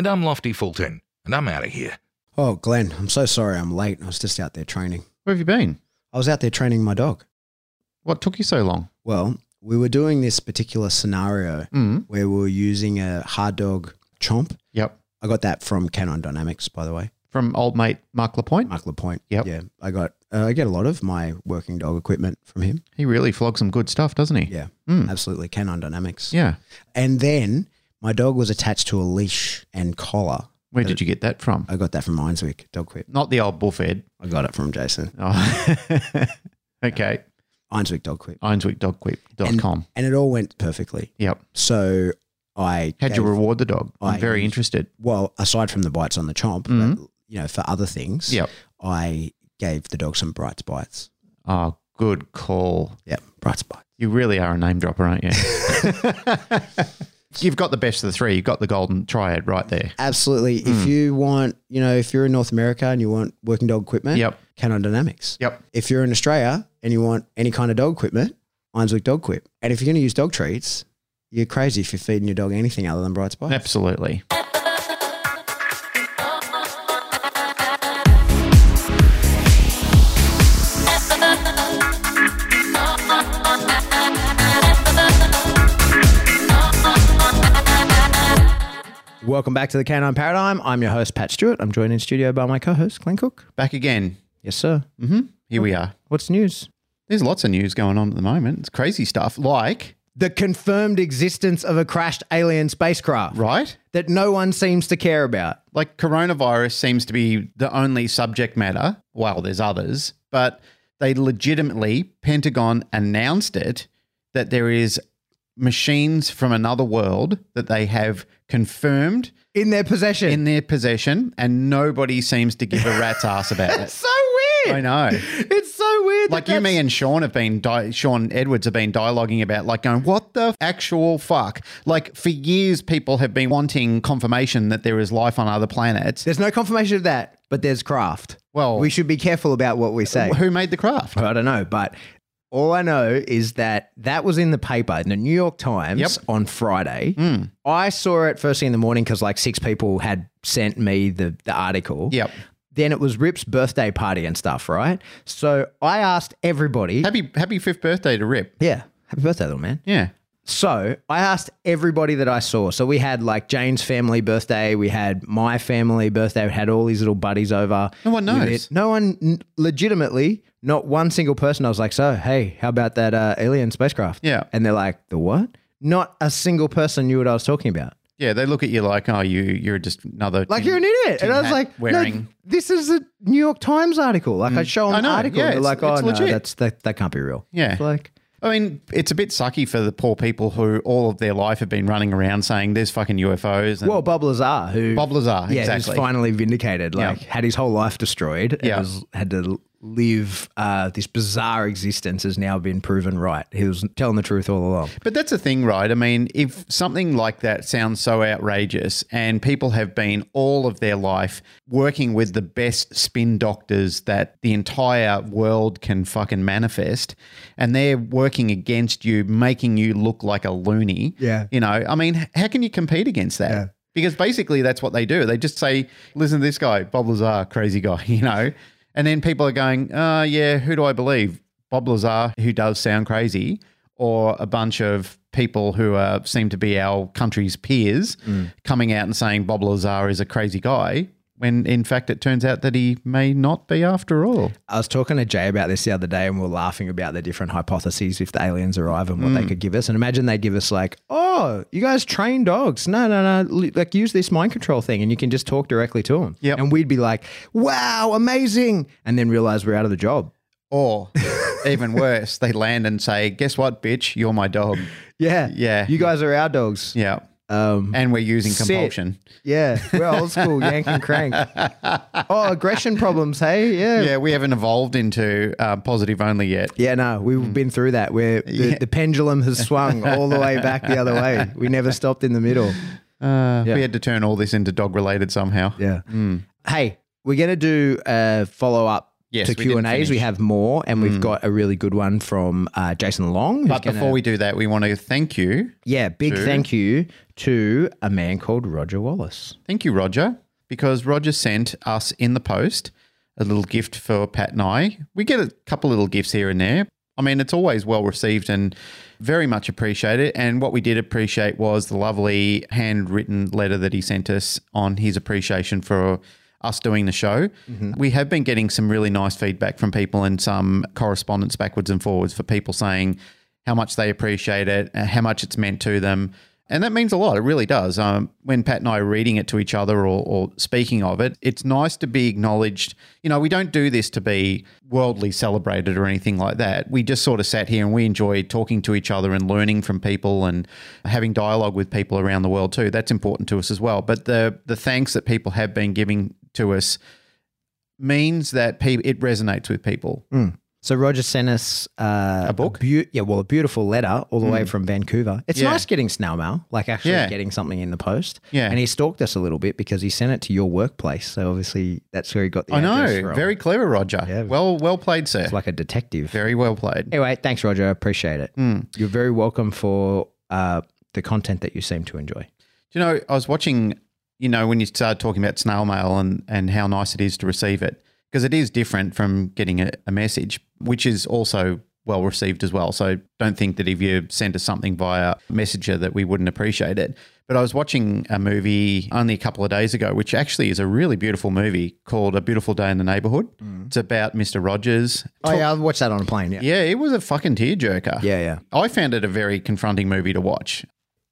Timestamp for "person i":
171.34-171.68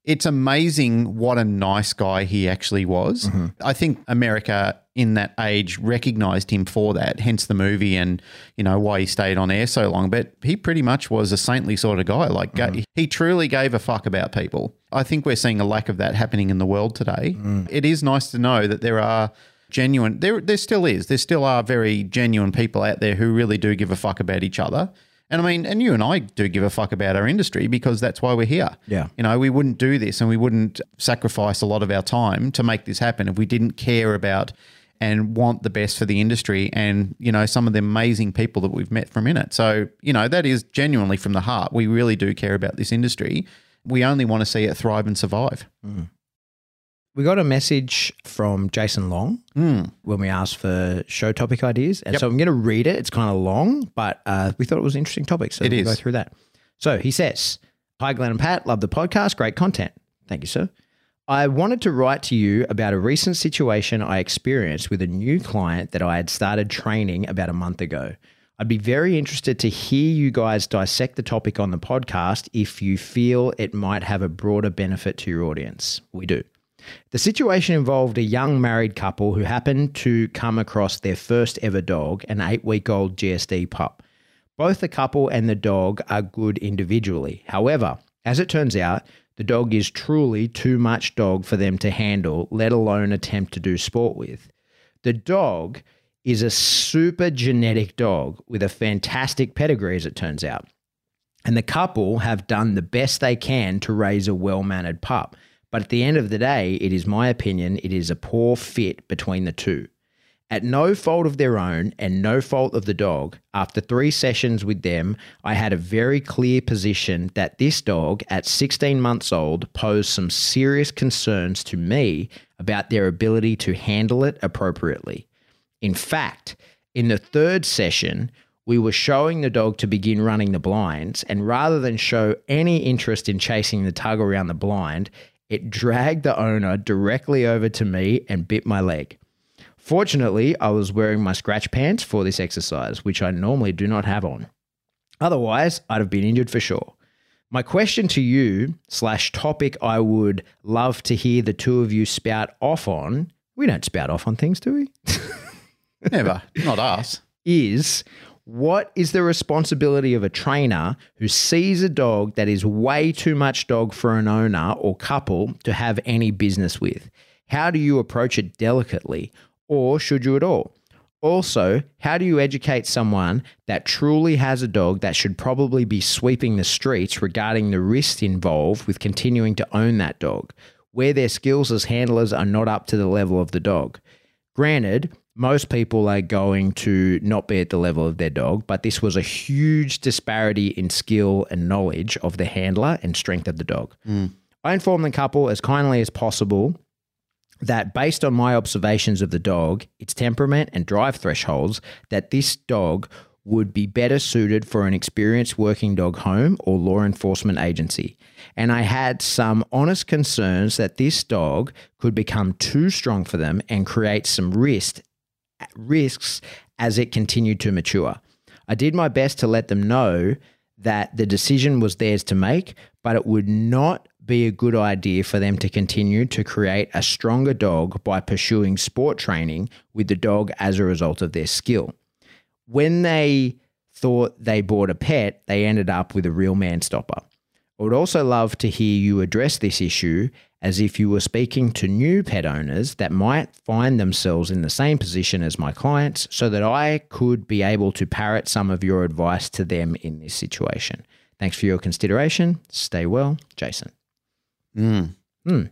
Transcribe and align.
It's 0.09 0.25
amazing 0.25 1.17
what 1.17 1.37
a 1.37 1.45
nice 1.45 1.93
guy 1.93 2.25
he 2.25 2.49
actually 2.49 2.87
was. 2.87 3.27
Mm-hmm. 3.27 3.47
I 3.63 3.75
think 3.75 3.99
America 4.09 4.81
in 4.95 5.15
that 5.15 5.35
age 5.39 5.77
recognized 5.79 6.51
him 6.51 6.65
for 6.65 6.95
that, 6.95 7.21
hence 7.21 7.45
the 7.47 7.53
movie 7.55 7.95
and 7.95 8.21
you 8.57 8.65
know 8.65 8.79
why 8.81 9.01
he 9.01 9.07
stayed 9.07 9.37
on 9.37 9.51
air 9.51 9.67
so 9.67 9.91
long. 9.91 10.09
But 10.09 10.33
he 10.43 10.57
pretty 10.57 10.81
much 10.83 11.11
was 11.11 11.31
a 11.31 11.37
saintly 11.37 11.77
sort 11.77 11.99
of 12.01 12.07
guy. 12.07 12.27
Like 12.29 12.55
Mm-hmm. 12.55 12.81
he 12.95 13.07
truly 13.07 13.49
gave 13.49 13.75
a 13.75 13.79
fuck 13.79 14.07
about 14.07 14.33
people. 14.33 14.75
I 14.91 15.03
think 15.03 15.27
we're 15.27 15.37
seeing 15.37 15.61
a 15.61 15.65
lack 15.65 15.91
of 15.91 15.99
that 15.99 16.15
happening 16.15 16.49
in 16.51 16.57
the 16.59 16.67
world 16.67 16.97
today. 16.97 17.37
Mm. 17.39 17.69
It 17.71 17.85
is 17.85 18.03
nice 18.03 18.31
to 18.31 18.39
know 18.39 18.67
that 18.67 18.81
there 18.81 18.99
are 18.99 19.31
genuine 19.71 20.21
there 20.21 20.41
there 20.41 20.57
still 20.57 20.87
is. 20.87 21.07
There 21.09 21.19
still 21.19 21.45
are 21.45 21.63
very 21.63 22.03
genuine 22.03 22.51
people 22.53 22.83
out 22.83 23.01
there 23.01 23.15
who 23.15 23.33
really 23.35 23.59
do 23.59 23.75
give 23.75 23.91
a 23.91 23.97
fuck 23.97 24.19
about 24.21 24.43
each 24.43 24.59
other. 24.59 24.91
And 25.31 25.43
I 25.43 25.45
mean, 25.45 25.67
and 25.67 25.83
you 25.83 25.93
and 25.93 26.03
I 26.03 26.21
do 26.21 26.49
give 26.49 26.63
a 26.63 26.71
fuck 26.71 26.93
about 26.93 27.15
our 27.15 27.27
industry 27.27 27.67
because 27.67 28.01
that's 28.01 28.23
why 28.23 28.33
we're 28.33 28.47
here. 28.47 28.71
Yeah. 28.87 29.09
You 29.17 29.25
know, 29.25 29.39
we 29.39 29.51
wouldn't 29.51 29.79
do 29.79 29.99
this 29.99 30.21
and 30.21 30.31
we 30.31 30.39
wouldn't 30.39 30.81
sacrifice 30.97 31.61
a 31.61 31.67
lot 31.67 31.83
of 31.83 31.91
our 31.91 32.03
time 32.03 32.51
to 32.53 32.63
make 32.63 32.87
this 32.87 32.99
happen 32.99 33.29
if 33.29 33.37
we 33.37 33.45
didn't 33.45 33.73
care 33.73 34.15
about 34.15 34.53
and 35.01 35.37
want 35.37 35.63
the 35.63 35.71
best 35.71 35.99
for 35.99 36.07
the 36.07 36.21
industry 36.21 36.71
and, 36.73 37.15
you 37.19 37.31
know, 37.31 37.47
some 37.47 37.67
of 37.67 37.73
the 37.73 37.79
amazing 37.79 38.33
people 38.33 38.63
that 38.63 38.73
we've 38.73 38.91
met 38.91 39.09
from 39.11 39.27
in 39.27 39.37
it. 39.37 39.53
So, 39.53 39.89
you 40.01 40.13
know, 40.13 40.29
that 40.29 40.47
is 40.47 40.63
genuinely 40.63 41.17
from 41.17 41.35
the 41.35 41.41
heart. 41.41 41.73
We 41.73 41.87
really 41.87 42.17
do 42.17 42.35
care 42.35 42.55
about 42.55 42.77
this 42.77 42.91
industry. 42.91 43.47
We 43.85 44.05
only 44.05 44.25
want 44.25 44.41
to 44.41 44.47
see 44.47 44.65
it 44.65 44.77
thrive 44.77 45.07
and 45.07 45.17
survive. 45.17 45.67
Mm. 45.87 46.09
We 47.19 47.25
got 47.25 47.41
a 47.41 47.43
message 47.43 48.13
from 48.23 48.71
Jason 48.71 49.11
Long 49.11 49.43
Mm. 49.57 49.91
when 50.03 50.21
we 50.21 50.29
asked 50.29 50.57
for 50.57 51.03
show 51.09 51.33
topic 51.33 51.65
ideas, 51.65 52.01
and 52.03 52.13
Yep. 52.15 52.21
so 52.21 52.29
I'm 52.29 52.37
going 52.37 52.47
to 52.47 52.53
read 52.53 52.87
it. 52.87 52.95
It's 52.95 53.11
kind 53.11 53.29
of 53.29 53.35
long, 53.43 53.91
but 53.97 54.21
uh, 54.25 54.53
we 54.57 54.65
thought 54.65 54.79
it 54.79 54.83
was 54.85 54.95
an 54.95 55.01
interesting 55.01 55.25
topic, 55.25 55.53
so 55.53 55.65
It 55.65 55.73
we'll 55.73 55.81
is. 55.81 55.87
go 55.89 55.95
through 55.97 56.13
that. 56.13 56.33
So 56.79 56.99
he 56.99 57.11
says, 57.11 57.59
"Hi 58.01 58.13
Glenn 58.13 58.31
and 58.31 58.39
Pat, 58.39 58.69
love 58.69 58.81
the 58.81 58.87
podcast, 58.89 59.37
great 59.37 59.57
content. 59.57 59.91
Thank 60.29 60.45
you, 60.45 60.47
sir. 60.47 60.69
I 61.27 61.49
wanted 61.49 61.81
to 61.83 61.91
write 61.91 62.23
to 62.25 62.37
you 62.37 62.65
about 62.71 62.93
a 62.93 63.01
recent 63.01 63.37
situation 63.37 64.01
I 64.01 64.19
experienced 64.19 64.89
with 64.89 65.03
a 65.03 65.09
new 65.09 65.41
client 65.41 65.91
that 65.91 66.03
I 66.03 66.19
had 66.19 66.31
started 66.31 66.71
training 66.71 67.29
about 67.29 67.49
a 67.49 67.53
month 67.53 67.81
ago. 67.81 68.15
I'd 68.61 68.69
be 68.69 68.79
very 68.79 69.19
interested 69.19 69.59
to 69.59 69.69
hear 69.69 70.09
you 70.15 70.31
guys 70.31 70.69
dissect 70.69 71.17
the 71.17 71.25
topic 71.25 71.59
on 71.59 71.73
the 71.73 71.79
podcast 71.79 72.49
if 72.53 72.81
you 72.81 72.97
feel 72.97 73.53
it 73.59 73.75
might 73.75 74.05
have 74.05 74.23
a 74.23 74.29
broader 74.29 74.71
benefit 74.71 75.19
to 75.19 75.31
your 75.33 75.43
audience. 75.43 76.01
We 76.13 76.25
do. 76.25 76.45
The 77.11 77.19
situation 77.19 77.75
involved 77.75 78.19
a 78.19 78.23
young 78.23 78.61
married 78.61 78.97
couple 78.97 79.35
who 79.35 79.43
happened 79.43 79.95
to 79.97 80.29
come 80.29 80.59
across 80.59 81.01
their 81.01 81.17
first 81.17 81.59
ever 81.63 81.81
dog, 81.81 82.25
an 82.29 82.41
eight 82.41 82.65
week 82.65 82.89
old 82.89 83.17
GSD 83.17 83.71
pup. 83.71 84.03
Both 84.57 84.81
the 84.81 84.89
couple 84.89 85.29
and 85.29 85.49
the 85.49 85.55
dog 85.55 86.01
are 86.09 86.23
good 86.23 86.59
individually. 86.59 87.45
However, 87.47 87.99
as 88.25 88.41
it 88.41 88.49
turns 88.49 88.77
out, 88.77 89.03
the 89.37 89.45
dog 89.45 89.73
is 89.73 89.89
truly 89.89 90.49
too 90.49 90.79
much 90.79 91.15
dog 91.15 91.45
for 91.45 91.57
them 91.57 91.79
to 91.79 91.91
handle, 91.91 92.49
let 92.51 92.73
alone 92.73 93.13
attempt 93.13 93.55
to 93.55 93.61
do 93.61 93.79
sport 93.79 94.17
with. 94.17 94.51
The 95.05 95.13
dog 95.13 95.81
is 96.25 96.43
a 96.43 96.51
super 96.51 97.31
genetic 97.31 97.97
dog 97.97 98.43
with 98.49 98.63
a 98.63 98.69
fantastic 98.69 99.55
pedigree, 99.55 99.97
as 99.97 100.07
it 100.07 100.17
turns 100.17 100.43
out. 100.43 100.67
And 101.45 101.57
the 101.57 101.63
couple 101.63 102.19
have 102.19 102.47
done 102.47 102.75
the 102.75 102.83
best 102.83 103.21
they 103.21 103.37
can 103.37 103.81
to 103.81 103.93
raise 103.93 104.29
a 104.29 104.35
well 104.35 104.63
mannered 104.63 105.01
pup. 105.01 105.37
But 105.71 105.83
at 105.83 105.89
the 105.91 106.03
end 106.03 106.17
of 106.17 106.31
the 106.31 106.39
day, 106.39 106.75
it 106.75 106.93
is 106.93 107.07
my 107.07 107.29
opinion, 107.29 107.79
it 107.83 107.93
is 107.93 108.11
a 108.11 108.17
poor 108.17 108.57
fit 108.57 109.07
between 109.09 109.45
the 109.45 109.53
two. 109.53 109.89
At 110.51 110.65
no 110.65 110.95
fault 110.95 111.27
of 111.27 111.37
their 111.37 111.59
own 111.59 111.93
and 111.99 112.23
no 112.23 112.41
fault 112.41 112.75
of 112.75 112.87
the 112.87 112.95
dog, 112.95 113.37
after 113.53 113.83
three 113.83 114.11
sessions 114.11 114.65
with 114.65 114.81
them, 114.81 115.15
I 115.45 115.53
had 115.53 115.75
a 115.75 115.77
very 115.77 116.23
clear 116.23 116.63
position 116.63 117.31
that 117.35 117.59
this 117.59 117.83
dog, 117.83 118.23
at 118.29 118.47
16 118.47 118.99
months 118.99 119.31
old, 119.31 119.71
posed 119.75 120.09
some 120.09 120.31
serious 120.31 120.91
concerns 120.91 121.63
to 121.65 121.77
me 121.77 122.31
about 122.59 122.89
their 122.89 123.07
ability 123.07 123.57
to 123.57 123.75
handle 123.75 124.25
it 124.25 124.39
appropriately. 124.41 125.27
In 125.83 125.93
fact, 125.93 126.57
in 126.95 127.09
the 127.09 127.19
third 127.19 127.67
session, 127.67 128.31
we 128.65 128.79
were 128.79 128.93
showing 128.93 129.43
the 129.43 129.51
dog 129.51 129.77
to 129.79 129.87
begin 129.87 130.21
running 130.23 130.53
the 130.53 130.59
blinds, 130.59 131.25
and 131.25 131.47
rather 131.47 131.79
than 131.79 131.99
show 131.99 132.37
any 132.49 132.79
interest 132.79 133.29
in 133.29 133.39
chasing 133.39 133.85
the 133.85 133.93
tug 133.93 134.19
around 134.19 134.47
the 134.47 134.55
blind, 134.55 135.11
it 135.49 135.71
dragged 135.71 136.23
the 136.23 136.39
owner 136.39 136.77
directly 136.77 137.47
over 137.47 137.69
to 137.69 137.85
me 137.85 138.25
and 138.29 138.49
bit 138.49 138.67
my 138.67 138.81
leg. 138.81 139.19
Fortunately, 139.77 140.59
I 140.61 140.69
was 140.69 140.93
wearing 140.93 141.23
my 141.23 141.33
scratch 141.33 141.71
pants 141.71 142.03
for 142.03 142.23
this 142.25 142.41
exercise, 142.41 143.05
which 143.05 143.23
I 143.23 143.31
normally 143.31 143.73
do 143.73 143.87
not 143.87 144.05
have 144.05 144.25
on. 144.25 144.49
Otherwise, 145.21 145.81
I'd 145.89 146.01
have 146.01 146.11
been 146.11 146.25
injured 146.25 146.51
for 146.51 146.61
sure. 146.61 146.95
My 147.51 147.63
question 147.63 148.09
to 148.09 148.21
you, 148.21 148.75
slash 148.89 149.33
topic 149.33 149.77
I 149.81 150.01
would 150.01 150.45
love 150.63 151.03
to 151.05 151.15
hear 151.15 151.41
the 151.41 151.55
two 151.55 151.81
of 151.81 151.93
you 151.93 152.05
spout 152.05 152.51
off 152.61 152.87
on, 152.87 153.33
we 153.57 153.67
don't 153.67 153.85
spout 153.85 154.11
off 154.11 154.29
on 154.29 154.37
things, 154.37 154.61
do 154.61 154.75
we? 154.75 154.89
Never. 156.13 156.43
Not 156.57 156.79
us. 156.79 157.23
is 157.45 158.05
What 158.49 158.93
is 158.97 159.13
the 159.13 159.23
responsibility 159.23 160.15
of 160.15 160.25
a 160.25 160.31
trainer 160.31 160.97
who 161.17 161.29
sees 161.29 161.83
a 161.83 161.89
dog 161.91 162.35
that 162.37 162.49
is 162.49 162.65
way 162.65 163.13
too 163.13 163.35
much 163.35 163.67
dog 163.67 163.93
for 163.93 164.17
an 164.17 164.27
owner 164.27 164.73
or 164.79 164.97
couple 164.97 165.53
to 165.65 165.75
have 165.75 166.01
any 166.07 166.31
business 166.31 166.81
with? 166.81 167.11
How 167.49 167.71
do 167.71 167.79
you 167.79 167.99
approach 167.99 168.39
it 168.39 168.57
delicately, 168.57 169.33
or 169.69 170.01
should 170.01 170.25
you 170.25 170.35
at 170.35 170.43
all? 170.43 170.73
Also, 171.21 171.83
how 171.99 172.17
do 172.17 172.25
you 172.25 172.41
educate 172.41 172.87
someone 172.87 173.43
that 173.67 173.85
truly 173.85 174.37
has 174.37 174.63
a 174.63 174.67
dog 174.67 175.01
that 175.01 175.15
should 175.15 175.37
probably 175.37 175.85
be 175.85 176.01
sweeping 176.01 176.57
the 176.57 176.65
streets 176.65 177.21
regarding 177.21 177.71
the 177.71 177.81
risks 177.81 178.23
involved 178.23 178.87
with 178.87 178.99
continuing 178.99 179.55
to 179.57 179.77
own 179.77 179.99
that 179.99 180.19
dog, 180.21 180.55
where 180.93 181.13
their 181.13 181.29
skills 181.29 181.71
as 181.71 181.85
handlers 181.85 182.33
are 182.33 182.47
not 182.47 182.67
up 182.67 182.87
to 182.87 182.97
the 182.97 183.09
level 183.09 183.43
of 183.43 183.51
the 183.51 183.61
dog? 183.61 184.01
Granted, 184.57 185.11
most 185.39 185.69
people 185.69 186.09
are 186.09 186.21
going 186.21 186.73
to 186.73 187.21
not 187.23 187.47
be 187.47 187.61
at 187.61 187.71
the 187.71 187.79
level 187.79 188.05
of 188.05 188.19
their 188.19 188.29
dog, 188.29 188.67
but 188.67 188.83
this 188.83 189.01
was 189.01 189.17
a 189.17 189.23
huge 189.23 190.01
disparity 190.01 190.69
in 190.69 190.91
skill 190.91 191.47
and 191.49 191.69
knowledge 191.69 192.17
of 192.19 192.39
the 192.39 192.45
handler 192.45 192.99
and 193.03 193.17
strength 193.17 193.47
of 193.47 193.57
the 193.57 193.65
dog. 193.65 193.95
Mm. 194.07 194.33
I 194.65 194.75
informed 194.75 195.05
the 195.05 195.13
couple 195.13 195.49
as 195.49 195.61
kindly 195.61 196.01
as 196.01 196.11
possible 196.11 196.75
that 197.61 197.95
based 197.95 198.25
on 198.25 198.35
my 198.35 198.57
observations 198.57 199.23
of 199.23 199.31
the 199.31 199.39
dog, 199.39 199.87
its 200.01 200.13
temperament 200.13 200.71
and 200.73 200.85
drive 200.85 201.17
thresholds, 201.17 201.81
that 202.11 202.33
this 202.33 202.57
dog 202.57 203.09
would 203.45 203.73
be 203.73 203.87
better 203.87 204.19
suited 204.19 204.67
for 204.67 204.87
an 204.87 204.93
experienced 204.93 205.57
working 205.57 205.95
dog 205.95 206.19
home 206.19 206.59
or 206.65 206.79
law 206.79 207.03
enforcement 207.03 207.59
agency. 207.59 208.17
And 208.57 208.71
I 208.73 208.83
had 208.83 209.23
some 209.23 209.65
honest 209.73 210.07
concerns 210.07 210.77
that 210.77 210.97
this 210.97 211.25
dog 211.25 211.73
could 211.99 212.15
become 212.15 212.55
too 212.55 212.91
strong 212.91 213.25
for 213.25 213.37
them 213.37 213.63
and 213.69 213.87
create 213.87 214.27
some 214.27 214.51
risk 214.51 215.01
risks 215.77 216.41
as 216.79 216.99
it 216.99 217.13
continued 217.13 217.61
to 217.61 217.73
mature. 217.73 218.17
I 218.69 218.75
did 218.75 218.95
my 218.95 219.09
best 219.09 219.39
to 219.41 219.47
let 219.47 219.69
them 219.69 219.83
know 219.83 220.35
that 220.79 221.17
the 221.17 221.27
decision 221.27 221.81
was 221.81 221.97
theirs 221.97 222.23
to 222.25 222.35
make, 222.35 222.75
but 223.03 223.17
it 223.17 223.27
would 223.27 223.49
not 223.49 224.09
be 224.25 224.47
a 224.47 224.53
good 224.53 224.77
idea 224.77 225.25
for 225.25 225.41
them 225.41 225.57
to 225.59 225.69
continue 225.69 226.27
to 226.27 226.45
create 226.45 226.91
a 226.95 227.03
stronger 227.03 227.55
dog 227.55 228.03
by 228.05 228.21
pursuing 228.21 228.77
sport 228.77 229.19
training 229.19 229.69
with 229.95 230.07
the 230.07 230.15
dog 230.15 230.53
as 230.59 230.79
a 230.79 230.85
result 230.85 231.23
of 231.23 231.33
their 231.33 231.47
skill. 231.47 231.95
When 232.67 233.03
they 233.03 233.57
thought 233.97 234.37
they 234.39 234.61
bought 234.61 234.91
a 234.91 234.95
pet, 234.95 235.43
they 235.47 235.65
ended 235.65 235.89
up 235.91 236.15
with 236.15 236.27
a 236.27 236.31
real 236.31 236.55
man 236.55 236.83
stopper. 236.83 237.23
I 237.81 237.83
would 237.83 237.95
also 237.95 238.23
love 238.25 238.59
to 238.59 238.69
hear 238.69 239.01
you 239.01 239.21
address 239.21 239.59
this 239.59 239.81
issue 239.81 240.29
as 240.61 240.81
if 240.81 240.99
you 240.99 241.09
were 241.09 241.21
speaking 241.21 241.71
to 241.73 241.87
new 241.87 242.23
pet 242.23 242.45
owners 242.45 242.97
that 242.97 243.13
might 243.13 243.55
find 243.55 244.01
themselves 244.01 244.51
in 244.51 244.63
the 244.63 244.71
same 244.71 244.99
position 244.99 245.43
as 245.43 245.59
my 245.59 245.71
clients 245.73 246.27
so 246.31 246.49
that 246.49 246.63
I 246.63 246.99
could 247.11 247.47
be 247.47 247.63
able 247.63 247.93
to 247.93 248.07
parrot 248.07 248.49
some 248.49 248.69
of 248.71 248.83
your 248.83 249.05
advice 249.05 249.49
to 249.51 249.65
them 249.65 249.95
in 250.03 250.19
this 250.19 250.35
situation. 250.35 251.07
Thanks 251.39 251.57
for 251.57 251.67
your 251.67 251.79
consideration. 251.79 252.59
Stay 252.71 253.07
well, 253.07 253.37
Jason. 253.57 253.93
Hmm. 254.75 255.05
Hmm. 255.47 255.63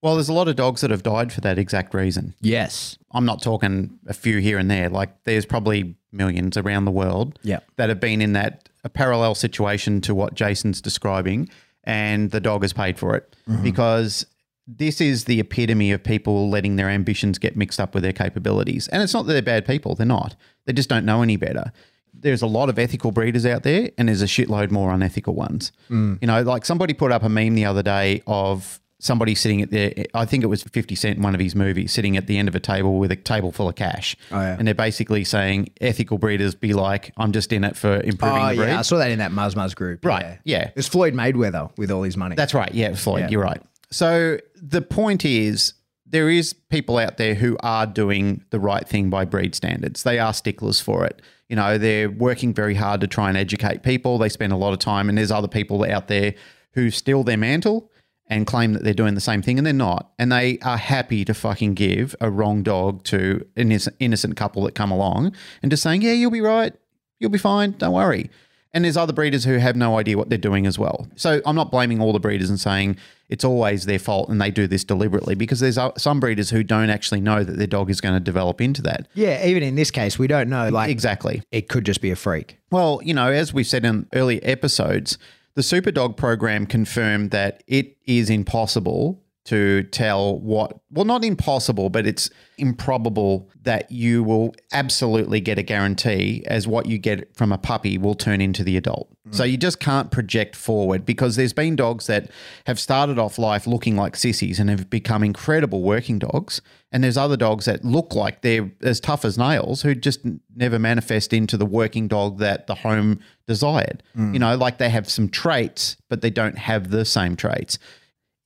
Well, 0.00 0.14
there's 0.14 0.28
a 0.28 0.32
lot 0.32 0.48
of 0.48 0.56
dogs 0.56 0.80
that 0.80 0.90
have 0.90 1.02
died 1.02 1.32
for 1.32 1.40
that 1.42 1.58
exact 1.58 1.92
reason. 1.92 2.34
Yes. 2.40 2.96
I'm 3.10 3.24
not 3.24 3.42
talking 3.42 3.98
a 4.06 4.14
few 4.14 4.38
here 4.38 4.56
and 4.56 4.70
there. 4.70 4.88
Like 4.88 5.24
there's 5.24 5.44
probably 5.44 5.96
millions 6.12 6.56
around 6.56 6.84
the 6.84 6.90
world 6.92 7.38
Yeah. 7.42 7.58
that 7.76 7.88
have 7.88 8.00
been 8.00 8.22
in 8.22 8.32
that 8.34 8.68
a 8.84 8.88
parallel 8.88 9.34
situation 9.34 10.00
to 10.02 10.14
what 10.14 10.34
Jason's 10.34 10.80
describing, 10.80 11.48
and 11.84 12.30
the 12.30 12.40
dog 12.40 12.62
has 12.62 12.72
paid 12.72 12.98
for 12.98 13.16
it 13.16 13.34
mm-hmm. 13.48 13.62
because 13.62 14.26
this 14.66 15.00
is 15.00 15.24
the 15.24 15.40
epitome 15.40 15.90
of 15.92 16.04
people 16.04 16.50
letting 16.50 16.76
their 16.76 16.90
ambitions 16.90 17.38
get 17.38 17.56
mixed 17.56 17.80
up 17.80 17.94
with 17.94 18.02
their 18.02 18.12
capabilities. 18.12 18.86
And 18.88 19.02
it's 19.02 19.14
not 19.14 19.26
that 19.26 19.32
they're 19.32 19.42
bad 19.42 19.66
people; 19.66 19.94
they're 19.94 20.06
not. 20.06 20.36
They 20.66 20.72
just 20.72 20.88
don't 20.88 21.06
know 21.06 21.22
any 21.22 21.36
better. 21.36 21.72
There's 22.12 22.42
a 22.42 22.46
lot 22.46 22.68
of 22.68 22.78
ethical 22.78 23.12
breeders 23.12 23.46
out 23.46 23.62
there, 23.62 23.90
and 23.96 24.08
there's 24.08 24.22
a 24.22 24.26
shitload 24.26 24.70
more 24.70 24.92
unethical 24.92 25.34
ones. 25.34 25.72
Mm. 25.88 26.18
You 26.20 26.26
know, 26.26 26.42
like 26.42 26.64
somebody 26.64 26.92
put 26.92 27.12
up 27.12 27.22
a 27.22 27.28
meme 27.28 27.54
the 27.54 27.64
other 27.64 27.82
day 27.82 28.22
of 28.26 28.80
somebody 29.00 29.34
sitting 29.34 29.62
at 29.62 29.70
the 29.70 30.06
I 30.16 30.24
think 30.24 30.42
it 30.42 30.48
was 30.48 30.62
50 30.64 30.94
Cent 30.94 31.16
in 31.18 31.22
one 31.22 31.34
of 31.34 31.40
his 31.40 31.54
movies 31.54 31.92
sitting 31.92 32.16
at 32.16 32.26
the 32.26 32.36
end 32.36 32.48
of 32.48 32.54
a 32.54 32.60
table 32.60 32.98
with 32.98 33.12
a 33.12 33.16
table 33.16 33.52
full 33.52 33.68
of 33.68 33.74
cash. 33.76 34.16
Oh, 34.32 34.40
yeah. 34.40 34.56
And 34.58 34.66
they're 34.66 34.74
basically 34.74 35.22
saying 35.24 35.70
ethical 35.80 36.18
breeders 36.18 36.54
be 36.54 36.72
like, 36.72 37.12
I'm 37.16 37.32
just 37.32 37.52
in 37.52 37.62
it 37.64 37.76
for 37.76 38.00
improving 38.00 38.42
Oh, 38.42 38.48
the 38.50 38.56
breed. 38.56 38.66
yeah. 38.68 38.78
I 38.78 38.82
saw 38.82 38.98
that 38.98 39.10
in 39.10 39.18
that 39.20 39.30
Muzz 39.30 39.54
Muzz 39.54 39.74
group. 39.76 40.04
Right, 40.04 40.24
Yeah. 40.24 40.36
yeah. 40.58 40.70
It's 40.76 40.88
Floyd 40.88 41.14
Mayweather 41.14 41.70
with 41.78 41.90
all 41.90 42.02
his 42.02 42.16
money. 42.16 42.34
That's 42.34 42.54
right. 42.54 42.74
Yeah, 42.74 42.94
Floyd, 42.94 43.20
Yeah. 43.20 43.28
you're 43.30 43.42
right. 43.42 43.62
So 43.90 44.38
the 44.60 44.82
point 44.82 45.24
is 45.24 45.74
there 46.04 46.28
is 46.28 46.52
people 46.52 46.98
out 46.98 47.18
there 47.18 47.34
who 47.34 47.56
are 47.60 47.86
doing 47.86 48.42
the 48.50 48.58
right 48.58 48.88
thing 48.88 49.10
by 49.10 49.24
breed 49.24 49.54
standards. 49.54 50.02
They 50.02 50.18
are 50.18 50.32
sticklers 50.34 50.80
for 50.80 51.04
it. 51.04 51.22
You 51.48 51.56
know, 51.56 51.78
they're 51.78 52.10
working 52.10 52.52
very 52.52 52.74
hard 52.74 53.00
to 53.02 53.06
try 53.06 53.28
and 53.28 53.36
educate 53.38 53.82
people. 53.82 54.18
They 54.18 54.28
spend 54.28 54.52
a 54.52 54.56
lot 54.56 54.72
of 54.72 54.78
time 54.80 55.08
and 55.08 55.16
there's 55.16 55.30
other 55.30 55.48
people 55.48 55.84
out 55.84 56.08
there 56.08 56.34
who 56.72 56.90
steal 56.90 57.24
their 57.24 57.36
mantle 57.38 57.90
and 58.28 58.46
claim 58.46 58.74
that 58.74 58.84
they're 58.84 58.94
doing 58.94 59.14
the 59.14 59.20
same 59.20 59.42
thing 59.42 59.58
and 59.58 59.66
they're 59.66 59.72
not. 59.72 60.10
And 60.18 60.30
they 60.30 60.58
are 60.60 60.76
happy 60.76 61.24
to 61.24 61.34
fucking 61.34 61.74
give 61.74 62.14
a 62.20 62.30
wrong 62.30 62.62
dog 62.62 63.02
to 63.04 63.44
an 63.56 63.72
innocent- 63.98 64.36
couple 64.36 64.62
that 64.64 64.74
come 64.74 64.90
along 64.90 65.32
and 65.62 65.70
just 65.72 65.82
saying, 65.82 66.02
"Yeah, 66.02 66.12
you'll 66.12 66.30
be 66.30 66.40
right. 66.40 66.72
You'll 67.18 67.30
be 67.30 67.38
fine. 67.38 67.74
Don't 67.78 67.92
worry." 67.94 68.30
And 68.74 68.84
there's 68.84 68.98
other 68.98 69.14
breeders 69.14 69.44
who 69.44 69.54
have 69.56 69.76
no 69.76 69.98
idea 69.98 70.18
what 70.18 70.28
they're 70.28 70.36
doing 70.36 70.66
as 70.66 70.78
well. 70.78 71.08
So 71.16 71.40
I'm 71.46 71.56
not 71.56 71.70
blaming 71.70 72.02
all 72.02 72.12
the 72.12 72.20
breeders 72.20 72.50
and 72.50 72.60
saying 72.60 72.98
it's 73.30 73.42
always 73.42 73.86
their 73.86 73.98
fault 73.98 74.28
and 74.28 74.38
they 74.40 74.50
do 74.50 74.66
this 74.66 74.84
deliberately 74.84 75.34
because 75.34 75.60
there's 75.60 75.78
uh, 75.78 75.90
some 75.96 76.20
breeders 76.20 76.50
who 76.50 76.62
don't 76.62 76.90
actually 76.90 77.22
know 77.22 77.42
that 77.44 77.56
their 77.56 77.66
dog 77.66 77.88
is 77.88 78.02
going 78.02 78.14
to 78.14 78.20
develop 78.20 78.60
into 78.60 78.82
that. 78.82 79.08
yeah, 79.14 79.44
even 79.46 79.62
in 79.62 79.74
this 79.74 79.90
case, 79.90 80.18
we 80.18 80.26
don't 80.26 80.50
know. 80.50 80.68
Like, 80.68 80.90
Exactly. 80.90 81.42
it 81.50 81.68
could 81.70 81.84
just 81.86 82.02
be 82.02 82.10
a 82.10 82.16
freak. 82.16 82.58
Well, 82.70 83.00
you 83.02 83.14
know, 83.14 83.28
as 83.32 83.54
we 83.54 83.64
said 83.64 83.86
in 83.86 84.06
earlier 84.12 84.40
episodes, 84.42 85.16
the 85.58 85.62
Superdog 85.62 86.16
program 86.16 86.66
confirmed 86.66 87.32
that 87.32 87.64
it 87.66 87.96
is 88.06 88.30
impossible 88.30 89.20
to 89.48 89.82
tell 89.84 90.38
what, 90.40 90.78
well, 90.90 91.06
not 91.06 91.24
impossible, 91.24 91.88
but 91.88 92.06
it's 92.06 92.28
improbable 92.58 93.48
that 93.62 93.90
you 93.90 94.22
will 94.22 94.54
absolutely 94.72 95.40
get 95.40 95.58
a 95.58 95.62
guarantee 95.62 96.44
as 96.46 96.68
what 96.68 96.84
you 96.84 96.98
get 96.98 97.34
from 97.34 97.50
a 97.50 97.56
puppy 97.56 97.96
will 97.96 98.14
turn 98.14 98.42
into 98.42 98.62
the 98.62 98.76
adult. 98.76 99.10
Mm. 99.26 99.34
So 99.34 99.44
you 99.44 99.56
just 99.56 99.80
can't 99.80 100.10
project 100.10 100.54
forward 100.54 101.06
because 101.06 101.36
there's 101.36 101.54
been 101.54 101.76
dogs 101.76 102.08
that 102.08 102.30
have 102.66 102.78
started 102.78 103.18
off 103.18 103.38
life 103.38 103.66
looking 103.66 103.96
like 103.96 104.16
sissies 104.16 104.60
and 104.60 104.68
have 104.68 104.90
become 104.90 105.24
incredible 105.24 105.80
working 105.80 106.18
dogs. 106.18 106.60
And 106.92 107.02
there's 107.02 107.16
other 107.16 107.36
dogs 107.38 107.64
that 107.64 107.82
look 107.86 108.14
like 108.14 108.42
they're 108.42 108.70
as 108.82 109.00
tough 109.00 109.24
as 109.24 109.38
nails 109.38 109.80
who 109.80 109.94
just 109.94 110.20
never 110.54 110.78
manifest 110.78 111.32
into 111.32 111.56
the 111.56 111.66
working 111.66 112.06
dog 112.06 112.38
that 112.40 112.66
the 112.66 112.74
home 112.74 113.20
desired. 113.46 114.02
Mm. 114.14 114.34
You 114.34 114.40
know, 114.40 114.56
like 114.58 114.76
they 114.76 114.90
have 114.90 115.08
some 115.08 115.30
traits, 115.30 115.96
but 116.10 116.20
they 116.20 116.30
don't 116.30 116.58
have 116.58 116.90
the 116.90 117.06
same 117.06 117.34
traits. 117.34 117.78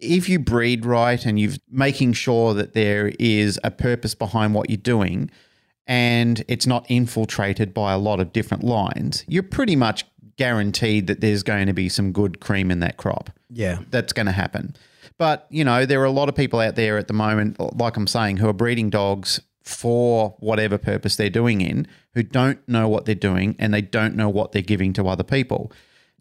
If 0.03 0.29
you 0.29 0.39
breed 0.39 0.85
right 0.85 1.25
and 1.25 1.39
you're 1.39 1.53
making 1.71 2.15
sure 2.15 2.55
that 2.55 2.75
there 2.75 3.13
is 3.19 3.59
a 3.63 3.71
purpose 3.71 4.15
behind 4.15 4.53
what 4.55 4.69
you're 4.69 4.77
doing 4.77 5.31
and 5.87 6.45
it's 6.49 6.67
not 6.67 6.85
infiltrated 6.91 7.73
by 7.73 7.93
a 7.93 7.99
lot 7.99 8.21
of 8.21 8.33
different 8.33 8.65
lines, 8.65 9.25
you're 9.29 9.43
pretty 9.43 9.77
much 9.77 10.05
guaranteed 10.37 11.07
that 11.07 11.21
there's 11.21 11.43
going 11.43 11.67
to 11.67 11.73
be 11.73 11.89
some 11.89 12.11
good 12.13 12.41
cream 12.41 12.71
in 12.71 12.81
that 12.81 12.97
crop 12.97 13.31
Yeah. 13.51 13.79
that's 13.91 14.13
going 14.13 14.27
to 14.27 14.33
happen. 14.33 14.75
But, 15.19 15.47
you 15.51 15.63
know, 15.65 15.85
there 15.87 16.01
are 16.01 16.05
a 16.07 16.11
lot 16.11 16.29
of 16.29 16.35
people 16.35 16.59
out 16.61 16.75
there 16.75 16.99
at 16.99 17.07
the 17.07 17.13
moment, 17.15 17.59
like 17.79 17.97
I'm 17.97 18.07
saying, 18.07 18.39
who 18.39 18.49
are 18.49 18.53
breeding 18.55 18.91
dogs 18.91 19.41
for 19.63 20.35
whatever 20.41 20.79
purpose 20.79 21.15
they're 21.17 21.31
doing 21.31 21.61
in, 21.61 21.87
who 22.15 22.23
don't 22.23 22.67
know 22.69 22.89
what 22.89 23.05
they're 23.05 23.15
doing 23.15 23.55
and 23.59 23.73
they 23.73 23.83
don't 23.83 24.17
know 24.17 24.29
what 24.29 24.53
they're 24.53 24.63
giving 24.63 24.93
to 24.95 25.07
other 25.09 25.23
people. 25.23 25.71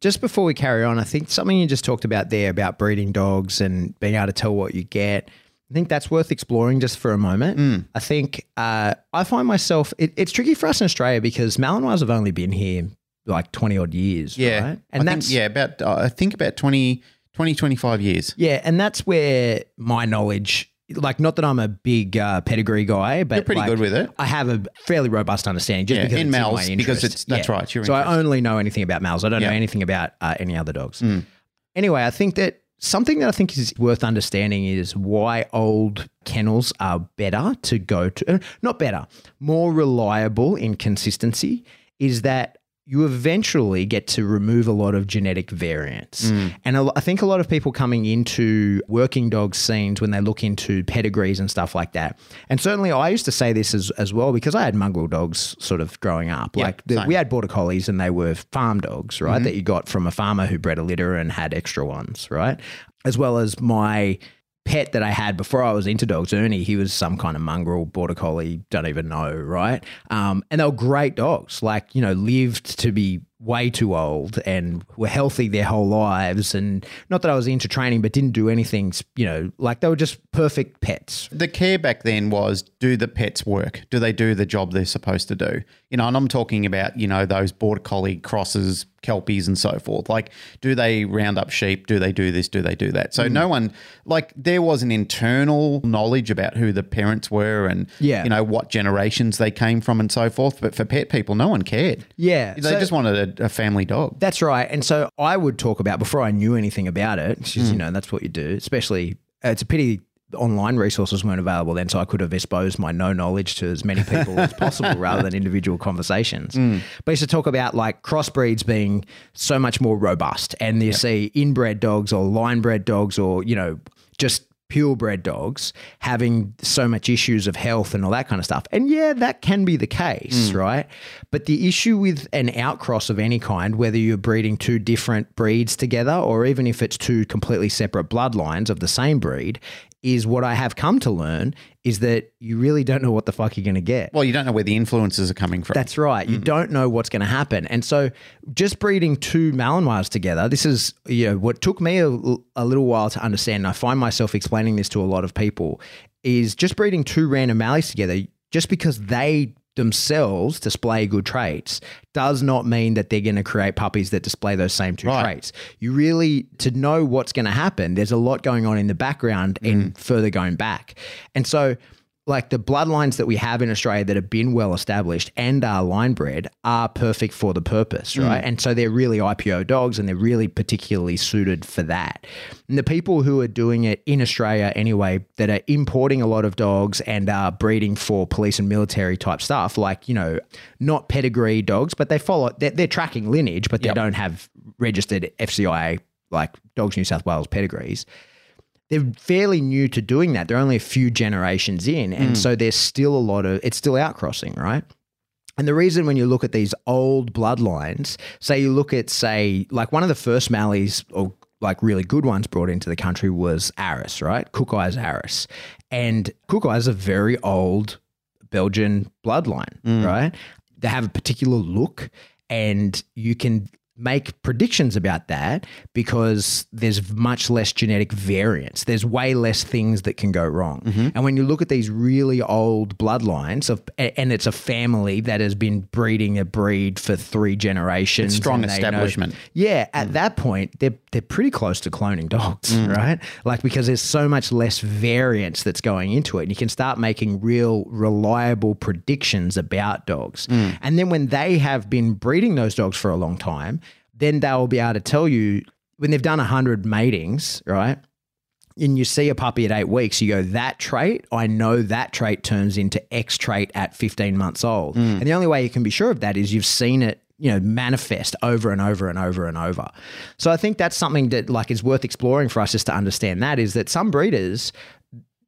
Just 0.02 0.20
before 0.20 0.44
we 0.44 0.54
carry 0.54 0.84
on, 0.84 0.98
I 1.00 1.04
think 1.04 1.30
something 1.30 1.58
you 1.58 1.68
just 1.68 1.86
talked 1.86 2.06
about 2.06 2.30
there 2.30 2.50
about 2.50 2.78
breeding 2.80 3.12
dogs 3.12 3.62
and 3.62 3.98
being 4.00 4.16
able 4.16 4.28
to 4.28 4.34
tell 4.34 4.54
what 4.56 4.74
you 4.74 4.84
get. 4.84 5.30
I 5.70 5.74
think 5.74 5.88
that's 5.88 6.12
worth 6.12 6.32
exploring 6.32 6.80
just 6.82 6.98
for 6.98 7.14
a 7.14 7.18
moment. 7.18 7.86
I 7.96 8.00
think 8.00 8.46
uh, 8.58 8.96
I 9.14 9.24
find 9.24 9.48
myself, 9.48 9.94
it, 9.98 10.12
it's 10.18 10.32
tricky 10.32 10.54
for 10.54 10.68
us 10.68 10.82
in 10.82 10.86
Australia 10.86 11.22
because 11.22 11.56
Malinois 11.58 12.00
have 12.00 12.10
only 12.10 12.32
been 12.32 12.52
here 12.52 12.90
like 13.26 13.52
20 13.54 13.78
odd 13.78 13.94
years. 13.94 14.38
Yeah. 14.38 14.60
Right? 14.62 14.80
And 14.90 15.02
And 15.02 15.10
I 15.10 15.14
that's, 15.14 15.28
think, 15.28 15.38
yeah, 15.38 15.46
about, 15.46 15.82
uh, 15.82 15.96
I 16.00 16.10
think 16.10 16.34
about 16.34 16.58
20, 16.58 17.02
20, 17.34 17.56
25 17.56 18.02
years. 18.02 18.34
Yeah, 18.36 18.60
and 18.64 18.80
that's 18.80 19.06
where 19.06 19.64
my 19.78 20.06
knowledge, 20.06 20.71
like, 20.94 21.20
not 21.20 21.36
that 21.38 21.46
I'm 21.46 21.60
a 21.60 21.68
big 21.68 22.18
uh, 22.18 22.42
pedigree 22.42 22.86
guy, 22.86 23.24
but 23.24 23.36
You're 23.36 23.44
pretty 23.46 23.62
like, 23.62 23.70
good 23.70 23.80
with 23.80 23.94
it. 23.94 24.10
I 24.18 24.26
have 24.26 24.50
a 24.50 24.64
fairly 24.86 25.10
robust 25.10 25.48
understanding 25.48 25.86
just 25.86 25.98
Yeah, 25.98 26.04
because 26.06 26.20
in 26.20 26.28
it's 26.28 26.32
males, 26.32 26.70
my 26.70 26.76
because 26.76 27.04
it's- 27.04 27.26
that's 27.26 27.50
right, 27.50 27.64
it's 27.64 27.74
your 27.76 27.84
so 27.86 27.94
interest. 27.94 28.10
I 28.10 28.18
only 28.20 28.42
know 28.42 28.58
anything 28.58 28.84
about 28.84 29.02
males. 29.02 29.24
I 29.24 29.30
don't 29.30 29.42
know 29.42 29.48
Yeah. 29.48 29.54
Mm. 29.54 29.58
anything 29.58 29.84
about 29.84 30.12
uh, 30.22 30.36
any 30.40 30.56
other 30.58 30.74
dogs. 30.74 31.04
Anyway, 31.76 32.04
I 32.04 32.10
think 32.12 32.36
that 32.36 32.62
something 32.80 33.20
that 33.20 33.30
I 33.30 33.32
think 33.32 33.58
is 33.58 33.74
worth 33.78 34.04
understanding 34.04 34.66
is 34.66 34.96
why 34.96 35.46
old 35.54 36.10
kennels 36.26 36.74
are 36.80 37.00
better 37.18 37.56
to 37.62 37.80
go 37.80 38.10
to, 38.10 38.40
not 38.62 38.80
better, 38.80 39.08
more 39.40 39.72
reliable 39.72 40.56
in 40.56 40.76
consistency. 40.76 41.64
Is 42.00 42.24
that 42.24 42.58
you 42.92 43.06
eventually 43.06 43.86
get 43.86 44.06
to 44.06 44.26
remove 44.26 44.68
a 44.68 44.72
lot 44.74 44.96
of 44.96 45.08
genetic 45.08 45.50
variance. 45.50 46.30
Mm. 46.30 46.54
And 46.66 46.76
a 46.76 46.92
I 46.98 47.00
think 47.00 47.22
a 47.22 47.26
lot 47.26 47.40
of 47.40 47.48
people 47.48 47.72
coming 47.72 48.04
into 48.04 48.82
working 48.90 49.30
dog 49.30 49.56
scenes 49.56 50.02
when 50.02 50.12
they 50.12 50.20
look 50.20 50.44
into 50.44 50.84
pedigrees 50.84 51.40
and 51.40 51.50
stuff 51.50 51.74
like 51.74 51.94
that. 51.94 52.20
And 52.50 52.60
certainly 52.60 52.92
I 52.92 53.08
used 53.08 53.24
to 53.24 53.32
say 53.32 53.54
this 53.54 53.74
as, 53.74 53.92
as 53.92 54.14
well 54.14 54.34
because 54.34 54.56
I 54.56 54.64
had 54.64 54.76
mongrel 54.76 55.08
dogs 55.08 55.56
sort 55.58 55.80
of 55.80 55.98
growing 56.02 56.32
up. 56.32 56.58
like 56.58 56.84
the, 56.86 57.06
we 57.08 57.14
had 57.14 57.30
border 57.30 57.48
collies 57.48 57.88
and 57.88 57.98
they 57.98 58.10
were 58.10 58.36
farm 58.36 58.82
dogs, 58.82 59.22
right? 59.22 59.36
Mm-hmm. 59.36 59.46
That 59.46 59.56
you 59.56 59.62
got 59.62 59.88
from 59.88 60.06
a 60.06 60.12
farmer 60.12 60.46
who 60.46 60.60
bred 60.60 60.78
a 60.78 60.84
litter 60.84 61.16
and 61.16 61.32
had 61.32 61.54
extra 61.54 61.86
ones, 61.86 62.30
right? 62.30 62.60
As 63.06 63.18
well 63.18 63.38
as 63.38 63.58
my 63.62 64.20
pet 64.66 64.92
that 64.92 65.04
I 65.04 65.12
had 65.12 65.38
before 65.38 65.64
I 65.64 65.72
was 65.72 65.88
into 65.88 66.06
dogs, 66.06 66.34
Ernie, 66.34 66.64
he 66.64 66.76
was 66.76 66.94
some 66.94 67.18
kind 67.18 67.36
of 67.36 67.42
mongrel 67.42 67.86
border 67.86 68.16
collie, 68.16 68.62
don't 68.70 68.88
even 68.88 69.08
know, 69.08 69.32
right? 69.32 69.84
Um, 70.10 70.44
and 70.52 70.62
they 70.62 70.66
were 70.66 70.72
great 70.72 71.16
dogs, 71.16 71.64
like, 71.64 71.94
you 71.94 72.02
know, 72.02 72.14
lived 72.14 72.80
to 72.80 72.92
be 72.92 73.22
way 73.42 73.70
too 73.70 73.96
old 73.96 74.38
and 74.46 74.86
were 74.98 75.08
healthy 75.08 75.48
their 75.48 75.66
whole 75.66 75.88
lives. 75.88 76.54
And 76.54 76.86
not 77.10 77.24
that 77.24 77.32
I 77.32 77.36
was 77.36 77.48
into 77.48 77.68
training, 77.68 78.02
but 78.02 78.12
didn't 78.12 78.32
do 78.32 78.50
anything, 78.50 78.94
you 79.16 79.26
know, 79.26 79.52
like 79.58 79.80
they 79.80 79.88
were 79.88 79.96
just 79.96 80.20
perfect 80.32 80.80
pets. 80.82 81.28
The 81.32 81.48
care 81.48 81.80
back 81.80 82.04
then 82.04 82.30
was 82.30 82.62
do 82.62 82.96
the 82.96 83.08
pets 83.08 83.46
work? 83.46 83.82
Do 83.90 84.00
they 84.00 84.14
do 84.14 84.36
the 84.36 84.46
job 84.46 84.72
they're 84.72 84.86
supposed 84.86 85.28
to 85.30 85.36
do? 85.36 85.62
You 85.92 85.98
know, 85.98 86.08
and 86.08 86.16
I'm 86.18 86.28
talking 86.30 86.66
about, 86.66 86.98
you 86.98 87.06
know, 87.08 87.26
those 87.26 87.52
border 87.52 87.82
collie 87.82 88.16
crosses, 88.16 88.86
kelpies 89.04 89.48
and 89.48 89.58
so 89.58 89.78
forth. 89.80 90.08
Like, 90.10 90.30
do 90.62 90.74
they 90.74 91.04
round 91.06 91.38
up 91.38 91.50
sheep? 91.50 91.86
Do 91.86 92.00
they 92.00 92.12
do 92.14 92.32
this? 92.32 92.48
Do 92.48 92.62
they 92.62 92.76
do 92.76 92.92
that? 92.94 93.12
Mm. 93.12 93.14
So 93.14 93.28
no 93.28 93.48
one 93.50 93.74
like 94.06 94.32
there 94.36 94.62
was 94.62 94.84
an 94.84 94.92
internal 94.92 95.82
knowledge 95.84 96.32
about 96.32 96.56
who 96.56 96.72
the 96.72 96.82
parents 96.84 97.30
were 97.30 97.68
and 97.68 97.88
Yeah. 98.00 98.24
you 98.24 98.30
know 98.30 98.44
what 98.44 98.70
generations 98.70 99.38
they 99.38 99.52
came 99.52 99.82
from 99.82 100.00
and 100.00 100.12
so 100.12 100.30
forth. 100.30 100.62
But 100.62 100.74
for 100.76 100.86
pet 100.86 101.10
people, 101.10 101.36
no 101.36 101.50
one 101.50 101.62
cared. 101.64 102.06
Yeah. 102.16 102.54
They 102.54 102.62
so- 102.62 102.80
just 102.80 102.92
wanted 102.92 103.40
a, 103.42 103.46
a 103.46 103.50
family 103.50 103.86
dog. 103.86 104.20
That's 104.20 104.42
right. 104.42 104.68
And 104.72 104.84
so 104.86 105.10
I 105.20 105.36
would 105.36 105.60
talk 105.60 105.80
about 105.82 106.00
before 106.00 106.22
I 106.22 106.32
knew 106.32 106.56
anything 106.56 106.88
about 106.88 107.20
it, 107.20 107.38
because, 107.40 107.70
you 107.72 107.78
know, 107.78 107.92
that's 107.92 108.12
what 108.12 108.24
you 108.24 108.30
do, 108.30 108.56
especially 108.56 109.18
it's 109.44 109.62
a 109.62 109.66
pity 109.66 110.00
online 110.36 110.78
resources 110.78 111.24
weren't 111.24 111.40
available 111.40 111.74
then 111.74 111.90
so 111.90 112.00
I 112.00 112.06
could 112.06 112.22
have 112.22 112.34
exposed 112.34 112.80
my 112.80 112.92
no 112.92 113.14
knowledge 113.14 113.56
to 113.56 113.68
as 113.68 113.84
many 113.86 114.04
people 114.04 114.40
as 114.40 114.54
possible 114.54 114.94
rather 114.98 115.24
than 115.24 115.34
individual 115.34 115.78
conversations. 115.78 116.56
Hmm. 116.56 116.80
But 117.06 117.12
I 117.12 117.14
used 117.14 117.24
to 117.24 117.28
talk 117.28 117.48
about 117.48 117.76
like 117.76 118.02
crossbreeds 118.04 118.66
being 118.66 119.06
so 119.34 119.60
much 119.60 119.82
more 119.82 119.98
robust 119.98 120.56
and 120.60 120.82
you 120.82 120.94
see 120.94 121.32
inbred 121.34 121.80
dogs 121.80 122.14
or 122.14 122.26
line 122.26 122.62
bred 122.62 122.86
dogs 122.86 123.18
or, 123.18 123.44
you 123.44 123.56
know, 123.56 123.80
just 124.18 124.46
purebred 124.72 125.22
dogs 125.22 125.74
having 126.00 126.54
so 126.62 126.88
much 126.88 127.10
issues 127.10 127.46
of 127.46 127.58
health 127.58 127.94
and 127.94 128.06
all 128.06 128.12
that 128.12 128.30
kind 128.30 128.40
of 128.40 128.46
stuff. 128.46 128.64
And 128.72 128.90
yeah, 128.90 129.12
that 129.12 129.42
can 129.42 129.66
be 129.66 129.76
the 129.76 129.86
case, 129.86 130.50
hmm. 130.50 130.58
right? 130.58 130.88
But 131.30 131.46
the 131.46 131.68
issue 131.68 131.98
with 131.98 132.26
an 132.32 132.48
outcross 132.50 133.10
of 133.10 133.20
any 133.20 133.38
kind, 133.38 133.76
whether 133.76 133.98
you're 133.98 134.16
breeding 134.16 134.56
two 134.56 134.80
different 134.80 135.36
breeds 135.36 135.76
together 135.76 136.14
or 136.14 136.46
even 136.46 136.68
if 136.68 136.82
it's 136.82 136.98
two 136.98 137.26
completely 137.26 137.68
separate 137.68 138.10
bloodlines 138.10 138.70
of 138.70 138.80
the 138.80 138.88
same 138.88 139.20
breed, 139.20 139.60
is 140.04 140.26
what 140.26 140.44
I 140.44 140.56
have 140.56 140.76
come 140.76 141.00
to 141.02 141.12
learn 141.12 141.54
is 141.84 142.00
that 142.00 142.32
you 142.40 142.58
really 142.58 142.84
don't 142.84 143.02
know 143.02 143.12
what 143.12 143.26
the 143.26 143.32
fuck 143.32 143.56
you're 143.56 143.64
going 143.64 143.76
to 143.76 143.82
get. 143.82 144.14
Well, 144.14 144.24
you 144.24 144.34
don't 144.34 144.46
know 144.46 144.52
where 144.52 144.64
the 144.64 144.76
influences 144.76 145.30
are 145.30 145.36
coming 145.36 145.64
from. 145.64 145.76
That's 145.76 145.98
right. 145.98 146.28
You 146.28 146.40
mm. 146.40 146.44
don't 146.44 146.72
know 146.72 146.90
what's 146.90 147.10
going 147.10 147.22
to 147.22 147.28
happen. 147.28 147.68
And 147.68 147.86
so 147.86 148.10
just 148.54 148.80
breeding 148.80 149.16
two 149.16 149.52
Malinois 149.52 150.10
together, 150.10 150.50
this 150.50 150.66
is, 150.66 150.94
you 151.06 151.28
know, 151.28 151.38
what 151.38 151.62
took 151.62 151.80
me 151.80 152.00
a, 152.00 152.10
a 152.56 152.66
little 152.66 152.86
while 152.86 153.10
to 153.12 153.24
understand. 153.24 153.62
And 153.62 153.68
I 153.68 153.74
find 153.74 154.00
myself 154.00 154.34
explaining 154.34 154.76
this 154.76 154.90
to 154.90 155.02
a 155.02 155.06
lot 155.06 155.24
of 155.24 155.34
people 155.34 155.80
is 156.24 156.56
just 156.56 156.76
breeding 156.76 157.04
two 157.04 157.28
random 157.28 157.60
Mallies 157.60 157.90
together, 157.90 158.20
just 158.52 158.70
because 158.70 159.00
they 159.02 159.54
themselves 159.76 160.60
display 160.60 161.08
good 161.08 161.26
traits 161.26 161.80
does 162.14 162.44
not 162.44 162.66
mean 162.66 162.96
that 162.96 163.10
they're 163.10 163.22
going 163.22 163.36
to 163.38 163.44
create 163.44 163.76
puppies 163.76 164.10
that 164.10 164.22
display 164.22 164.56
those 164.56 164.74
same 164.74 164.96
two 164.96 165.08
Right. 165.08 165.24
traits. 165.24 165.54
You 165.80 165.94
really, 165.94 166.44
to 166.58 166.72
know 166.72 167.06
what's 167.06 167.32
going 167.32 167.46
to 167.46 167.52
happen, 167.52 167.96
there's 167.96 168.12
a 168.12 168.18
lot 168.18 168.44
going 168.44 168.66
on 168.66 168.78
in 168.78 168.88
the 168.88 168.96
background 168.96 169.60
and 169.62 169.94
mm. 169.94 169.98
further 169.98 170.30
going 170.30 170.56
back. 170.56 170.96
And 171.36 171.48
so, 171.48 171.78
like 172.28 172.52
the 172.52 172.60
bloodlines 172.60 173.18
that 173.18 173.26
we 173.26 173.36
have 173.36 173.64
in 173.64 173.72
Australia 173.72 174.06
that 174.06 174.16
have 174.16 174.30
been 174.30 174.54
well 174.54 174.76
established 174.76 175.32
and 175.36 175.66
are 175.66 175.84
line 175.84 176.14
bred 176.14 176.48
are 176.64 176.88
perfect 176.88 177.34
for 177.34 177.52
the 177.54 177.62
purpose, 177.62 178.16
mm. 178.16 178.28
right? 178.28 178.44
And 178.44 178.62
so 178.62 178.76
they're 178.76 178.92
really 178.92 179.18
IPO 179.18 179.66
dogs 179.66 179.98
and 179.98 180.08
they're 180.08 180.16
really 180.16 180.48
particularly 180.48 181.18
suited 181.18 181.66
for 181.66 181.82
that. 181.84 182.28
And 182.70 182.78
the 182.78 182.84
people 182.84 183.24
who 183.24 183.42
are 183.42 183.48
doing 183.48 183.86
it 183.86 184.04
in 184.06 184.22
Australia 184.22 184.72
anyway, 184.76 185.26
that 185.38 185.50
are 185.50 185.62
importing 185.66 186.22
a 186.22 186.28
lot 186.28 186.46
of 186.46 186.56
dogs 186.56 187.02
and 187.02 187.28
are 187.28 187.52
breeding 187.52 187.96
for 187.96 188.28
police 188.28 188.60
and 188.60 188.70
military 188.70 189.18
type 189.18 189.42
stuff, 189.42 189.78
like, 189.78 190.08
you 190.08 190.14
know, 190.14 190.40
not 190.80 191.10
pedigree 191.10 191.64
dogs, 191.64 191.96
but 191.96 192.10
they 192.10 192.20
follow, 192.20 192.52
they're, 192.60 192.72
they're 192.72 192.88
tracking 192.88 193.32
lineage, 193.32 193.68
but 193.70 193.82
they 193.82 193.88
Yep. 193.90 193.96
don't 193.96 194.14
have 194.14 194.48
registered 194.78 195.32
FCIA, 195.40 196.00
like 196.30 196.52
Dogs 196.76 196.96
New 196.96 197.04
South 197.04 197.26
Wales 197.26 197.48
pedigrees 197.48 198.06
they're 198.92 199.10
fairly 199.18 199.62
new 199.62 199.88
to 199.88 200.02
doing 200.02 200.34
that. 200.34 200.50
They're 200.50 200.58
only 200.58 200.76
a 200.76 200.80
few 200.80 201.10
generations 201.10 201.88
in. 201.88 202.12
And 202.12 202.30
hmm. 202.30 202.34
so 202.36 202.56
there's 202.58 202.76
still 202.76 203.16
a 203.16 203.20
lot 203.20 203.46
of, 203.46 203.62
it's 203.64 203.78
still 203.78 203.94
outcrossing, 203.94 204.58
right? 204.58 204.84
And 205.58 205.66
the 205.66 205.74
reason 205.74 206.06
when 206.06 206.18
you 206.18 206.26
look 206.26 206.44
at 206.44 206.52
these 206.52 206.76
old 206.86 207.34
bloodlines, 207.34 208.18
say 208.42 208.60
you 208.60 208.74
look 208.74 208.94
at, 208.94 209.10
say, 209.10 209.66
like 209.72 209.94
one 209.94 210.04
of 210.04 210.10
the 210.10 210.16
first 210.16 210.52
Malleys 210.52 211.06
or 211.12 211.34
like 211.62 211.82
really 211.82 212.04
good 212.04 212.26
ones 212.26 212.48
brought 212.48 212.70
into 212.70 212.90
the 212.90 212.98
country 212.98 213.30
was 213.30 213.72
Aris, 213.78 214.22
right? 214.22 214.52
Cook 214.52 214.74
Eyes 214.74 214.98
Aris. 214.98 215.48
And 215.90 216.30
Cook 216.48 216.66
Eyes 216.66 216.84
is 216.84 216.88
a 216.90 216.94
very 216.94 217.38
old 217.44 217.98
Belgian 218.50 219.10
bloodline, 219.26 219.80
hmm. 219.84 220.04
right? 220.04 220.36
They 220.78 220.90
have 220.90 221.06
a 221.06 221.10
particular 221.10 221.58
look 221.58 222.10
and 222.50 223.02
you 223.16 223.36
can 223.36 223.70
make 223.98 224.42
predictions 224.42 224.96
about 224.96 225.28
that 225.28 225.66
because 225.94 226.66
there's 226.72 227.12
much 227.12 227.50
less 227.50 227.72
genetic 227.72 228.12
variance. 228.12 228.84
There's 228.86 229.06
way 229.06 229.34
less 229.34 229.64
things 229.64 230.04
that 230.04 230.18
can 230.18 230.32
go 230.32 230.46
wrong. 230.46 230.82
Mm-hmm. 230.82 231.10
And 231.14 231.24
when 231.24 231.38
you 231.38 231.44
look 231.44 231.62
at 231.62 231.70
these 231.70 231.90
really 231.90 232.42
old 232.42 232.98
bloodlines 232.98 233.70
of 233.70 233.84
and 233.98 234.32
it's 234.32 234.48
a 234.48 234.52
family 234.52 235.22
that 235.22 235.42
has 235.42 235.56
been 235.56 235.82
breeding 235.82 236.40
a 236.40 236.46
breed 236.46 237.00
for 237.00 237.16
three 237.16 237.56
generations. 237.56 238.36
strong 238.36 238.64
and 238.64 238.72
they 238.72 238.80
know- 238.80 238.88
establishment. 238.88 239.36
yeah, 239.54 239.88
at 239.94 240.10
mm. 240.10 240.14
that 240.14 240.36
point, 240.36 240.80
they're 240.80 240.96
they're 241.12 241.22
pretty 241.22 241.52
close 241.52 241.82
to 241.82 241.92
cloning 241.92 242.30
dogs, 242.30 242.74
mm. 242.74 242.96
right? 242.96 243.20
Like 243.44 243.62
because 243.62 243.88
there's 243.88 244.02
so 244.02 244.30
much 244.30 244.52
less 244.52 244.80
variance 244.80 245.64
that's 245.64 245.82
going 245.82 246.12
into 246.14 246.40
it, 246.40 246.44
and 246.44 246.52
you 246.52 246.56
can 246.56 246.70
start 246.70 246.98
making 246.98 247.42
real 247.42 247.84
reliable 247.86 248.76
predictions 248.76 249.58
about 249.58 250.08
dogs. 250.08 250.48
Mm. 250.48 250.78
And 250.82 250.98
then 250.98 251.10
when 251.10 251.28
they 251.28 251.58
have 251.58 251.90
been 251.90 252.14
breeding 252.14 252.56
those 252.56 252.76
dogs 252.76 252.98
for 252.98 253.12
a 253.12 253.18
long 253.18 253.38
time, 253.38 253.82
then 254.22 254.40
they'll 254.40 254.68
be 254.68 254.80
able 254.80 254.94
to 254.94 255.02
tell 255.02 255.28
you 255.28 255.64
when 255.98 256.12
they've 256.12 256.22
done 256.22 256.40
hundred 256.40 256.86
matings, 256.86 257.62
right? 257.66 257.98
and 258.80 258.98
you 258.98 259.06
see 259.06 259.30
a 259.30 259.36
puppy 259.36 259.66
at 259.66 259.72
eight 259.72 259.90
weeks, 259.90 260.22
you 260.22 260.28
go, 260.28 260.42
that 260.42 260.80
trait, 260.80 261.26
I 261.32 261.48
know 261.48 261.82
that 261.82 262.14
trait 262.14 262.44
turns 262.44 262.78
into 262.78 263.02
X 263.14 263.38
trait 263.38 263.72
at 263.76 263.96
15 263.96 264.38
months 264.38 264.64
old. 264.64 264.96
Mm. 264.96 265.20
And 265.20 265.28
the 265.28 265.34
only 265.34 265.48
way 265.48 265.64
you 265.64 265.70
can 265.70 265.84
be 265.84 265.90
sure 265.90 266.12
of 266.12 266.22
that 266.22 266.38
is 266.38 266.54
you've 266.54 266.66
seen 266.66 267.02
it, 267.02 267.22
you 267.38 267.52
know, 267.52 267.60
manifest 267.60 268.36
over 268.42 268.72
and 268.72 268.82
over 268.82 269.10
and 269.10 269.20
over 269.20 269.46
and 269.48 269.58
over. 269.58 269.90
So 270.38 270.52
I 270.52 270.58
think 270.58 270.78
that's 270.78 270.96
something 270.96 271.30
that 271.30 271.50
like 271.50 271.72
is 271.72 271.84
worth 271.84 272.06
exploring 272.06 272.50
for 272.50 272.62
us 272.62 272.72
just 272.72 272.86
to 272.86 272.94
understand 272.94 273.44
that 273.44 273.60
is 273.60 273.74
that 273.74 273.90
some 273.90 274.12
breeders, 274.12 274.72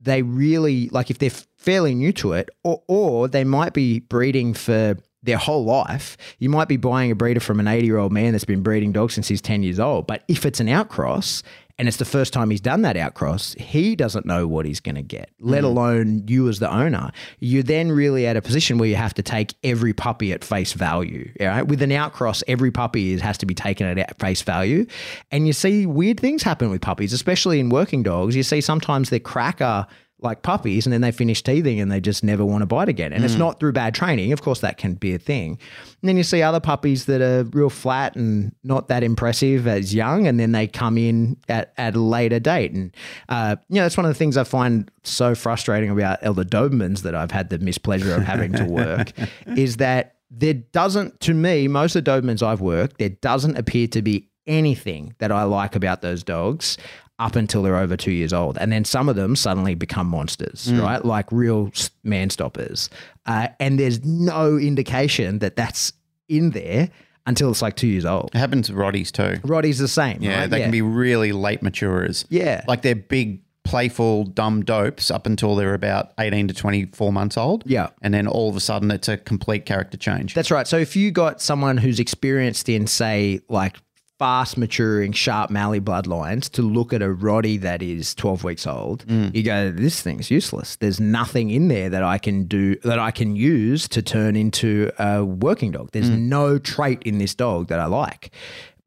they 0.01 0.21
really 0.21 0.89
like 0.89 1.09
if 1.09 1.19
they're 1.19 1.29
fairly 1.57 1.95
new 1.95 2.11
to 2.13 2.33
it, 2.33 2.49
or 2.63 2.83
or 2.87 3.27
they 3.27 3.43
might 3.43 3.73
be 3.73 3.99
breeding 3.99 4.53
for 4.53 4.97
their 5.23 5.37
whole 5.37 5.63
life. 5.63 6.17
You 6.37 6.49
might 6.49 6.67
be 6.67 6.77
buying 6.77 7.09
a 7.09 7.15
breeder 7.15 7.39
from 7.39 7.59
an 7.59 7.67
80 7.67 7.85
year 7.85 7.97
old 7.97 8.11
man 8.11 8.33
that's 8.33 8.45
been 8.45 8.61
breeding 8.61 8.91
dogs 8.91 9.15
since 9.15 9.27
he's 9.27 9.41
10 9.41 9.63
years 9.63 9.79
old. 9.79 10.05
But 10.05 10.23
if 10.27 10.45
it's 10.45 10.59
an 10.59 10.67
outcross 10.67 11.41
and 11.79 11.87
it's 11.87 11.97
the 11.97 12.05
first 12.05 12.33
time 12.33 12.51
he's 12.51 12.61
done 12.61 12.83
that 12.83 12.95
outcross, 12.95 13.59
he 13.59 13.95
doesn't 13.95 14.25
know 14.25 14.47
what 14.47 14.65
he's 14.65 14.79
going 14.79 14.95
to 14.95 15.01
get, 15.01 15.31
let 15.39 15.63
mm. 15.63 15.67
alone 15.67 16.23
you 16.27 16.47
as 16.47 16.59
the 16.59 16.71
owner. 16.71 17.11
You're 17.39 17.63
then 17.63 17.91
really 17.91 18.27
at 18.27 18.37
a 18.37 18.41
position 18.41 18.77
where 18.77 18.87
you 18.87 18.95
have 18.95 19.13
to 19.15 19.23
take 19.23 19.55
every 19.63 19.93
puppy 19.93 20.31
at 20.33 20.43
face 20.43 20.73
value. 20.73 21.31
Right? 21.39 21.63
With 21.63 21.81
an 21.81 21.91
outcross, 21.91 22.43
every 22.47 22.69
puppy 22.69 23.13
is, 23.13 23.21
has 23.21 23.39
to 23.39 23.45
be 23.45 23.55
taken 23.55 23.97
at 23.97 24.19
face 24.19 24.43
value. 24.43 24.85
And 25.31 25.47
you 25.47 25.53
see 25.53 25.85
weird 25.85 26.19
things 26.19 26.43
happen 26.43 26.69
with 26.69 26.81
puppies, 26.81 27.11
especially 27.11 27.59
in 27.59 27.69
working 27.69 28.03
dogs. 28.03 28.35
You 28.35 28.43
see 28.43 28.61
sometimes 28.61 29.09
they're 29.09 29.19
cracker 29.19 29.87
like 30.23 30.41
puppies 30.41 30.85
and 30.85 30.93
then 30.93 31.01
they 31.01 31.11
finish 31.11 31.41
teething 31.41 31.79
and 31.79 31.91
they 31.91 31.99
just 31.99 32.23
never 32.23 32.45
want 32.45 32.61
to 32.61 32.65
bite 32.65 32.89
again. 32.89 33.13
And 33.13 33.23
it's 33.25 33.35
not 33.35 33.59
through 33.59 33.73
bad 33.73 33.93
training. 33.93 34.31
Of 34.31 34.41
course, 34.41 34.61
that 34.61 34.77
can 34.77 34.95
be 34.95 35.13
a 35.13 35.19
thing. 35.19 35.57
And 36.01 36.09
then 36.09 36.17
you 36.17 36.23
see 36.23 36.41
other 36.41 36.59
puppies 36.59 37.05
that 37.05 37.21
are 37.21 37.43
real 37.45 37.69
flat 37.69 38.15
and 38.15 38.55
not 38.63 38.87
that 38.87 39.03
impressive 39.03 39.67
as 39.67 39.93
young, 39.93 40.27
and 40.27 40.39
then 40.39 40.51
they 40.51 40.67
come 40.67 40.97
in 40.97 41.37
at, 41.49 41.73
at 41.77 41.95
a 41.95 41.99
later 41.99 42.39
date. 42.39 42.71
And, 42.71 42.95
uh, 43.29 43.57
you 43.69 43.75
know, 43.75 43.83
that's 43.83 43.97
one 43.97 44.05
of 44.05 44.09
the 44.09 44.17
things 44.17 44.37
I 44.37 44.43
find 44.43 44.89
so 45.03 45.35
frustrating 45.35 45.89
about 45.89 46.19
elder 46.21 46.43
Dobermans 46.43 47.01
that 47.01 47.15
I've 47.15 47.31
had 47.31 47.49
the 47.49 47.59
mispleasure 47.59 48.15
of 48.15 48.23
having 48.23 48.53
to 48.53 48.65
work 48.65 49.11
is 49.57 49.77
that 49.77 50.15
there 50.31 50.55
doesn't, 50.55 51.19
to 51.21 51.33
me, 51.33 51.67
most 51.67 51.95
of 51.95 52.03
the 52.03 52.11
Dobermans 52.11 52.41
I've 52.41 52.61
worked, 52.61 52.97
there 52.97 53.09
doesn't 53.09 53.57
appear 53.57 53.87
to 53.87 54.01
be 54.01 54.29
anything 54.47 55.15
that 55.19 55.31
I 55.31 55.43
like 55.43 55.75
about 55.75 56.01
those 56.01 56.23
dogs 56.23 56.77
up 57.19 57.35
until 57.35 57.61
they're 57.63 57.77
over 57.77 57.95
two 57.95 58.11
years 58.11 58.33
old. 58.33 58.57
And 58.57 58.71
then 58.71 58.85
some 58.85 59.07
of 59.07 59.15
them 59.15 59.35
suddenly 59.35 59.75
become 59.75 60.07
monsters, 60.07 60.71
right? 60.73 61.03
Like 61.03 61.31
real 61.31 61.71
man 62.03 62.29
stoppers. 62.29 62.89
Uh, 63.25 63.49
and 63.59 63.79
there's 63.79 64.03
no 64.03 64.57
indication 64.57 65.39
that 65.39 65.55
that's 65.55 65.93
in 66.27 66.51
there 66.51 66.89
until 67.25 67.51
it's 67.51 67.61
like 67.61 67.75
two 67.75 67.87
years 67.87 68.05
old. 68.05 68.31
It 68.33 68.39
happens 68.39 68.67
to 68.67 68.73
Rotties 68.73 69.11
too. 69.11 69.39
Rottie's 69.47 69.79
the 69.79 69.87
same. 69.87 70.21
Yeah, 70.21 70.41
right? 70.41 70.49
they 70.49 70.59
can 70.59 70.71
be 70.71 70.81
really 70.81 71.31
late 71.31 71.61
maturers. 71.61 72.25
Yeah. 72.29 72.63
Like 72.67 72.81
they're 72.81 72.95
big, 72.95 73.41
playful, 73.63 74.25
dumb 74.25 74.63
dopes 74.65 75.09
up 75.09 75.25
until 75.25 75.55
they're 75.55 75.73
about 75.73 76.11
18 76.19 76.49
to 76.49 76.53
24 76.53 77.13
months 77.13 77.37
old. 77.37 77.63
Yeah. 77.65 77.89
And 78.01 78.13
then 78.13 78.27
all 78.27 78.49
of 78.49 78.55
a 78.55 78.59
sudden 78.59 78.91
it's 78.91 79.07
a 79.07 79.17
complete 79.17 79.65
character 79.65 79.97
change. 79.97 80.33
That's 80.33 80.51
right. 80.51 80.67
So 80.67 80.77
if 80.77 80.95
you 80.95 81.11
got 81.11 81.41
someone 81.41 81.77
who's 81.77 81.99
experienced 81.99 82.67
in, 82.67 82.87
say, 82.87 83.39
like 83.47 83.77
fast 84.23 84.57
maturing, 84.57 85.11
sharp 85.11 85.49
Mallee 85.49 85.81
bloodlines 85.81 86.49
to 86.51 86.61
look 86.61 86.93
at 86.93 87.01
a 87.01 87.07
Rottie 87.07 87.59
that 87.59 87.81
is 87.81 88.15
12 88.15 88.45
weeks 88.45 88.65
old, 88.65 89.05
Mm. 89.05 89.35
you 89.35 89.43
go, 89.43 89.69
this 89.69 90.01
thing's 90.01 90.31
useless. 90.31 90.77
There's 90.77 90.97
nothing 90.97 91.49
in 91.49 91.67
there 91.67 91.89
that 91.89 92.03
I 92.03 92.17
can 92.19 92.45
do, 92.45 92.77
that 92.85 92.99
I 92.99 93.11
can 93.11 93.35
use 93.35 93.85
to 93.89 94.01
turn 94.01 94.37
into 94.37 94.91
a 94.97 95.25
working 95.25 95.71
dog. 95.71 95.89
There's 95.91 96.09
Mm. 96.09 96.19
no 96.29 96.57
trait 96.57 97.03
in 97.03 97.17
this 97.17 97.35
dog 97.35 97.67
that 97.67 97.81
I 97.81 97.85
like. 97.87 98.31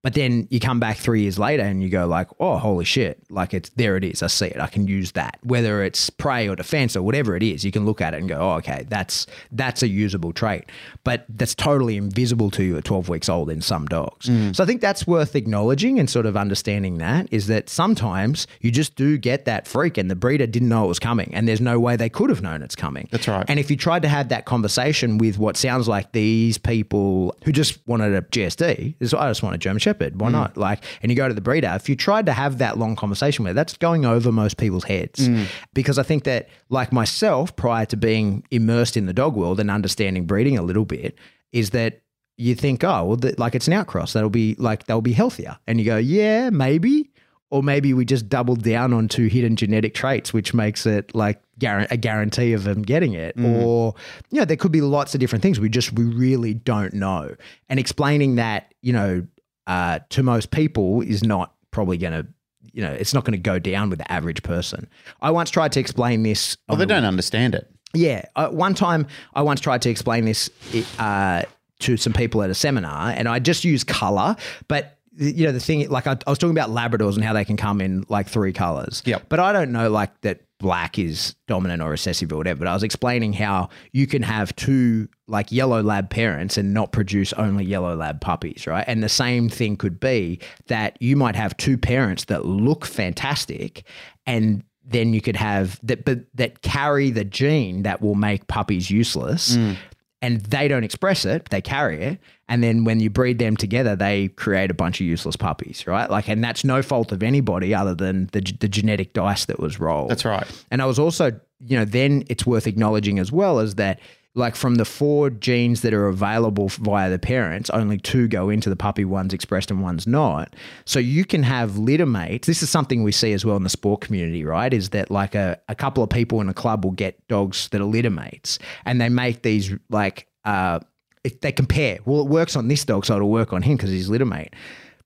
But 0.06 0.14
then 0.14 0.46
you 0.52 0.60
come 0.60 0.78
back 0.78 0.98
three 0.98 1.22
years 1.22 1.36
later 1.36 1.64
and 1.64 1.82
you 1.82 1.88
go 1.88 2.06
like, 2.06 2.28
oh, 2.38 2.58
holy 2.58 2.84
shit! 2.84 3.20
Like 3.28 3.52
it's 3.52 3.70
there. 3.70 3.96
It 3.96 4.04
is. 4.04 4.22
I 4.22 4.28
see 4.28 4.46
it. 4.46 4.60
I 4.60 4.68
can 4.68 4.86
use 4.86 5.10
that. 5.12 5.40
Whether 5.42 5.82
it's 5.82 6.10
prey 6.10 6.48
or 6.48 6.54
defense 6.54 6.94
or 6.94 7.02
whatever 7.02 7.34
it 7.34 7.42
is, 7.42 7.64
you 7.64 7.72
can 7.72 7.84
look 7.84 8.00
at 8.00 8.14
it 8.14 8.18
and 8.18 8.28
go, 8.28 8.38
oh, 8.38 8.52
okay, 8.58 8.86
that's 8.88 9.26
that's 9.50 9.82
a 9.82 9.88
usable 9.88 10.32
trait. 10.32 10.66
But 11.02 11.26
that's 11.28 11.56
totally 11.56 11.96
invisible 11.96 12.52
to 12.52 12.62
you 12.62 12.76
at 12.76 12.84
12 12.84 13.08
weeks 13.08 13.28
old 13.28 13.50
in 13.50 13.60
some 13.60 13.86
dogs. 13.86 14.26
Mm. 14.26 14.54
So 14.54 14.62
I 14.62 14.66
think 14.68 14.80
that's 14.80 15.08
worth 15.08 15.34
acknowledging 15.34 15.98
and 15.98 16.08
sort 16.08 16.26
of 16.26 16.36
understanding 16.36 16.98
that 16.98 17.26
is 17.32 17.48
that 17.48 17.68
sometimes 17.68 18.46
you 18.60 18.70
just 18.70 18.94
do 18.94 19.18
get 19.18 19.44
that 19.46 19.66
freak 19.66 19.98
and 19.98 20.08
the 20.08 20.14
breeder 20.14 20.46
didn't 20.46 20.68
know 20.68 20.84
it 20.84 20.88
was 20.88 21.00
coming 21.00 21.34
and 21.34 21.48
there's 21.48 21.60
no 21.60 21.80
way 21.80 21.96
they 21.96 22.08
could 22.08 22.30
have 22.30 22.42
known 22.42 22.62
it's 22.62 22.76
coming. 22.76 23.08
That's 23.10 23.26
right. 23.26 23.44
And 23.48 23.58
if 23.58 23.72
you 23.72 23.76
tried 23.76 24.02
to 24.02 24.08
have 24.08 24.28
that 24.28 24.44
conversation 24.44 25.18
with 25.18 25.36
what 25.36 25.56
sounds 25.56 25.88
like 25.88 26.12
these 26.12 26.58
people 26.58 27.34
who 27.44 27.50
just 27.50 27.84
wanted 27.88 28.14
a 28.14 28.22
GSD, 28.22 28.94
I 29.00 29.30
just 29.30 29.42
want 29.42 29.56
a 29.56 29.58
German 29.58 29.80
Shepherd. 29.80 29.95
Why 29.98 30.28
mm. 30.28 30.32
not? 30.32 30.56
Like, 30.56 30.84
and 31.02 31.10
you 31.10 31.16
go 31.16 31.28
to 31.28 31.34
the 31.34 31.40
breeder. 31.40 31.72
If 31.74 31.88
you 31.88 31.96
tried 31.96 32.26
to 32.26 32.32
have 32.32 32.58
that 32.58 32.78
long 32.78 32.96
conversation 32.96 33.44
with, 33.44 33.52
it, 33.52 33.54
that's 33.54 33.76
going 33.76 34.04
over 34.04 34.30
most 34.30 34.56
people's 34.56 34.84
heads. 34.84 35.28
Mm. 35.28 35.46
Because 35.72 35.98
I 35.98 36.02
think 36.02 36.24
that, 36.24 36.48
like 36.68 36.92
myself, 36.92 37.54
prior 37.56 37.86
to 37.86 37.96
being 37.96 38.44
immersed 38.50 38.96
in 38.96 39.06
the 39.06 39.14
dog 39.14 39.34
world 39.36 39.60
and 39.60 39.70
understanding 39.70 40.26
breeding 40.26 40.58
a 40.58 40.62
little 40.62 40.84
bit, 40.84 41.16
is 41.52 41.70
that 41.70 42.02
you 42.36 42.54
think, 42.54 42.84
oh, 42.84 43.04
well, 43.04 43.16
th- 43.16 43.38
like 43.38 43.54
it's 43.54 43.66
an 43.66 43.74
outcross. 43.74 44.12
That'll 44.12 44.30
be 44.30 44.54
like 44.58 44.86
they'll 44.86 45.00
be 45.00 45.12
healthier, 45.12 45.58
and 45.66 45.78
you 45.78 45.86
go, 45.86 45.96
yeah, 45.96 46.50
maybe. 46.50 47.10
Or 47.48 47.62
maybe 47.62 47.94
we 47.94 48.04
just 48.04 48.28
doubled 48.28 48.64
down 48.64 48.92
on 48.92 49.06
two 49.06 49.26
hidden 49.26 49.54
genetic 49.54 49.94
traits, 49.94 50.32
which 50.32 50.52
makes 50.52 50.84
it 50.84 51.14
like 51.14 51.40
a 51.62 51.96
guarantee 51.96 52.52
of 52.54 52.64
them 52.64 52.82
getting 52.82 53.12
it. 53.12 53.36
Mm. 53.36 53.62
Or, 53.62 53.94
you 54.30 54.40
know, 54.40 54.44
there 54.44 54.56
could 54.56 54.72
be 54.72 54.80
lots 54.80 55.14
of 55.14 55.20
different 55.20 55.42
things. 55.42 55.60
We 55.60 55.68
just, 55.68 55.92
we 55.92 56.02
really 56.06 56.54
don't 56.54 56.92
know. 56.92 57.36
And 57.68 57.78
explaining 57.78 58.34
that, 58.34 58.74
you 58.82 58.92
know, 58.92 59.24
uh, 59.66 60.00
to 60.10 60.22
most 60.22 60.50
people 60.50 61.00
is 61.02 61.22
not 61.24 61.52
probably 61.70 61.98
going 61.98 62.12
to, 62.12 62.26
you 62.72 62.82
know, 62.82 62.92
it's 62.92 63.12
not 63.14 63.24
going 63.24 63.32
to 63.32 63.38
go 63.38 63.58
down 63.58 63.90
with 63.90 63.98
the 63.98 64.10
average 64.12 64.42
person. 64.42 64.88
I 65.20 65.30
once 65.30 65.50
tried 65.50 65.72
to 65.72 65.80
explain 65.80 66.22
this. 66.22 66.56
well, 66.68 66.76
they 66.76 66.84
the- 66.84 66.94
don't 66.94 67.04
understand 67.04 67.54
it. 67.54 67.70
yeah. 67.94 68.24
Uh, 68.36 68.48
one 68.48 68.74
time 68.74 69.06
I 69.34 69.42
once 69.42 69.60
tried 69.60 69.82
to 69.82 69.90
explain 69.90 70.24
this 70.24 70.50
uh, 70.98 71.42
to 71.80 71.96
some 71.96 72.12
people 72.12 72.42
at 72.42 72.50
a 72.50 72.54
seminar 72.54 73.10
and 73.10 73.28
I 73.28 73.38
just 73.38 73.64
used 73.64 73.86
color, 73.86 74.36
but 74.68 74.92
you 75.18 75.46
know, 75.46 75.52
the 75.52 75.60
thing, 75.60 75.88
like 75.88 76.06
I, 76.06 76.12
I 76.26 76.30
was 76.30 76.38
talking 76.38 76.56
about 76.56 76.68
Labradors 76.70 77.14
and 77.14 77.24
how 77.24 77.32
they 77.32 77.44
can 77.46 77.56
come 77.56 77.80
in 77.80 78.04
like 78.10 78.28
three 78.28 78.52
colors. 78.52 79.02
Yep. 79.06 79.24
But 79.30 79.40
I 79.40 79.52
don't 79.54 79.72
know 79.72 79.88
like 79.90 80.20
that 80.20 80.42
black 80.58 80.98
is 80.98 81.34
dominant 81.46 81.82
or 81.82 81.90
recessive 81.90 82.32
or 82.32 82.36
whatever. 82.36 82.60
But 82.60 82.68
I 82.68 82.74
was 82.74 82.82
explaining 82.82 83.34
how 83.34 83.68
you 83.92 84.06
can 84.06 84.22
have 84.22 84.54
two 84.56 85.08
like 85.28 85.50
yellow 85.52 85.82
lab 85.82 86.08
parents 86.08 86.56
and 86.56 86.72
not 86.72 86.92
produce 86.92 87.32
only 87.34 87.64
yellow 87.64 87.94
lab 87.94 88.20
puppies, 88.20 88.66
right? 88.66 88.84
And 88.86 89.02
the 89.02 89.08
same 89.08 89.48
thing 89.48 89.76
could 89.76 90.00
be 90.00 90.40
that 90.68 90.96
you 91.00 91.16
might 91.16 91.36
have 91.36 91.56
two 91.56 91.76
parents 91.76 92.24
that 92.26 92.46
look 92.46 92.86
fantastic 92.86 93.84
and 94.26 94.62
then 94.88 95.12
you 95.12 95.20
could 95.20 95.36
have 95.36 95.80
that 95.82 96.04
but 96.04 96.20
that 96.34 96.62
carry 96.62 97.10
the 97.10 97.24
gene 97.24 97.82
that 97.82 98.00
will 98.00 98.14
make 98.14 98.46
puppies 98.46 98.88
useless 98.88 99.56
mm. 99.56 99.76
And 100.22 100.40
they 100.42 100.66
don't 100.68 100.84
express 100.84 101.24
it 101.24 101.48
they 101.50 101.60
carry 101.60 102.02
it 102.02 102.18
and 102.48 102.62
then 102.62 102.84
when 102.84 103.00
you 103.00 103.10
breed 103.10 103.38
them 103.38 103.56
together 103.56 103.94
they 103.94 104.28
create 104.28 104.70
a 104.70 104.74
bunch 104.74 105.00
of 105.00 105.06
useless 105.06 105.36
puppies 105.36 105.86
right 105.86 106.10
like 106.10 106.28
and 106.28 106.42
that's 106.42 106.64
no 106.64 106.82
fault 106.82 107.12
of 107.12 107.22
anybody 107.22 107.74
other 107.74 107.94
than 107.94 108.26
the, 108.32 108.40
the 108.60 108.68
genetic 108.68 109.12
dice 109.12 109.44
that 109.44 109.60
was 109.60 109.78
rolled 109.78 110.10
That's 110.10 110.24
right. 110.24 110.46
and 110.70 110.80
I 110.80 110.86
was 110.86 110.98
also, 110.98 111.38
you 111.60 111.78
know, 111.78 111.84
then 111.84 112.24
it's 112.28 112.44
worth 112.46 112.66
acknowledging 112.66 113.18
as 113.18 113.32
well 113.32 113.58
as 113.58 113.76
that, 113.76 113.98
like 114.36 114.54
from 114.54 114.74
the 114.76 114.84
four 114.84 115.30
genes 115.30 115.80
that 115.80 115.94
are 115.94 116.06
available 116.06 116.68
via 116.68 117.10
the 117.10 117.18
parents, 117.18 117.70
only 117.70 117.96
two 117.98 118.28
go 118.28 118.50
into 118.50 118.68
the 118.68 118.76
puppy, 118.76 119.04
one's 119.04 119.32
expressed 119.32 119.70
and 119.70 119.82
one's 119.82 120.06
not. 120.06 120.54
So 120.84 120.98
you 120.98 121.24
can 121.24 121.42
have 121.42 121.78
litter 121.78 122.06
mates. 122.06 122.46
This 122.46 122.62
is 122.62 122.68
something 122.70 123.02
we 123.02 123.12
see 123.12 123.32
as 123.32 123.44
well 123.44 123.56
in 123.56 123.62
the 123.62 123.70
sport 123.70 124.02
community, 124.02 124.44
right? 124.44 124.72
Is 124.72 124.90
that 124.90 125.10
like 125.10 125.34
a, 125.34 125.58
a 125.68 125.74
couple 125.74 126.04
of 126.04 126.10
people 126.10 126.40
in 126.42 126.48
a 126.48 126.54
club 126.54 126.84
will 126.84 126.92
get 126.92 127.26
dogs 127.28 127.68
that 127.70 127.80
are 127.80 127.84
litter 127.84 128.10
mates 128.10 128.58
and 128.84 129.00
they 129.00 129.08
make 129.08 129.40
these 129.42 129.72
like, 129.88 130.28
uh, 130.44 130.80
if 131.24 131.40
they 131.40 131.50
compare, 131.50 131.98
well, 132.04 132.20
it 132.20 132.28
works 132.28 132.54
on 132.56 132.68
this 132.68 132.84
dog, 132.84 133.04
so 133.06 133.16
it'll 133.16 133.30
work 133.30 133.52
on 133.54 133.62
him 133.62 133.76
because 133.76 133.90
he's 133.90 134.08
litter 134.10 134.26
mate. 134.26 134.52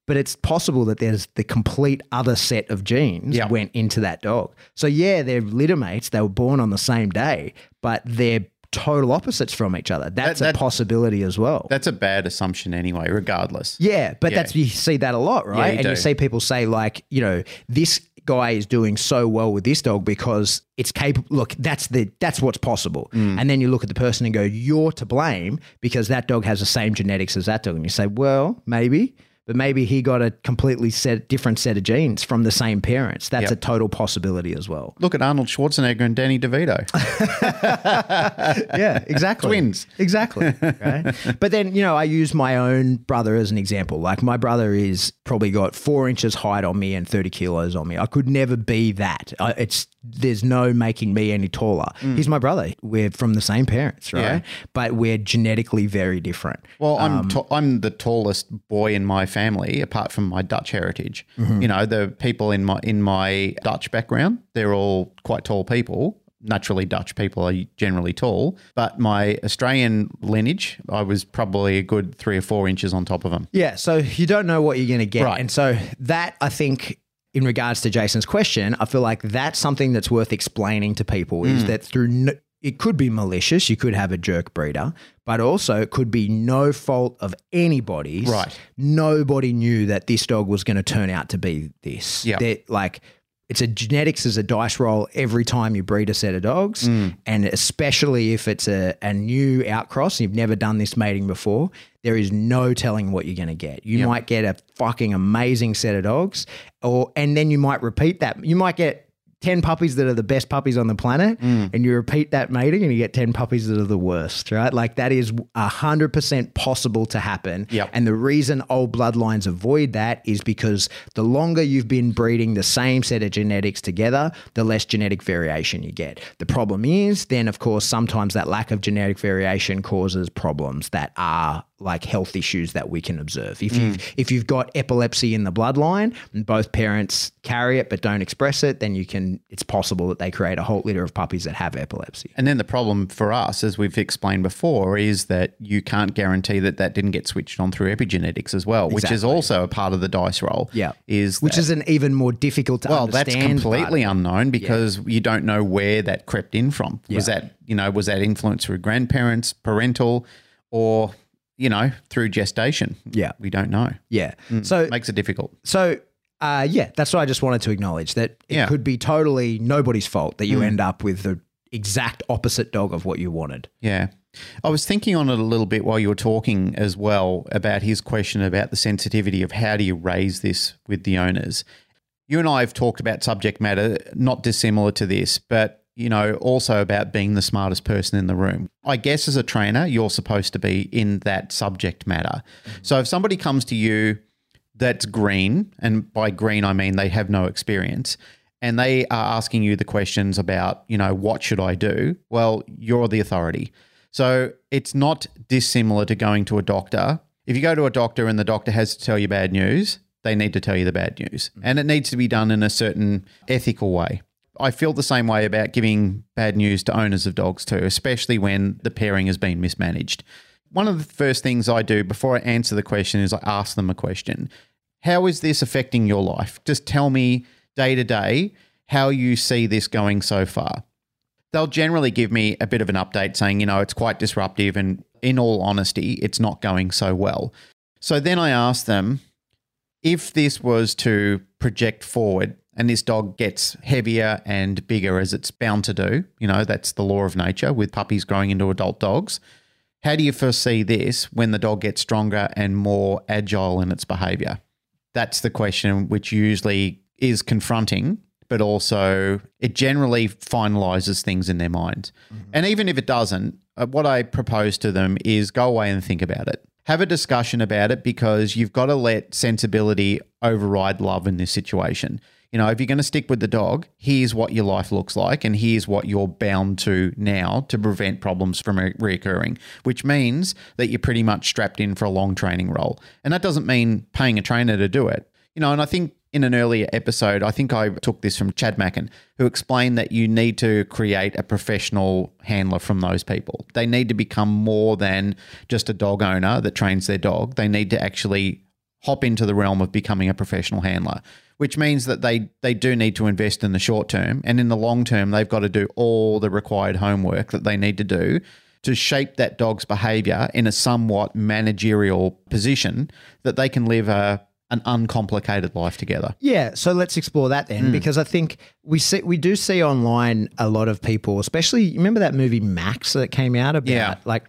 But 0.06 0.16
it's 0.16 0.34
possible 0.34 0.84
that 0.86 0.98
there's 0.98 1.26
the 1.36 1.44
complete 1.44 2.02
other 2.10 2.34
set 2.34 2.68
of 2.68 2.82
genes 2.82 3.36
Yeah. 3.36 3.46
went 3.46 3.70
into 3.74 4.00
that 4.00 4.22
dog. 4.22 4.52
So 4.74 4.88
yeah, 4.88 5.22
they're 5.22 5.40
litter 5.40 5.76
mates. 5.76 6.08
They 6.08 6.20
were 6.20 6.28
born 6.28 6.58
on 6.58 6.70
the 6.70 6.78
same 6.78 7.10
day, 7.10 7.54
but 7.80 8.02
they're 8.04 8.44
total 8.72 9.12
opposites 9.12 9.52
from 9.52 9.76
each 9.76 9.90
other. 9.90 10.10
That's 10.10 10.40
that- 10.40 10.54
a 10.54 10.58
possibility 10.58 11.22
as 11.22 11.38
well. 11.38 11.66
That's 11.70 11.86
a 11.86 11.92
bad 11.92 12.26
assumption 12.26 12.72
anyway, 12.74 13.10
regardless. 13.10 13.76
yeah, 13.80 14.14
but 14.20 14.32
Yeah. 14.32 14.38
that's 14.38 14.54
you 14.54 14.66
see 14.66 14.96
that 14.98 15.14
a 15.14 15.18
lot, 15.18 15.46
right? 15.46 15.72
you 15.74 15.78
and 15.80 15.88
you 15.88 15.96
see 15.96 16.14
people 16.14 16.40
say 16.40 16.66
like, 16.66 17.04
you 17.10 17.20
know, 17.20 17.42
this 17.68 18.00
guy 18.26 18.50
is 18.50 18.66
doing 18.66 18.96
so 18.96 19.26
well 19.26 19.52
with 19.52 19.64
this 19.64 19.82
dog 19.82 20.04
because 20.04 20.62
it's 20.76 20.92
capable. 20.92 21.26
Look, 21.34 21.54
that's 21.58 21.88
the 21.88 22.10
that's 22.20 22.40
what's 22.40 22.58
possible. 22.58 23.10
Mm. 23.12 23.40
And 23.40 23.50
then 23.50 23.60
you 23.60 23.68
look 23.68 23.82
at 23.82 23.88
the 23.88 23.94
person 23.94 24.24
and 24.26 24.32
go, 24.34 24.42
you're 24.42 24.92
to 24.92 25.06
blame 25.06 25.58
because 25.80 26.08
that 26.08 26.28
dog 26.28 26.44
has 26.44 26.60
the 26.60 26.66
same 26.66 26.94
genetics 26.94 27.36
as 27.36 27.46
that 27.46 27.62
dog. 27.64 27.74
And 27.76 27.84
you 27.84 27.90
say, 27.90 28.06
well, 28.06 28.62
maybe. 28.66 29.14
But 29.50 29.56
maybe 29.56 29.84
he 29.84 30.00
got 30.00 30.22
a 30.22 30.30
completely 30.44 30.90
set, 30.90 31.28
different 31.28 31.58
set 31.58 31.76
of 31.76 31.82
genes 31.82 32.22
from 32.22 32.44
the 32.44 32.52
same 32.52 32.80
parents. 32.80 33.28
That's 33.28 33.50
Yep. 33.50 33.50
a 33.50 33.56
total 33.56 33.88
possibility 33.88 34.54
as 34.54 34.68
well. 34.68 34.94
Look 35.00 35.12
at 35.12 35.22
Arnold 35.22 35.48
Schwarzenegger 35.48 36.02
and 36.02 36.14
Danny 36.14 36.38
DeVito. 36.38 36.86
yeah, 38.78 39.02
exactly. 39.08 39.48
Twins. 39.48 39.86
Exactly. 39.98 40.54
Right? 40.80 41.14
but 41.40 41.50
then, 41.50 41.74
you 41.74 41.82
know, 41.82 41.96
I 41.96 42.04
use 42.04 42.32
my 42.32 42.56
own 42.56 42.96
brother 42.96 43.34
as 43.34 43.50
an 43.50 43.58
example. 43.58 43.98
Like 44.00 44.22
my 44.22 44.36
brother 44.36 44.72
is 44.72 45.12
probably 45.24 45.50
got 45.50 45.74
four 45.74 46.08
inches 46.08 46.34
height 46.36 46.62
on 46.64 46.78
me 46.78 46.94
and 46.94 47.08
30 47.08 47.28
kilos 47.30 47.74
on 47.74 47.88
me. 47.88 47.98
I 47.98 48.06
could 48.06 48.28
never 48.28 48.56
be 48.56 48.92
that. 48.92 49.32
I, 49.40 49.50
it's 49.56 49.88
there's 50.02 50.42
no 50.44 50.72
making 50.72 51.12
me 51.12 51.32
any 51.32 51.48
taller. 51.48 51.88
He's 52.00 52.28
my 52.28 52.38
brother. 52.38 52.72
We're 52.82 53.10
from 53.10 53.34
the 53.34 53.42
same 53.42 53.66
parents, 53.66 54.12
right? 54.14 54.20
Yeah. 54.22 54.40
But 54.72 54.92
we're 54.92 55.18
genetically 55.18 55.86
very 55.86 56.20
different. 56.20 56.60
Well, 56.78 56.98
I'm 56.98 57.12
Um, 57.18 57.28
ta- 57.28 57.46
I'm 57.50 57.80
the 57.80 57.90
tallest 57.90 58.46
boy 58.68 58.94
in 58.94 59.04
my 59.04 59.26
family, 59.26 59.39
apart 59.46 60.12
from 60.12 60.28
my 60.28 60.42
Dutch 60.42 60.70
heritage. 60.70 61.26
Mm-hmm. 61.38 61.62
You 61.62 61.68
know, 61.68 61.86
the 61.86 62.14
people 62.18 62.50
in 62.52 62.64
my 62.64 62.78
in 62.82 63.02
my 63.02 63.54
Dutch 63.62 63.90
background, 63.90 64.38
they're 64.54 64.74
all 64.74 65.12
quite 65.24 65.44
tall 65.44 65.64
people. 65.64 66.16
Naturally, 66.42 66.86
Dutch 66.86 67.14
people 67.16 67.46
are 67.46 67.52
generally 67.76 68.14
tall, 68.14 68.56
but 68.74 68.98
my 68.98 69.36
Australian 69.44 70.08
lineage, 70.22 70.78
I 70.88 71.02
was 71.02 71.22
probably 71.22 71.76
a 71.76 71.82
good 71.82 72.14
three 72.14 72.38
or 72.38 72.40
four 72.42 72.66
inches 72.66 72.94
on 72.94 73.04
top 73.04 73.26
of 73.26 73.30
them. 73.30 73.46
Yeah, 73.52 73.74
so 73.74 73.96
you 73.98 74.26
don't 74.26 74.46
know 74.46 74.62
what 74.62 74.78
you're 74.78 74.88
going 74.88 75.00
to 75.00 75.06
get. 75.06 75.24
Right. 75.24 75.38
And 75.38 75.50
so 75.50 75.76
that 75.98 76.36
I 76.40 76.48
think 76.48 76.98
in 77.34 77.44
regards 77.44 77.82
to 77.82 77.90
Jason's 77.90 78.24
question, 78.24 78.74
I 78.80 78.86
feel 78.86 79.02
like 79.02 79.20
that's 79.22 79.58
something 79.58 79.92
that's 79.92 80.10
worth 80.10 80.32
explaining 80.32 80.94
to 80.96 81.04
people 81.04 81.42
Mm. 81.42 81.56
is 81.56 81.64
that 81.66 81.82
through 81.84 82.08
no, 82.08 82.32
it 82.62 82.78
could 82.78 82.96
be 82.96 83.08
malicious, 83.08 83.70
you 83.70 83.76
could 83.76 83.94
have 83.94 84.12
a 84.12 84.18
jerk 84.18 84.52
breeder, 84.52 84.92
but 85.24 85.40
also 85.40 85.80
it 85.80 85.90
could 85.90 86.10
be 86.10 86.28
no 86.28 86.72
fault 86.72 87.16
of 87.20 87.34
anybody's. 87.52 88.28
Right. 88.28 88.58
Nobody 88.76 89.52
knew 89.52 89.86
that 89.86 90.06
this 90.06 90.26
dog 90.26 90.46
was 90.46 90.64
going 90.64 90.76
to 90.76 90.82
turn 90.82 91.10
out 91.10 91.30
to 91.30 91.38
be 91.38 91.70
this. 91.82 92.24
Yeah. 92.24 92.38
That, 92.38 92.68
like 92.68 93.00
it's 93.48 93.60
a 93.60 93.66
genetics 93.66 94.26
is 94.26 94.36
a 94.36 94.44
dice 94.44 94.78
roll 94.78 95.08
every 95.12 95.44
time 95.44 95.74
you 95.74 95.82
breed 95.82 96.08
a 96.08 96.14
set 96.14 96.34
of 96.36 96.42
dogs. 96.42 96.88
Mm. 96.88 97.16
And 97.26 97.46
especially 97.46 98.32
if 98.32 98.46
it's 98.46 98.68
a, 98.68 98.94
a 99.02 99.12
new 99.12 99.64
outcross 99.64 100.20
and 100.20 100.20
you've 100.20 100.36
never 100.36 100.54
done 100.54 100.78
this 100.78 100.96
mating 100.96 101.26
before, 101.26 101.70
there 102.04 102.16
is 102.16 102.30
no 102.30 102.74
telling 102.74 103.10
what 103.10 103.26
you're 103.26 103.34
going 103.34 103.48
to 103.48 103.54
get. 103.54 103.84
You 103.84 104.06
might 104.06 104.26
get 104.26 104.44
a 104.44 104.56
fucking 104.76 105.12
amazing 105.12 105.74
set 105.74 105.96
of 105.96 106.04
dogs, 106.04 106.46
or 106.82 107.12
and 107.16 107.36
then 107.36 107.50
you 107.50 107.58
might 107.58 107.82
repeat 107.82 108.20
that. 108.20 108.42
You 108.44 108.56
might 108.56 108.76
get 108.76 109.09
10 109.40 109.62
puppies 109.62 109.96
that 109.96 110.06
are 110.06 110.14
the 110.14 110.22
best 110.22 110.48
puppies 110.48 110.76
on 110.76 110.86
the 110.86 110.94
planet 110.94 111.40
Mm. 111.40 111.70
and 111.72 111.84
you 111.84 111.94
repeat 111.94 112.30
that 112.30 112.50
mating 112.50 112.82
and 112.82 112.92
you 112.92 112.98
get 112.98 113.12
10 113.12 113.32
puppies 113.32 113.66
that 113.68 113.78
are 113.78 113.84
the 113.84 113.98
worst, 113.98 114.50
right? 114.50 114.72
Like 114.72 114.96
that 114.96 115.12
is 115.12 115.32
100% 115.54 116.54
possible 116.54 117.06
to 117.06 117.18
happen. 117.18 117.66
Yep. 117.70 117.90
And 117.92 118.06
the 118.06 118.14
reason 118.14 118.62
old 118.68 118.92
bloodlines 118.96 119.46
avoid 119.46 119.92
that 119.94 120.22
is 120.24 120.42
because 120.42 120.88
the 121.14 121.22
longer 121.22 121.62
you've 121.62 121.88
been 121.88 122.12
breeding 122.12 122.54
the 122.54 122.62
same 122.62 123.02
set 123.02 123.22
of 123.22 123.30
genetics 123.30 123.80
together, 123.80 124.30
the 124.54 124.64
less 124.64 124.84
genetic 124.84 125.22
variation 125.22 125.82
you 125.82 125.92
get. 125.92 126.20
The 126.38 126.46
problem 126.46 126.84
is 126.84 127.26
then, 127.26 127.48
of 127.48 127.58
course, 127.58 127.84
sometimes 127.84 128.34
that 128.34 128.48
lack 128.48 128.70
of 128.70 128.80
genetic 128.80 129.18
variation 129.18 129.82
causes 129.82 130.28
problems 130.28 130.90
that 130.90 131.12
are 131.16 131.64
like 131.82 132.04
health 132.04 132.36
issues 132.36 132.72
that 132.74 132.90
we 132.90 133.00
can 133.00 133.18
observe. 133.18 133.62
If 133.62 133.72
Mm. 133.72 133.78
you've 133.80 134.14
if 134.18 134.30
you've 134.30 134.46
got 134.46 134.70
epilepsy 134.74 135.34
in 135.34 135.44
the 135.44 135.52
bloodline 135.52 136.14
and 136.34 136.44
both 136.44 136.72
parents 136.72 137.32
carry 137.42 137.78
it 137.78 137.88
but 137.88 138.02
don't 138.02 138.20
express 138.20 138.62
it, 138.62 138.80
then 138.80 138.94
you 138.94 139.06
can 139.06 139.40
it's 139.48 139.62
possible 139.62 140.06
that 140.08 140.18
they 140.18 140.30
create 140.30 140.58
a 140.58 140.62
whole 140.62 140.82
litter 140.84 141.02
of 141.02 141.14
puppies 141.14 141.44
that 141.44 141.54
have 141.54 141.74
epilepsy. 141.76 142.30
And 142.36 142.46
then 142.46 142.58
the 142.58 142.64
problem 142.64 143.06
for 143.08 143.32
us, 143.32 143.64
as 143.64 143.78
we've 143.78 143.96
explained 143.96 144.42
before, 144.42 144.98
is 144.98 145.24
that 145.26 145.54
you 145.58 145.80
can't 145.80 146.12
guarantee 146.14 146.58
that 146.60 146.76
that 146.76 146.94
didn't 146.94 147.12
get 147.12 147.26
switched 147.26 147.58
on 147.58 147.72
through 147.72 147.94
epigenetics 147.96 148.52
as 148.52 148.66
well, 148.66 148.90
which 148.90 149.10
is 149.10 149.24
also 149.24 149.64
a 149.64 149.68
part 149.68 149.92
of 149.94 150.00
the 150.02 150.08
dice 150.08 150.42
roll. 150.42 150.68
Yeah. 150.74 150.92
is 151.08 151.40
Which 151.40 151.54
that- 151.54 151.60
is 151.62 151.70
an 151.70 151.82
even 151.86 152.14
more 152.14 152.32
difficult 152.32 152.82
to 152.82 152.88
well, 152.88 153.06
that's 153.06 153.34
completely 153.34 154.02
unknown 154.02 154.50
because 154.50 155.00
you 155.06 155.20
don't 155.20 155.44
know 155.44 155.64
where 155.64 156.02
that 156.02 156.26
crept 156.26 156.54
in 156.54 156.70
from. 156.70 157.00
Was 157.08 157.26
that 157.26 157.54
you 157.66 157.74
know 157.74 157.90
was 157.90 158.06
that 158.06 158.20
influence 158.20 158.66
through 158.66 158.78
grandparents, 158.78 159.52
parental, 159.54 160.26
or 160.70 161.12
you 161.60 161.68
know 161.68 161.92
through 162.08 162.30
gestation? 162.30 162.96
Yeah. 163.12 163.32
we 163.38 163.50
don't 163.50 163.70
know. 163.70 163.92
Yeah. 164.08 164.34
So 164.62 164.88
Makes 164.90 165.08
it 165.08 165.14
difficult. 165.14 165.54
So, 165.64 166.00
uh, 166.40 166.66
yeah, 166.68 166.90
that's 166.96 167.12
what 167.12 167.20
I 167.20 167.26
just 167.26 167.42
wanted 167.42 167.60
to 167.62 167.70
acknowledge 167.70 168.14
that 168.14 168.38
it 168.48 168.56
Yeah. 168.56 168.66
could 168.66 168.82
be 168.82 168.96
totally 168.96 169.58
nobody's 169.58 170.06
fault 170.06 170.38
that 170.38 170.46
you 170.46 170.62
end 170.62 170.80
up 170.80 171.04
with 171.04 171.22
the 171.22 171.38
exact 171.70 172.22
opposite 172.28 172.72
dog 172.72 172.92
of 172.94 173.04
what 173.04 173.18
you 173.18 173.30
wanted. 173.30 173.68
Yeah. 173.80 174.08
I 174.64 174.70
was 174.70 174.86
thinking 174.86 175.14
on 175.16 175.28
it 175.28 175.38
a 175.38 175.42
little 175.42 175.66
bit 175.66 175.84
while 175.84 175.98
you 175.98 176.08
were 176.08 176.14
talking 176.14 176.74
as 176.76 176.96
well 176.96 177.46
about 177.52 177.82
his 177.82 178.00
question 178.00 178.40
about 178.42 178.70
the 178.70 178.76
sensitivity 178.76 179.42
of 179.42 179.52
how 179.52 179.76
do 179.76 179.84
you 179.84 179.94
raise 179.94 180.40
this 180.40 180.74
with 180.88 181.02
the 181.04 181.18
owners. 181.18 181.64
You 182.28 182.38
and 182.38 182.48
I 182.48 182.60
have 182.60 182.72
talked 182.72 183.00
about 183.00 183.22
subject 183.24 183.60
matter 183.60 183.98
not 184.14 184.42
dissimilar 184.42 184.92
to 184.92 185.04
this, 185.06 185.38
but 185.38 185.79
you 185.96 186.08
know, 186.08 186.34
also 186.34 186.80
about 186.80 187.12
being 187.12 187.34
the 187.34 187.42
smartest 187.42 187.84
person 187.84 188.18
in 188.18 188.26
the 188.26 188.34
room. 188.34 188.70
I 188.84 188.96
guess 188.96 189.28
as 189.28 189.36
a 189.36 189.42
trainer, 189.42 189.86
you're 189.86 190.10
supposed 190.10 190.52
to 190.54 190.58
be 190.58 190.88
in 190.92 191.18
that 191.20 191.52
subject 191.52 192.06
matter. 192.06 192.42
Mm-hmm. 192.64 192.78
So 192.82 192.98
if 193.00 193.08
somebody 193.08 193.36
comes 193.36 193.64
to 193.66 193.74
you 193.74 194.18
that's 194.74 195.04
green, 195.04 195.74
and 195.78 196.10
by 196.12 196.30
green 196.30 196.64
I 196.64 196.72
mean 196.72 196.96
they 196.96 197.08
have 197.08 197.28
no 197.28 197.44
experience, 197.44 198.16
and 198.62 198.78
they 198.78 199.06
are 199.06 199.36
asking 199.36 199.62
you 199.62 199.76
the 199.76 199.84
questions 199.84 200.38
about, 200.38 200.84
you 200.88 200.98
know, 200.98 201.14
what 201.14 201.42
should 201.42 201.60
I 201.60 201.74
do? 201.74 202.16
Well, 202.28 202.62
you're 202.66 203.08
the 203.08 203.20
authority. 203.20 203.72
So 204.10 204.52
it's 204.70 204.94
not 204.94 205.26
dissimilar 205.48 206.04
to 206.06 206.14
going 206.14 206.44
to 206.46 206.58
a 206.58 206.62
doctor. 206.62 207.20
If 207.46 207.56
you 207.56 207.62
go 207.62 207.74
to 207.74 207.86
a 207.86 207.90
doctor 207.90 208.26
and 208.26 208.38
the 208.38 208.44
doctor 208.44 208.70
has 208.70 208.96
to 208.96 209.04
tell 209.04 209.18
you 209.18 209.28
bad 209.28 209.52
news, 209.52 209.98
they 210.22 210.34
need 210.34 210.52
to 210.52 210.60
tell 210.60 210.76
you 210.76 210.84
the 210.84 210.92
bad 210.92 211.18
news. 211.18 211.50
Mm-hmm. 211.50 211.60
And 211.64 211.78
it 211.78 211.86
needs 211.86 212.10
to 212.10 212.16
be 212.16 212.28
done 212.28 212.50
in 212.50 212.62
a 212.62 212.70
certain 212.70 213.24
ethical 213.48 213.92
way. 213.92 214.22
I 214.60 214.70
feel 214.70 214.92
the 214.92 215.02
same 215.02 215.26
way 215.26 215.44
about 215.44 215.72
giving 215.72 216.24
bad 216.36 216.56
news 216.56 216.82
to 216.84 216.98
owners 216.98 217.26
of 217.26 217.34
dogs 217.34 217.64
too, 217.64 217.76
especially 217.78 218.38
when 218.38 218.80
the 218.82 218.90
pairing 218.90 219.26
has 219.26 219.38
been 219.38 219.60
mismanaged. 219.60 220.22
One 220.72 220.86
of 220.86 220.98
the 220.98 221.14
first 221.14 221.42
things 221.42 221.68
I 221.68 221.82
do 221.82 222.04
before 222.04 222.36
I 222.36 222.40
answer 222.40 222.74
the 222.74 222.82
question 222.82 223.20
is 223.20 223.32
I 223.32 223.40
ask 223.42 223.74
them 223.74 223.90
a 223.90 223.94
question. 223.94 224.48
How 225.02 225.26
is 225.26 225.40
this 225.40 225.62
affecting 225.62 226.06
your 226.06 226.22
life? 226.22 226.62
Just 226.64 226.86
tell 226.86 227.10
me 227.10 227.46
day 227.76 227.94
to 227.94 228.04
day 228.04 228.52
how 228.86 229.08
you 229.08 229.36
see 229.36 229.66
this 229.66 229.88
going 229.88 230.22
so 230.22 230.44
far. 230.44 230.84
They'll 231.52 231.66
generally 231.66 232.10
give 232.10 232.30
me 232.30 232.56
a 232.60 232.66
bit 232.66 232.82
of 232.82 232.88
an 232.88 232.94
update 232.94 233.36
saying, 233.36 233.60
you 233.60 233.66
know, 233.66 233.80
it's 233.80 233.94
quite 233.94 234.18
disruptive 234.18 234.76
and 234.76 235.04
in 235.22 235.38
all 235.38 235.62
honesty, 235.62 236.12
it's 236.14 236.40
not 236.40 236.60
going 236.60 236.90
so 236.90 237.14
well. 237.14 237.52
So 238.00 238.20
then 238.20 238.38
I 238.38 238.50
ask 238.50 238.86
them 238.86 239.20
if 240.02 240.32
this 240.32 240.62
was 240.62 240.94
to 240.96 241.42
project 241.58 242.04
forward 242.04 242.56
and 242.80 242.88
this 242.88 243.02
dog 243.02 243.36
gets 243.36 243.76
heavier 243.82 244.40
and 244.46 244.86
bigger 244.86 245.18
as 245.18 245.34
it's 245.34 245.50
bound 245.50 245.84
to 245.84 245.92
do, 245.92 246.24
you 246.38 246.48
know, 246.48 246.64
that's 246.64 246.92
the 246.92 247.02
law 247.02 247.24
of 247.24 247.36
nature 247.36 247.74
with 247.74 247.92
puppies 247.92 248.24
growing 248.24 248.48
into 248.48 248.70
adult 248.70 248.98
dogs. 248.98 249.38
How 250.02 250.16
do 250.16 250.24
you 250.24 250.32
foresee 250.32 250.82
this 250.82 251.24
when 251.30 251.50
the 251.50 251.58
dog 251.58 251.82
gets 251.82 252.00
stronger 252.00 252.48
and 252.54 252.78
more 252.78 253.20
agile 253.28 253.82
in 253.82 253.92
its 253.92 254.06
behavior? 254.06 254.62
That's 255.12 255.42
the 255.42 255.50
question 255.50 256.08
which 256.08 256.32
usually 256.32 257.02
is 257.18 257.42
confronting, 257.42 258.16
but 258.48 258.62
also 258.62 259.42
it 259.58 259.74
generally 259.74 260.28
finalizes 260.28 261.22
things 261.22 261.50
in 261.50 261.58
their 261.58 261.68
minds. 261.68 262.12
And 262.54 262.64
even 262.64 262.88
if 262.88 262.96
it 262.96 263.06
doesn't, 263.06 263.58
uh, 263.76 263.88
what 263.88 264.06
I 264.06 264.22
propose 264.22 264.78
to 264.78 264.90
them 264.90 265.18
is 265.22 265.50
go 265.50 265.68
away 265.68 265.90
and 265.90 266.02
think 266.02 266.22
about 266.22 266.48
it. 266.48 266.64
Have 266.84 267.02
a 267.02 267.06
discussion 267.06 267.60
about 267.60 267.90
it 267.90 268.02
because 268.02 268.56
you've 268.56 268.72
got 268.72 268.86
to 268.86 268.94
let 268.94 269.34
sensibility 269.34 270.18
override 270.40 271.02
love 271.02 271.26
in 271.26 271.36
this 271.36 271.50
situation. 271.50 272.22
You 272.52 272.58
know, 272.58 272.68
if 272.68 272.80
you're 272.80 272.86
going 272.86 272.98
to 272.98 273.04
stick 273.04 273.30
with 273.30 273.40
the 273.40 273.48
dog, 273.48 273.86
here's 273.96 274.34
what 274.34 274.52
your 274.52 274.64
life 274.64 274.90
looks 274.90 275.14
like, 275.16 275.44
and 275.44 275.54
here's 275.54 275.86
what 275.86 276.06
you're 276.06 276.26
bound 276.26 276.78
to 276.80 277.12
now 277.16 277.66
to 277.68 277.78
prevent 277.78 278.20
problems 278.20 278.60
from 278.60 278.78
re- 278.78 278.92
reoccurring, 278.94 279.58
which 279.84 280.04
means 280.04 280.54
that 280.76 280.88
you're 280.88 280.98
pretty 280.98 281.22
much 281.22 281.46
strapped 281.46 281.80
in 281.80 281.94
for 281.94 282.06
a 282.06 282.10
long 282.10 282.34
training 282.34 282.70
role. 282.70 282.98
And 283.22 283.32
that 283.32 283.42
doesn't 283.42 283.66
mean 283.66 284.06
paying 284.12 284.38
a 284.38 284.42
trainer 284.42 284.76
to 284.76 284.88
do 284.88 285.06
it. 285.06 285.30
You 285.54 285.60
know, 285.60 285.72
and 285.72 285.80
I 285.80 285.86
think 285.86 286.14
in 286.32 286.44
an 286.44 286.54
earlier 286.54 286.88
episode, 286.92 287.42
I 287.42 287.50
think 287.50 287.72
I 287.72 287.88
took 287.88 288.20
this 288.20 288.36
from 288.36 288.52
Chad 288.52 288.78
Mackin, 288.78 289.10
who 289.38 289.46
explained 289.46 289.98
that 289.98 290.12
you 290.12 290.28
need 290.28 290.58
to 290.58 290.84
create 290.86 291.36
a 291.36 291.42
professional 291.42 292.32
handler 292.42 292.78
from 292.78 293.00
those 293.00 293.24
people. 293.24 293.66
They 293.74 293.86
need 293.86 294.08
to 294.08 294.14
become 294.14 294.48
more 294.48 294.96
than 294.96 295.34
just 295.68 295.88
a 295.88 295.92
dog 295.92 296.22
owner 296.22 296.60
that 296.60 296.74
trains 296.74 297.06
their 297.08 297.18
dog. 297.18 297.56
They 297.56 297.68
need 297.68 297.90
to 297.90 298.00
actually 298.00 298.62
hop 299.02 299.24
into 299.24 299.46
the 299.46 299.54
realm 299.54 299.80
of 299.80 299.90
becoming 299.92 300.28
a 300.28 300.34
professional 300.34 300.82
handler, 300.82 301.20
which 301.56 301.76
means 301.78 302.04
that 302.06 302.20
they 302.22 302.48
they 302.62 302.74
do 302.74 302.94
need 302.96 303.16
to 303.16 303.26
invest 303.26 303.64
in 303.64 303.72
the 303.72 303.78
short 303.78 304.08
term 304.08 304.40
and 304.44 304.60
in 304.60 304.68
the 304.68 304.76
long 304.76 305.04
term 305.04 305.30
they've 305.30 305.48
got 305.48 305.60
to 305.60 305.68
do 305.68 305.86
all 305.96 306.38
the 306.40 306.50
required 306.50 306.96
homework 306.96 307.50
that 307.52 307.64
they 307.64 307.76
need 307.76 307.96
to 307.98 308.04
do 308.04 308.40
to 308.82 308.94
shape 308.94 309.36
that 309.36 309.58
dog's 309.58 309.84
behavior 309.84 310.48
in 310.54 310.66
a 310.66 310.72
somewhat 310.72 311.34
managerial 311.36 312.30
position 312.50 313.10
that 313.42 313.56
they 313.56 313.68
can 313.68 313.84
live 313.86 314.08
a 314.08 314.44
an 314.72 314.80
uncomplicated 314.84 315.74
life 315.74 315.96
together. 315.96 316.32
Yeah, 316.38 316.74
so 316.74 316.92
let's 316.92 317.16
explore 317.16 317.48
that 317.48 317.66
then, 317.66 317.86
Hmm. 317.86 317.92
because 317.92 318.16
I 318.16 318.22
think 318.22 318.56
we 318.84 319.00
see 319.00 319.20
we 319.22 319.36
do 319.36 319.56
see 319.56 319.82
online 319.82 320.48
a 320.58 320.68
lot 320.68 320.86
of 320.88 321.02
people, 321.02 321.40
especially 321.40 321.96
remember 321.96 322.20
that 322.20 322.34
movie 322.34 322.60
Max 322.60 323.14
that 323.14 323.28
came 323.32 323.56
out 323.56 323.74
about 323.74 323.90
Yeah. 323.90 324.14
like 324.24 324.44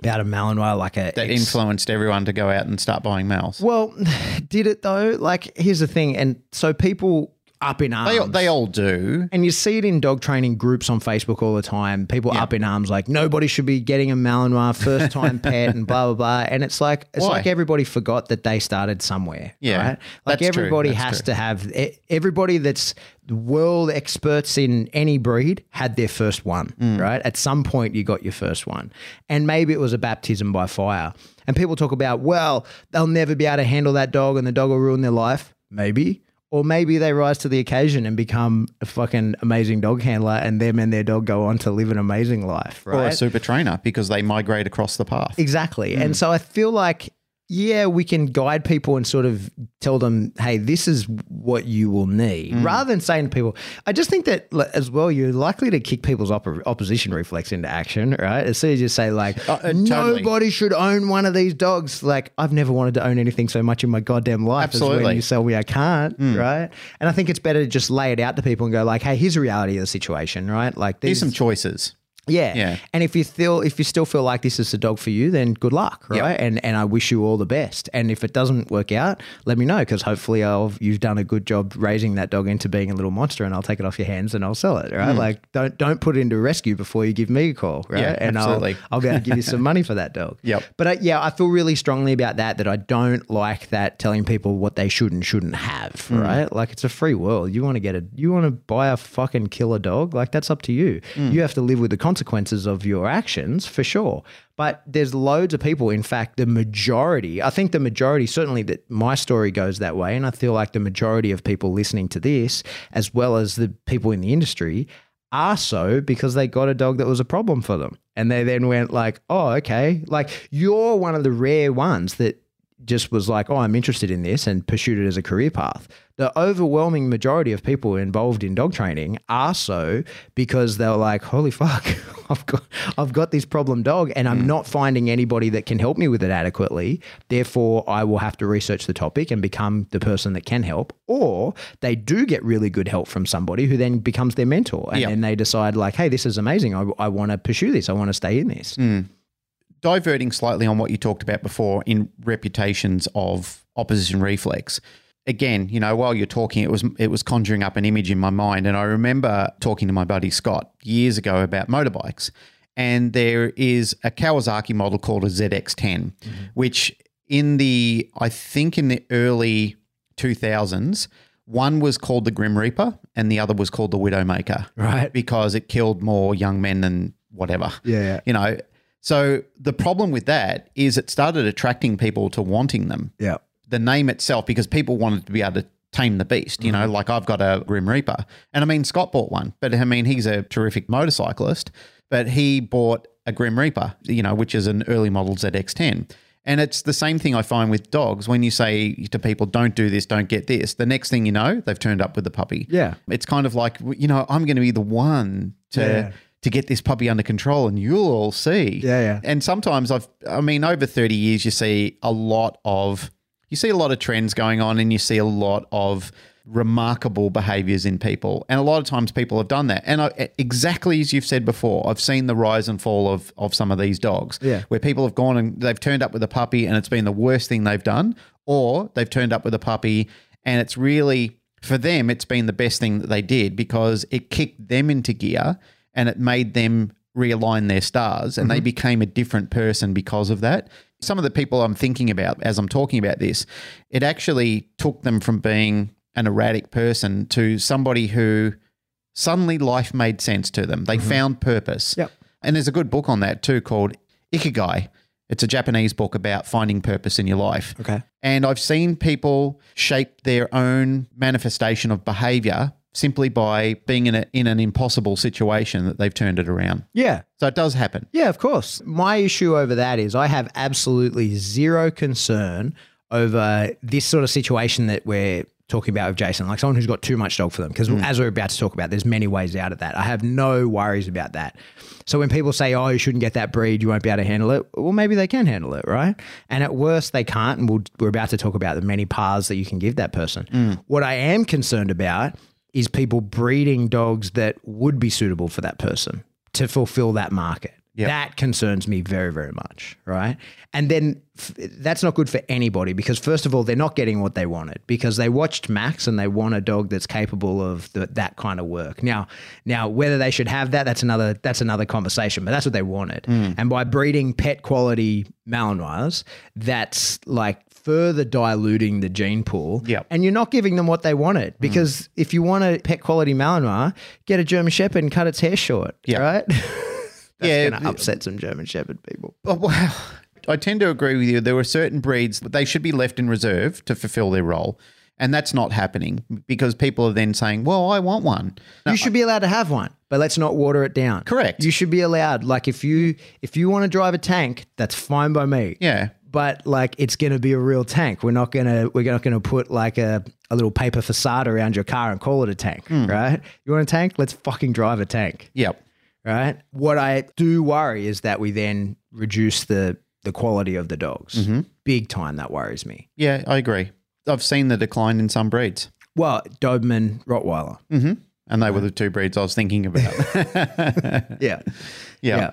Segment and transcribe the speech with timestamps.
[0.00, 3.28] about a Malinois, like a That ex- influenced everyone to go out and start buying
[3.28, 3.60] mouths.
[3.60, 3.94] Well,
[4.48, 5.16] did it though?
[5.18, 7.32] Like, here's the thing, and so people
[7.62, 8.18] up in arms.
[8.18, 9.28] They, they all do.
[9.32, 12.06] And you see it in dog training groups on Facebook all the time.
[12.06, 15.86] People up in arms like nobody should be getting a Malinois first time pet and
[15.86, 16.46] blah blah blah.
[16.48, 17.32] And it's like it's Why?
[17.32, 19.52] like everybody forgot that they started somewhere.
[19.60, 19.98] Yeah, right?
[20.24, 21.24] Like that's true, everybody that's has true.
[21.26, 22.94] to have e- everybody that's
[23.30, 26.74] world experts in any breed had their first one.
[26.80, 27.00] Mm.
[27.00, 27.22] Right?
[27.22, 28.92] At some point you got your first one,
[29.28, 31.12] and maybe it was a baptism by fire.
[31.46, 34.52] And people talk about well they'll never be able to handle that dog and the
[34.52, 35.54] dog will ruin their life.
[35.70, 36.22] Maybe.
[36.52, 40.60] Or maybe they rise to the occasion and become a fucking amazing dog handler, and
[40.60, 43.80] them and their dog go on to live an amazing life, Or a super trainer
[43.84, 45.38] because they migrate across the path.
[45.38, 45.94] Exactly.
[45.94, 46.02] Hmm.
[46.02, 47.12] And so I feel like,
[47.52, 51.90] yeah, we can guide people and sort of tell them, hey, this is what you
[51.90, 52.62] will need, Hmm.
[52.64, 53.56] rather than saying to people,
[53.88, 57.66] I just think that as well, you're likely to kick people's oppo- opposition reflex into
[57.68, 58.46] action, right?
[58.46, 60.22] As soon as you say, like, Uh, uh, totally.
[60.22, 63.64] nobody should own one of these dogs, like, I've never wanted to own anything so
[63.64, 64.98] much in my goddamn life as Absolutely.
[64.98, 65.04] Hmm.
[65.06, 66.68] when you tell me I can't, right?
[67.00, 69.02] And I think it's better to just lay it out to people and go, like,
[69.02, 70.76] hey, here's the reality of the situation, right?
[70.76, 71.96] Like, Here's these, some choices.
[72.30, 72.54] Yeah.
[72.54, 72.76] Yeah.
[72.92, 75.30] And if you still if you still feel like this is the dog for you,
[75.30, 76.18] then good luck, right?
[76.18, 76.40] Yep.
[76.40, 77.88] And and I wish you all the best.
[77.92, 81.24] And if it doesn't work out, let me know because hopefully I'll you've done a
[81.24, 83.98] good job raising that dog into being a little monster, and I'll take it off
[83.98, 85.12] your hands and I'll sell it, right?
[85.12, 88.00] Like don't don't put it into rescue before you give me a call, right?
[88.02, 88.74] Yeah, and absolutely.
[88.90, 90.38] I'll I'll be able to give you some money for that dog.
[90.42, 90.62] Yep.
[90.76, 92.58] But uh, yeah, I feel really strongly about that.
[92.58, 96.20] That I don't like that telling people what they should and shouldn't have, Hmm.
[96.20, 96.52] right?
[96.52, 97.52] Like it's a free world.
[97.54, 100.50] You want to get a you want to buy a fucking killer dog, like that's
[100.50, 101.00] up to you.
[101.14, 101.30] Hmm.
[101.30, 102.19] You have to live with the consequences
[102.66, 104.22] of your actions for sure.
[104.56, 108.90] But there's loads of people, in fact, the majority, I think the majority, certainly that
[108.90, 110.16] my story goes that way.
[110.16, 113.68] And I feel like the majority of people listening to this, as well as the
[113.86, 114.86] people in the industry,
[115.32, 117.96] are so because they got a dog that was a problem for them.
[118.16, 120.02] And they then went like, oh, okay.
[120.06, 122.42] Like you're one of the rare ones that
[122.84, 125.88] just was like, oh, I'm interested in this and pursued it as a career path.
[126.16, 130.02] The overwhelming majority of people involved in dog training are so
[130.34, 131.86] because they're like, holy fuck,
[132.30, 132.62] I've got
[132.98, 134.46] I've got this problem dog and I'm mm.
[134.46, 137.00] not finding anybody that can help me with it adequately.
[137.28, 140.92] Therefore, I will have to research the topic and become the person that can help.
[141.06, 144.90] Or they do get really good help from somebody who then becomes their mentor.
[144.92, 145.08] And Yeah.
[145.08, 146.74] then they decide like, hey, this is amazing.
[146.74, 147.88] I, I want to pursue this.
[147.88, 148.76] I want to stay in this.
[148.76, 149.06] Mm.
[149.80, 154.80] Diverting slightly on what you talked about before in reputations of opposition reflex.
[155.26, 158.18] Again, you know, while you're talking, it was it was conjuring up an image in
[158.18, 162.30] my mind, and I remember talking to my buddy Scott years ago about motorbikes,
[162.76, 166.30] and there is a Kawasaki model called a ZX10, mm-hmm.
[166.54, 166.96] which
[167.28, 169.76] in the I think in the early
[170.16, 171.08] 2000s,
[171.44, 175.12] one was called the Grim Reaper, and the other was called the Widowmaker, Right.
[175.12, 178.20] Because it killed more young men than whatever Yeah.
[178.26, 178.56] you know
[179.00, 183.38] so the problem with that is it started attracting people to wanting them Yeah.
[183.68, 186.84] the name itself because people wanted to be able to tame the beast you know
[186.84, 186.92] mm-hmm.
[186.92, 190.04] like i've got a grim reaper and i mean scott bought one but i mean
[190.04, 191.72] he's a terrific motorcyclist
[192.08, 196.08] but he bought a grim reaper you know which is an early model zx10
[196.44, 198.26] and it's the same thing I find with dogs.
[198.26, 201.32] When you say to people, don't do this, don't get this, the next thing you
[201.32, 202.66] know, they've turned up with the puppy.
[202.70, 202.94] Yeah.
[203.08, 206.12] It's kind of like, you know, I'm going to be the one to Yeah.
[206.42, 208.80] To get this puppy under control and you'll all see.
[208.82, 209.20] Yeah, yeah.
[209.24, 213.10] And sometimes I've I mean over 30 years you see a lot of
[213.48, 216.12] you see a lot of trends going on and you see a lot of
[216.46, 218.44] remarkable behaviors in people.
[218.48, 219.82] And a lot of times people have done that.
[219.86, 223.54] And I, exactly as you've said before, I've seen the rise and fall of of
[223.54, 224.62] some of these dogs Yeah.
[224.68, 227.12] where people have gone and they've turned up with a puppy and it's been the
[227.12, 230.08] worst thing they've done or they've turned up with a puppy
[230.44, 234.30] and it's really for them it's been the best thing that they did because it
[234.30, 235.58] kicked them into gear
[235.94, 238.64] and it made them realign their stars and they mm-hmm.
[238.64, 240.68] became a different person because of that.
[241.00, 243.46] Some of the people I'm thinking about as I'm talking about this,
[243.88, 248.52] it actually took them from being an erratic person to somebody who
[249.14, 250.84] suddenly life made sense to them.
[250.84, 251.08] They mm-hmm.
[251.08, 251.94] found purpose.
[251.96, 252.12] Yep.
[252.42, 253.96] And there's a good book on that too called
[254.32, 254.88] Ikigai.
[255.28, 257.74] It's a Japanese book about finding purpose in your life.
[257.80, 258.02] Okay.
[258.22, 264.26] And I've seen people shape their own manifestation of behavior simply by being in, a,
[264.32, 266.84] in an impossible situation that they've turned it around.
[266.92, 267.22] Yeah.
[267.38, 268.06] So it does happen.
[268.12, 268.82] Yeah, of course.
[268.84, 272.74] My issue over that is I have absolutely zero concern
[273.10, 277.00] over this sort of situation that we're talking about with Jason, like someone who's got
[277.00, 277.70] too much dog for them.
[277.70, 277.98] Because hmm.
[277.98, 279.96] as we're about to talk about, there's many ways out of that.
[279.96, 281.56] I have no worries about that.
[282.06, 284.24] So when people say, "Oh, you shouldn't get that breed, you won't be able to
[284.24, 286.16] handle it," well, maybe they can handle it, right?
[286.48, 287.60] And at worst, they can't.
[287.60, 290.12] And we'll, we're about to talk about the many paths that you can give that
[290.12, 290.46] person.
[290.50, 290.72] Hmm.
[290.88, 292.34] What I am concerned about
[292.72, 297.74] is people breeding dogs that would be suitable for that person to fulfill that market.
[298.06, 300.36] That concerns me very, very much, right?
[300.72, 304.20] And then f- that's not good for anybody because, first of all, they're not getting
[304.20, 307.92] what they wanted because they watched Max and they want a dog that's capable of
[307.92, 309.02] the, that kind of work.
[309.02, 309.26] Now,
[309.64, 312.44] now whether they should have that, that's another that's another conversation.
[312.44, 313.24] But that's what they wanted.
[313.24, 313.56] Mm.
[313.58, 316.22] And by breeding pet quality Malinois,
[316.54, 317.58] that's like
[317.90, 319.82] further diluting the gene pool.
[319.86, 320.06] Yep.
[320.10, 321.60] And you're not giving them what they wanted mm.
[321.60, 323.94] because if you want a pet quality Malinois,
[324.26, 326.20] get a German Shepherd and cut its hair short, Yeah.
[326.20, 326.44] right?
[326.48, 329.34] That's Yeah, going to upset some German Shepherd people.
[329.44, 329.92] Oh, wow.
[330.48, 331.40] I tend to agree with you.
[331.40, 334.78] There were certain breeds that they should be left in reserve to fulfill their role.
[335.18, 338.56] And that's not happening because people are then saying, well, I want one.
[338.86, 341.24] You should be allowed to have one, but let's not water it down.
[341.24, 341.62] Correct.
[341.62, 342.42] You should be allowed.
[342.42, 345.76] Like if you if you want to drive a tank, that's fine by me.
[345.78, 346.08] Yeah.
[346.30, 348.22] But like it's gonna be a real tank.
[348.22, 351.84] We're not gonna we're not gonna put like a, a little paper facade around your
[351.84, 353.06] car and call it a tank, Hmm.
[353.06, 353.40] right?
[353.64, 354.14] You want a tank?
[354.16, 355.50] Let's fucking drive a tank.
[355.54, 355.82] Yep.
[356.24, 356.56] right?
[356.70, 361.34] What I do worry is that we then reduce the the quality of the dogs.
[361.34, 361.60] Mm-hmm.
[361.84, 363.08] Big time that worries me.
[363.16, 363.90] Yeah, I agree.
[364.28, 365.90] I've seen the decline in some breeds.
[366.14, 367.78] Well, Doberman, Rottweiler.
[367.90, 368.12] hmm
[368.46, 370.12] And they were the two breeds I was thinking about.
[371.40, 371.62] Yeah.
[372.20, 372.50] yeah.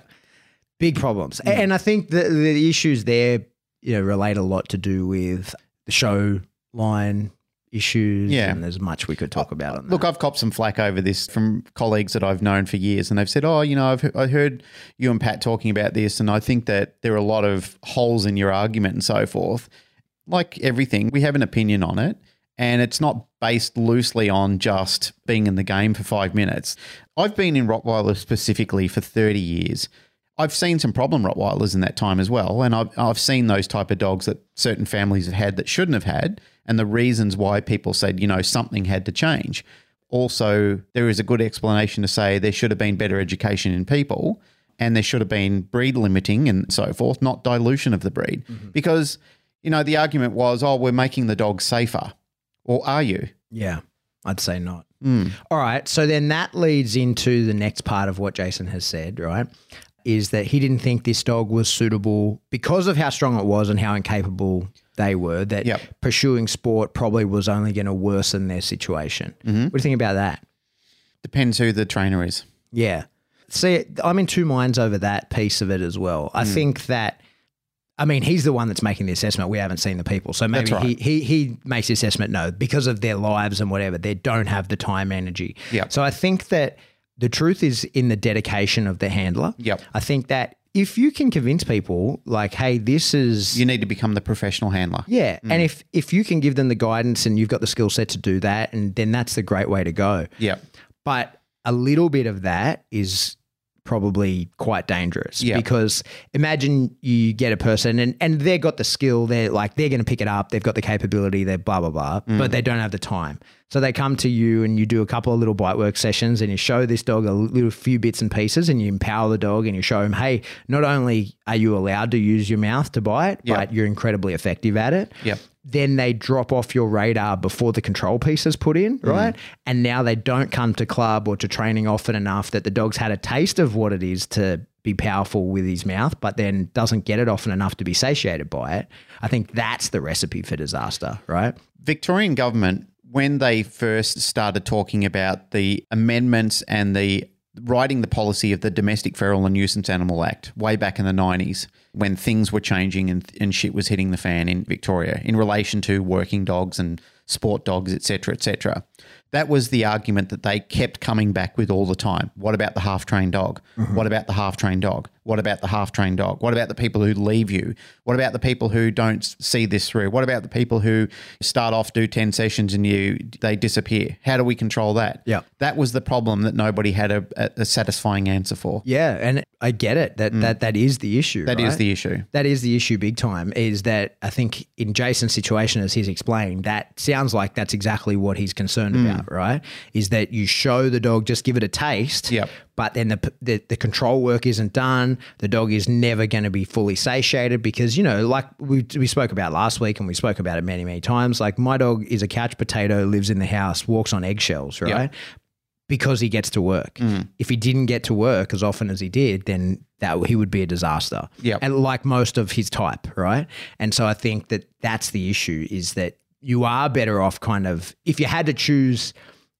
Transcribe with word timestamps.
Big 0.79 0.95
problems. 0.95 1.41
A- 1.41 1.49
And 1.49 1.73
I 1.73 1.77
think 1.77 2.09
the, 2.09 2.23
the 2.29 2.69
issues 2.69 3.03
there, 3.03 3.41
you 3.87 3.93
know, 3.93 4.01
relate 4.01 4.35
a 4.35 4.41
lot 4.41 4.67
to 4.67 4.77
do 4.77 5.07
with 5.07 5.55
the 5.85 5.93
show 5.93 6.41
line 6.73 7.31
issues. 7.71 8.29
Yeah. 8.29 8.51
And 8.51 8.61
there's 8.61 8.81
much 8.81 9.07
we 9.07 9.15
could 9.15 9.31
talk 9.31 9.53
about 9.53 9.77
on 9.77 9.85
that. 9.85 9.91
Look, 9.91 10.03
I've 10.03 10.19
copped 10.19 10.37
some 10.37 10.51
flack 10.51 10.77
over 10.77 10.99
this 10.99 11.27
from 11.27 11.63
colleagues 11.73 12.11
that 12.11 12.21
I've 12.21 12.41
known 12.41 12.65
for 12.65 12.75
years, 12.75 13.09
and 13.09 13.17
they've 13.17 13.29
said, 13.29 13.45
"Oh, 13.45 13.61
you 13.61 13.77
know, 13.77 13.87
I've 13.93 14.13
I 14.13 14.27
heard 14.27 14.61
you 14.97 15.09
and 15.09 15.21
Pat 15.21 15.41
talking 15.41 15.71
about 15.71 15.93
this, 15.93 16.19
and 16.19 16.29
I 16.29 16.41
think 16.41 16.65
that 16.65 17.01
there 17.01 17.13
are 17.13 17.17
a 17.17 17.23
lot 17.23 17.45
of 17.45 17.79
holes 17.83 18.25
in 18.25 18.35
your 18.35 18.51
argument 18.51 18.95
and 18.95 19.03
so 19.03 19.25
forth." 19.25 19.69
Like 20.27 20.59
everything, 20.59 21.09
we 21.13 21.21
have 21.21 21.35
an 21.35 21.41
opinion 21.41 21.81
on 21.81 21.97
it, 21.97 22.17
And 22.57 22.81
it's 22.81 22.99
not 22.99 23.25
based 23.39 23.77
loosely 23.77 24.29
on 24.29 24.59
just 24.59 25.13
being 25.25 25.47
in 25.47 25.55
the 25.55 25.63
game 25.63 25.93
for 25.93 26.03
five 26.03 26.35
minutes. 26.35 26.75
I've 27.15 27.35
been 27.35 27.55
in 27.55 27.67
Rottweiler 27.67 28.17
specifically 28.17 28.89
for 28.89 28.99
30 28.99 29.39
years. 29.39 29.87
I've 30.37 30.53
seen 30.53 30.79
some 30.79 30.93
problem 30.93 31.23
Rottweilers 31.23 31.73
in 31.73 31.81
that 31.81 31.95
time 31.95 32.19
as 32.19 32.29
well. 32.29 32.61
And 32.61 32.75
I've, 32.75 32.97
I've 32.97 33.19
seen 33.19 33.47
those 33.47 33.67
type 33.67 33.89
of 33.89 33.97
dogs 33.97 34.25
that 34.25 34.39
certain 34.55 34.85
families 34.85 35.25
have 35.25 35.33
had 35.35 35.55
that 35.57 35.67
shouldn't 35.67 35.95
have 35.95 36.03
had, 36.03 36.39
and 36.65 36.77
the 36.77 36.85
reasons 36.85 37.35
why 37.35 37.59
people 37.61 37.93
said, 37.93 38.19
you 38.19 38.27
know, 38.27 38.41
something 38.41 38.85
had 38.85 39.05
to 39.05 39.11
change. 39.11 39.65
Also, 40.09 40.81
there 40.93 41.09
is 41.09 41.19
a 41.19 41.23
good 41.23 41.41
explanation 41.41 42.01
to 42.01 42.07
say 42.07 42.39
there 42.39 42.51
should 42.51 42.71
have 42.71 42.77
been 42.77 42.95
better 42.95 43.19
education 43.19 43.73
in 43.73 43.83
people 43.83 44.41
and 44.79 44.95
there 44.95 45.03
should 45.03 45.21
have 45.21 45.29
been 45.29 45.61
breed 45.61 45.97
limiting 45.97 46.47
and 46.47 46.71
so 46.71 46.93
forth, 46.93 47.21
not 47.21 47.43
dilution 47.43 47.93
of 47.93 48.01
the 48.01 48.11
breed. 48.11 48.43
Because, 48.71 49.17
you 49.63 49.69
know, 49.69 49.83
the 49.83 49.97
argument 49.97 50.33
was, 50.33 50.61
oh, 50.61 50.75
we're 50.75 50.91
making 50.91 51.27
the 51.27 51.35
dogs 51.35 51.65
safer. 51.65 52.13
Or 52.63 52.87
are 52.87 53.01
you? 53.01 53.29
Yeah, 53.49 53.79
I'd 54.23 54.39
say 54.39 54.59
not. 54.59 54.85
Mm. 55.03 55.31
All 55.51 55.57
right. 55.57 55.87
So 55.87 56.05
then 56.07 56.27
that 56.29 56.53
leads 56.55 56.95
into 56.95 57.45
the 57.45 57.53
next 57.53 57.81
part 57.81 58.07
of 58.07 58.19
what 58.19 58.33
Jason 58.33 58.67
has 58.67 58.85
said, 58.85 59.19
right? 59.19 59.47
Is 60.07 60.29
that 60.29 60.45
he 60.45 60.59
didn't 60.61 60.79
think 60.79 61.03
this 61.03 61.21
dog 61.21 61.49
was 61.49 61.67
suitable 61.67 62.41
because 62.49 62.87
of 62.87 62.95
how 62.95 63.09
strong 63.09 63.37
it 63.37 63.43
was 63.43 63.69
and 63.69 63.77
how 63.77 63.93
incapable 63.93 64.69
they 64.95 65.15
were, 65.15 65.43
that 65.43 65.65
Yep. 65.65 65.81
pursuing 65.99 66.47
sport 66.47 66.93
probably 66.93 67.25
was 67.25 67.49
only 67.49 67.73
going 67.73 67.87
to 67.87 67.93
worsen 67.93 68.47
their 68.47 68.61
situation. 68.61 69.35
Mm-hmm. 69.43 69.63
What 69.65 69.73
do 69.73 69.77
you 69.77 69.83
think 69.83 69.95
about 69.95 70.13
that? 70.13 70.45
Depends 71.23 71.57
who 71.57 71.73
the 71.73 71.85
trainer 71.85 72.23
is. 72.23 72.45
Yeah. 72.71 73.03
See, 73.49 73.83
I'm 74.01 74.17
in 74.17 74.27
two 74.27 74.45
minds 74.45 74.79
over 74.79 74.97
that 74.97 75.29
piece 75.29 75.61
of 75.61 75.69
it 75.71 75.81
as 75.81 75.99
well. 75.99 76.31
I 76.33 76.45
think 76.45 76.85
that, 76.85 77.19
I 77.97 78.05
mean, 78.05 78.23
he's 78.23 78.45
the 78.45 78.53
one 78.53 78.69
that's 78.69 78.81
making 78.81 79.07
the 79.07 79.11
assessment. 79.11 79.49
We 79.49 79.57
haven't 79.57 79.77
seen 79.77 79.97
the 79.97 80.05
people. 80.05 80.31
So 80.33 80.47
maybe 80.47 80.71
right. 80.71 80.85
he, 80.85 80.95
he, 80.95 81.19
he 81.19 81.57
makes 81.65 81.87
the 81.87 81.93
assessment, 81.93 82.31
no, 82.31 82.49
because 82.49 82.87
of 82.87 83.01
their 83.01 83.15
lives 83.15 83.59
and 83.59 83.69
whatever, 83.69 83.97
they 83.97 84.13
don't 84.13 84.47
have 84.47 84.69
the 84.69 84.77
time, 84.77 85.11
energy. 85.11 85.57
Yep. 85.73 85.91
So 85.91 86.01
I 86.01 86.11
think 86.11 86.47
that 86.47 86.77
the 87.17 87.29
truth 87.29 87.63
is 87.63 87.83
in 87.83 88.09
the 88.09 88.15
dedication 88.15 88.87
of 88.87 88.99
the 88.99 89.09
handler. 89.09 89.53
Yep. 89.57 89.81
I 89.93 89.99
think 89.99 90.27
that 90.27 90.57
if 90.73 90.97
you 90.97 91.11
can 91.11 91.31
convince 91.31 91.63
people, 91.63 92.21
like, 92.25 92.53
hey, 92.53 92.77
this 92.77 93.13
is. 93.13 93.59
You 93.59 93.65
need 93.65 93.81
to 93.81 93.87
become 93.87 94.13
the 94.13 94.21
professional 94.21 94.69
handler. 94.69 95.03
yeah, 95.07 95.39
mm. 95.39 95.51
and 95.51 95.61
if 95.61 95.83
if 95.91 96.13
you 96.13 96.23
can 96.23 96.39
give 96.39 96.55
them 96.55 96.67
the 96.67 96.75
guidance 96.75 97.25
and 97.25 97.39
you've 97.39 97.49
got 97.49 97.61
the 97.61 97.67
skill 97.67 97.89
set 97.89 98.09
to 98.09 98.17
do 98.17 98.39
that, 98.41 98.73
and 98.73 98.93
then 98.95 99.11
that's 99.11 99.35
the 99.35 99.41
great 99.41 99.69
way 99.69 99.83
to 99.83 99.91
go. 99.91 100.27
Yep. 100.37 100.63
But 101.03 101.41
a 101.65 101.71
little 101.71 102.09
bit 102.09 102.27
of 102.27 102.43
that 102.43 102.85
is 102.91 103.37
probably 103.87 104.49
quite 104.57 104.85
dangerous 104.87 105.41
Yeah. 105.41 105.55
because 105.57 106.03
imagine 106.33 106.95
you 107.01 107.33
get 107.33 107.51
a 107.53 107.57
person 107.57 107.97
and, 107.97 108.15
and 108.21 108.41
they've 108.41 108.61
got 108.61 108.77
the 108.77 108.83
skill, 108.83 109.25
they're 109.25 109.49
like, 109.49 109.75
they're 109.75 109.89
going 109.89 110.01
to 110.01 110.05
pick 110.05 110.21
it 110.21 110.27
up, 110.27 110.49
they've 110.51 110.61
got 110.61 110.75
the 110.75 110.81
capability, 110.81 111.43
they're 111.43 111.57
blah, 111.57 111.79
blah, 111.79 111.89
blah, 111.89 112.19
mm. 112.21 112.37
but 112.37 112.51
they 112.51 112.61
don't 112.61 112.79
have 112.79 112.91
the 112.91 112.99
time. 112.99 113.39
So 113.69 113.79
they 113.81 113.91
come 113.91 114.15
to 114.17 114.29
you 114.29 114.63
and 114.63 114.79
you 114.79 114.85
do 114.85 115.01
a 115.01 115.05
couple 115.05 115.33
of 115.33 115.39
little 115.39 115.53
bite 115.53 115.77
work 115.77 115.97
sessions 115.97 116.41
and 116.41 116.49
you 116.51 116.55
show 116.57 116.85
this 116.85 117.01
dog 117.03 117.25
a 117.25 117.33
little 117.33 117.71
few 117.71 117.99
bits 117.99 118.21
and 118.21 118.29
pieces 118.31 118.69
and 118.69 118.81
you 118.81 118.87
empower 118.87 119.29
the 119.29 119.37
dog 119.37 119.65
and 119.67 119.75
you 119.75 119.81
show 119.81 120.01
him, 120.01 120.13
hey, 120.13 120.41
not 120.67 120.83
only 120.83 121.35
are 121.47 121.55
you 121.55 121.75
allowed 121.75 122.11
to 122.11 122.17
use 122.17 122.49
your 122.49 122.59
mouth 122.59 122.91
to 122.93 123.01
bite, 123.01 123.39
Yeah. 123.43 123.55
but 123.55 123.73
you're 123.73 123.85
incredibly 123.85 124.33
effective 124.33 124.77
at 124.77 124.93
it 124.93 125.11
Yep. 125.23 125.39
Then 125.69 125.97
they 125.97 126.13
drop 126.13 126.53
off 126.53 126.73
your 126.73 126.87
radar 126.87 127.35
before 127.35 127.73
the 127.73 127.81
control 127.81 128.19
piece 128.19 128.45
is 128.45 128.55
put 128.55 128.77
in, 128.77 128.99
mm. 128.99 129.09
right? 129.09 129.35
And 129.65 129.83
now 129.83 130.01
they 130.01 130.15
don't 130.15 130.49
come 130.49 130.73
to 130.75 130.85
club 130.85 131.27
or 131.27 131.35
to 131.37 131.47
training 131.47 131.87
often 131.87 132.15
enough 132.15 132.51
that 132.51 132.63
the 132.63 132.71
dog's 132.71 132.97
had 132.97 133.11
a 133.11 133.17
taste 133.17 133.59
of 133.59 133.75
what 133.75 133.91
it 133.91 134.01
is 134.01 134.25
to 134.27 134.61
be 134.83 134.93
powerful 134.93 135.47
with 135.47 135.65
his 135.65 135.85
mouth, 135.85 136.17
but 136.21 136.37
then 136.37 136.69
doesn't 136.73 137.03
get 137.03 137.19
it 137.19 137.27
often 137.27 137.51
enough 137.51 137.75
to 137.75 137.83
be 137.83 137.93
satiated 137.93 138.49
by 138.49 138.75
it. 138.75 138.87
I 139.21 139.27
think 139.27 139.51
that's 139.51 139.89
the 139.89 139.99
recipe 139.99 140.41
for 140.41 140.55
disaster, 140.55 141.19
right? 141.27 141.53
Victorian 141.83 142.35
government, 142.35 142.87
when 143.11 143.39
they 143.39 143.63
first 143.63 144.21
started 144.21 144.65
talking 144.65 145.03
about 145.03 145.51
the 145.51 145.85
amendments 145.91 146.61
and 146.63 146.95
the 146.95 147.29
writing 147.61 148.01
the 148.01 148.07
policy 148.07 148.51
of 148.51 148.61
the 148.61 148.71
Domestic 148.71 149.17
Feral 149.17 149.45
and 149.45 149.53
Nuisance 149.53 149.89
Animal 149.89 150.23
Act 150.23 150.51
way 150.57 150.75
back 150.75 150.99
in 150.99 151.05
the 151.05 151.11
90s, 151.11 151.67
when 151.91 152.15
things 152.15 152.51
were 152.51 152.59
changing 152.59 153.09
and, 153.09 153.29
and 153.39 153.53
shit 153.53 153.73
was 153.73 153.87
hitting 153.87 154.11
the 154.11 154.17
fan 154.17 154.47
in 154.47 154.63
Victoria 154.63 155.21
in 155.23 155.35
relation 155.35 155.81
to 155.81 156.03
working 156.03 156.45
dogs 156.45 156.79
and 156.79 157.01
sport 157.25 157.65
dogs, 157.65 157.93
etc., 157.93 158.33
etc. 158.33 158.83
That 159.31 159.49
was 159.49 159.69
the 159.69 159.85
argument 159.85 160.29
that 160.29 160.43
they 160.43 160.59
kept 160.59 160.99
coming 160.99 161.33
back 161.33 161.57
with 161.57 161.69
all 161.69 161.85
the 161.85 161.95
time. 161.95 162.31
What 162.35 162.55
about 162.55 162.73
the 162.73 162.79
half 162.79 163.05
trained 163.05 163.33
mm-hmm. 163.33 163.83
dog? 163.83 163.95
What 163.95 164.07
about 164.07 164.27
the 164.27 164.33
half 164.33 164.57
trained 164.57 164.81
dog? 164.81 165.09
What 165.27 165.39
about 165.39 165.59
the 165.59 165.67
half 165.67 165.91
trained 165.91 166.17
dog? 166.17 166.41
What 166.41 166.53
about 166.53 166.69
the 166.69 166.75
people 166.75 167.03
who 167.03 167.13
leave 167.13 167.51
you? 167.51 167.75
What 168.05 168.13
about 168.13 168.31
the 168.31 168.39
people 168.39 168.69
who 168.69 168.91
don't 168.91 169.21
see 169.25 169.65
this 169.65 169.89
through? 169.89 170.09
What 170.09 170.23
about 170.23 170.41
the 170.41 170.49
people 170.49 170.79
who 170.79 171.09
start 171.41 171.73
off, 171.73 171.91
do 171.91 172.07
10 172.07 172.31
sessions 172.31 172.73
and 172.73 172.87
you 172.87 173.19
they 173.41 173.57
disappear? 173.57 174.17
How 174.23 174.37
do 174.37 174.45
we 174.45 174.55
control 174.55 174.93
that? 174.93 175.23
Yeah. 175.25 175.41
That 175.59 175.75
was 175.75 175.91
the 175.91 175.99
problem 175.99 176.43
that 176.43 176.55
nobody 176.55 176.93
had 176.93 177.11
a, 177.11 177.25
a, 177.35 177.65
satisfying 177.65 178.29
answer 178.29 178.55
for. 178.55 178.81
Yeah, 178.85 179.17
and 179.19 179.43
I 179.59 179.71
get 179.71 179.97
it. 179.97 180.15
That 180.15 180.31
mm. 180.31 180.39
that 180.41 180.61
that 180.61 180.77
is 180.77 180.99
the 180.99 181.19
issue. 181.19 181.43
That 181.43 181.59
is 181.59 181.71
right? 181.71 181.77
the 181.77 181.91
issue. 181.91 182.23
That 182.31 182.45
is 182.45 182.61
the 182.61 182.77
issue 182.77 182.97
big 182.97 183.17
time 183.17 183.51
is 183.53 183.83
that 183.83 184.15
I 184.21 184.29
think 184.29 184.67
in 184.77 184.93
Jason's 184.93 185.33
situation, 185.33 185.81
as 185.81 185.93
he's 185.93 186.07
explained, 186.07 186.63
that 186.63 186.97
sounds 186.97 187.33
like 187.33 187.55
that's 187.55 187.73
exactly 187.73 188.15
what 188.15 188.37
he's 188.37 188.53
concerned 188.53 188.86
Hmm. 188.93 189.07
about, 189.07 189.31
right? 189.31 189.61
Is 189.93 190.09
that 190.09 190.33
you 190.33 190.45
show 190.45 190.89
the 190.89 190.99
dog, 190.99 191.25
just 191.25 191.43
give 191.43 191.57
it 191.57 191.63
a 191.63 191.67
taste. 191.67 192.31
Yep. 192.31 192.49
But 192.75 192.93
then 192.93 193.07
the, 193.07 193.33
the 193.41 193.63
the 193.69 193.75
control 193.75 194.21
work 194.21 194.45
isn't 194.45 194.73
done. 194.73 195.17
The 195.39 195.47
dog 195.47 195.71
is 195.71 195.89
never 195.89 196.27
going 196.27 196.43
to 196.43 196.51
be 196.51 196.63
fully 196.63 196.95
satiated 196.95 197.61
because 197.61 197.97
you 197.97 198.03
know, 198.03 198.27
like 198.27 198.45
we 198.59 198.85
we 198.95 199.07
spoke 199.07 199.31
about 199.31 199.51
last 199.51 199.79
week, 199.79 199.99
and 199.99 200.07
we 200.07 200.13
spoke 200.13 200.39
about 200.39 200.57
it 200.57 200.63
many 200.63 200.85
many 200.85 201.01
times. 201.01 201.39
Like 201.39 201.57
my 201.57 201.77
dog 201.77 202.05
is 202.05 202.21
a 202.21 202.27
couch 202.27 202.57
potato, 202.57 203.05
lives 203.05 203.29
in 203.29 203.39
the 203.39 203.45
house, 203.45 203.87
walks 203.87 204.13
on 204.13 204.23
eggshells, 204.23 204.81
right? 204.81 205.11
because 205.87 206.19
he 206.19 206.29
gets 206.29 206.49
to 206.51 206.61
work. 206.61 206.95
Mm. 206.95 207.29
If 207.39 207.49
he 207.49 207.55
didn't 207.55 207.85
get 207.85 208.03
to 208.03 208.13
work 208.13 208.53
as 208.53 208.61
often 208.61 208.89
as 208.89 208.99
he 208.99 209.09
did, 209.09 209.45
then 209.45 209.83
that 209.99 210.25
he 210.25 210.35
would 210.35 210.51
be 210.51 210.61
a 210.61 210.65
disaster. 210.65 211.27
Yep. 211.41 211.59
And 211.61 211.77
like 211.77 212.05
most 212.05 212.37
of 212.37 212.51
his 212.51 212.69
type, 212.69 213.07
right? 213.17 213.47
And 213.79 213.93
so 213.93 214.05
I 214.05 214.13
think 214.13 214.49
that 214.49 214.69
that's 214.81 215.11
the 215.11 215.29
issue 215.29 215.65
is 215.71 215.93
that 215.93 216.17
you 216.41 216.63
are 216.63 216.89
better 216.89 217.21
off 217.21 217.39
kind 217.39 217.67
of 217.67 217.95
if 218.05 218.19
you 218.19 218.25
had 218.25 218.45
to 218.45 218.53
choose 218.53 219.13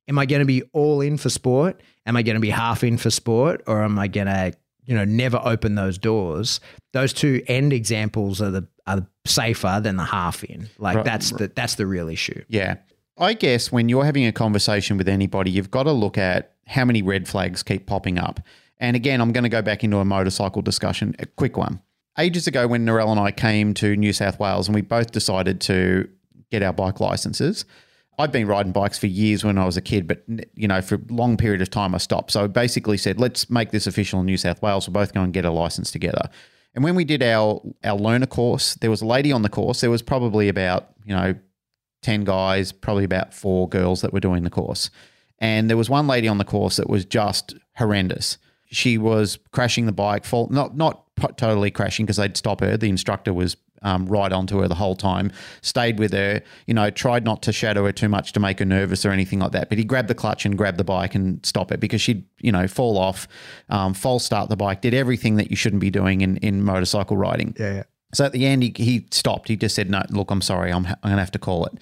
am 0.08 0.18
I 0.18 0.26
going 0.26 0.40
to 0.40 0.46
be 0.46 0.64
all 0.74 1.02
in 1.02 1.18
for 1.18 1.30
sport? 1.30 1.82
Am 2.06 2.16
I 2.16 2.24
going 2.24 2.36
to 2.36 2.42
be 2.42 2.50
half 2.50 2.84
in 2.84 2.98
for 2.98 3.10
sport 3.10 3.62
or 3.68 3.84
am 3.84 4.00
I 4.00 4.08
going 4.08 4.28
to 4.28 4.54
you 4.86 4.96
know 4.96 5.04
never 5.06 5.42
open 5.44 5.76
those 5.76 5.98
doors? 5.98 6.60
Those 6.94 7.14
two 7.14 7.42
end 7.48 7.74
examples 7.74 8.42
are 8.42 8.52
the 8.52 8.68
are 8.86 9.06
safer 9.26 9.80
than 9.84 9.98
the 9.98 10.06
half 10.06 10.44
in. 10.44 10.70
Like 10.78 10.98
Right. 10.98 11.06
that's 11.06 11.32
the 11.32 11.52
that's 11.54 11.76
the 11.76 11.86
real 11.86 12.08
issue. 12.10 12.44
Yeah. 12.48 12.76
I 13.20 13.34
guess 13.34 13.72
when 13.72 13.90
you're 13.90 14.06
having 14.06 14.26
a 14.26 14.32
conversation 14.32 14.96
with 14.98 15.10
anybody, 15.10 15.50
you've 15.52 15.72
got 15.72 15.84
to 15.84 15.92
look 15.92 16.18
at 16.18 16.54
how 16.68 16.86
many 16.86 17.02
red 17.02 17.28
flags 17.28 17.64
keep 17.64 17.88
popping 17.88 18.20
up. 18.20 18.40
And 18.80 18.96
again, 18.96 19.22
I'm 19.22 19.32
going 19.32 19.44
to 19.44 19.50
go 19.50 19.64
back 19.64 19.84
into 19.84 19.98
a 19.98 20.06
motorcycle 20.06 20.62
discussion, 20.62 21.16
a 21.18 21.26
quick 21.26 21.58
one. 21.58 21.82
Ages 22.20 22.46
ago, 22.46 22.68
when 22.68 22.86
Norell 22.86 23.10
and 23.10 23.20
I 23.20 23.32
came 23.32 23.74
to 23.76 23.96
New 23.96 24.14
South 24.14 24.40
Wales 24.40 24.68
and 24.68 24.76
we 24.76 24.82
both 24.82 25.12
decided 25.12 25.60
to 25.62 26.08
get 26.52 26.64
our 26.64 26.74
bike 26.74 27.00
licenses, 27.00 27.66
I'd 28.20 28.32
been 28.32 28.48
riding 28.48 28.72
bikes 28.72 28.98
for 28.98 29.08
years 29.08 29.44
when 29.44 29.58
I 29.58 29.66
was 29.66 29.78
a 29.78 29.82
kid, 29.82 30.08
but 30.08 30.24
you 30.56 30.68
know, 30.68 30.82
for 30.82 30.96
a 30.96 31.14
long 31.14 31.38
period 31.38 31.62
of 31.62 31.70
time 31.70 31.94
I 31.94 32.00
stopped. 32.00 32.32
So 32.32 32.44
I 32.44 32.48
basically 32.48 32.98
said, 32.98 33.20
let's 33.20 33.50
make 33.50 33.72
this 33.72 33.86
official 33.86 34.20
in 34.22 34.26
New 34.26 34.38
South 34.38 34.62
Wales. 34.62 34.88
We'll 34.88 34.94
both 34.94 35.14
go 35.14 35.22
and 35.22 35.34
get 35.34 35.46
a 35.46 35.52
license 35.52 35.92
together. 35.92 36.30
And 36.74 36.84
when 36.84 36.96
we 36.96 37.06
did 37.06 37.22
our 37.22 37.62
our 37.84 37.98
learner 37.98 38.26
course, 38.26 38.76
there 38.76 38.90
was 38.90 39.02
a 39.02 39.06
lady 39.06 39.32
on 39.32 39.44
the 39.44 39.50
course. 39.50 39.82
There 39.82 39.92
was 39.92 40.02
probably 40.02 40.50
about, 40.50 40.90
you 41.06 41.16
know, 41.16 41.36
10 42.02 42.24
guys, 42.24 42.72
probably 42.72 43.04
about 43.04 43.34
four 43.34 43.68
girls 43.70 44.02
that 44.02 44.14
were 44.14 44.20
doing 44.20 44.44
the 44.44 44.50
course. 44.50 44.90
And 45.40 45.70
there 45.70 45.78
was 45.78 45.90
one 45.90 46.08
lady 46.08 46.28
on 46.28 46.40
the 46.40 46.44
course 46.44 46.78
that 46.78 46.90
was 46.90 47.06
just 47.06 47.56
horrendous. 47.76 48.38
She 48.66 48.98
was 48.98 49.38
crashing 49.52 49.86
the 49.86 49.92
bike, 49.92 50.26
fall, 50.26 50.48
not 50.50 50.76
not 50.76 51.04
totally 51.38 51.72
crashing 51.72 52.06
because 52.06 52.18
they'd 52.18 52.36
stop 52.36 52.62
her. 52.62 52.78
The 52.78 52.90
instructor 52.90 53.34
was 53.34 53.56
um, 53.82 54.06
right 54.06 54.32
onto 54.32 54.60
her 54.60 54.68
the 54.68 54.76
whole 54.76 54.96
time, 54.96 55.32
stayed 55.62 56.00
with 56.00 56.14
her, 56.14 56.42
you 56.66 56.74
know, 56.74 56.90
tried 56.90 57.24
not 57.24 57.42
to 57.44 57.52
shadow 57.52 57.86
her 57.86 57.92
too 57.92 58.10
much 58.10 58.34
to 58.34 58.40
make 58.40 58.60
her 58.60 58.66
nervous 58.66 59.06
or 59.06 59.12
anything 59.12 59.40
like 59.40 59.52
that. 59.52 59.70
But 59.70 59.78
he 59.78 59.84
grabbed 59.84 60.08
the 60.08 60.16
clutch 60.16 60.46
and 60.46 60.58
grabbed 60.58 60.78
the 60.78 60.84
bike 60.84 61.16
and 61.16 61.46
stop 61.46 61.72
it 61.72 61.80
because 61.80 62.02
she'd, 62.02 62.26
you 62.40 62.52
know, 62.52 62.68
fall 62.68 62.98
off, 62.98 63.28
um, 63.70 63.94
false 63.94 64.26
start 64.26 64.50
the 64.50 64.58
bike, 64.58 64.82
did 64.82 64.94
everything 64.94 65.36
that 65.36 65.50
you 65.50 65.56
shouldn't 65.56 65.82
be 65.82 65.90
doing 65.90 66.22
in, 66.22 66.38
in 66.38 66.64
motorcycle 66.64 67.18
riding. 67.18 67.56
Yeah, 67.60 67.74
yeah. 67.74 67.84
So 68.14 68.24
at 68.24 68.32
the 68.32 68.46
end, 68.46 68.64
he, 68.64 68.74
he 68.78 69.06
stopped. 69.12 69.50
He 69.50 69.58
just 69.58 69.76
said, 69.76 69.90
"No, 69.90 70.02
look, 70.10 70.32
I'm 70.32 70.42
sorry. 70.42 70.72
I'm, 70.72 70.86
I'm 70.86 70.96
going 71.04 71.16
to 71.16 71.20
have 71.20 71.32
to 71.32 71.40
call 71.40 71.66
it." 71.66 71.74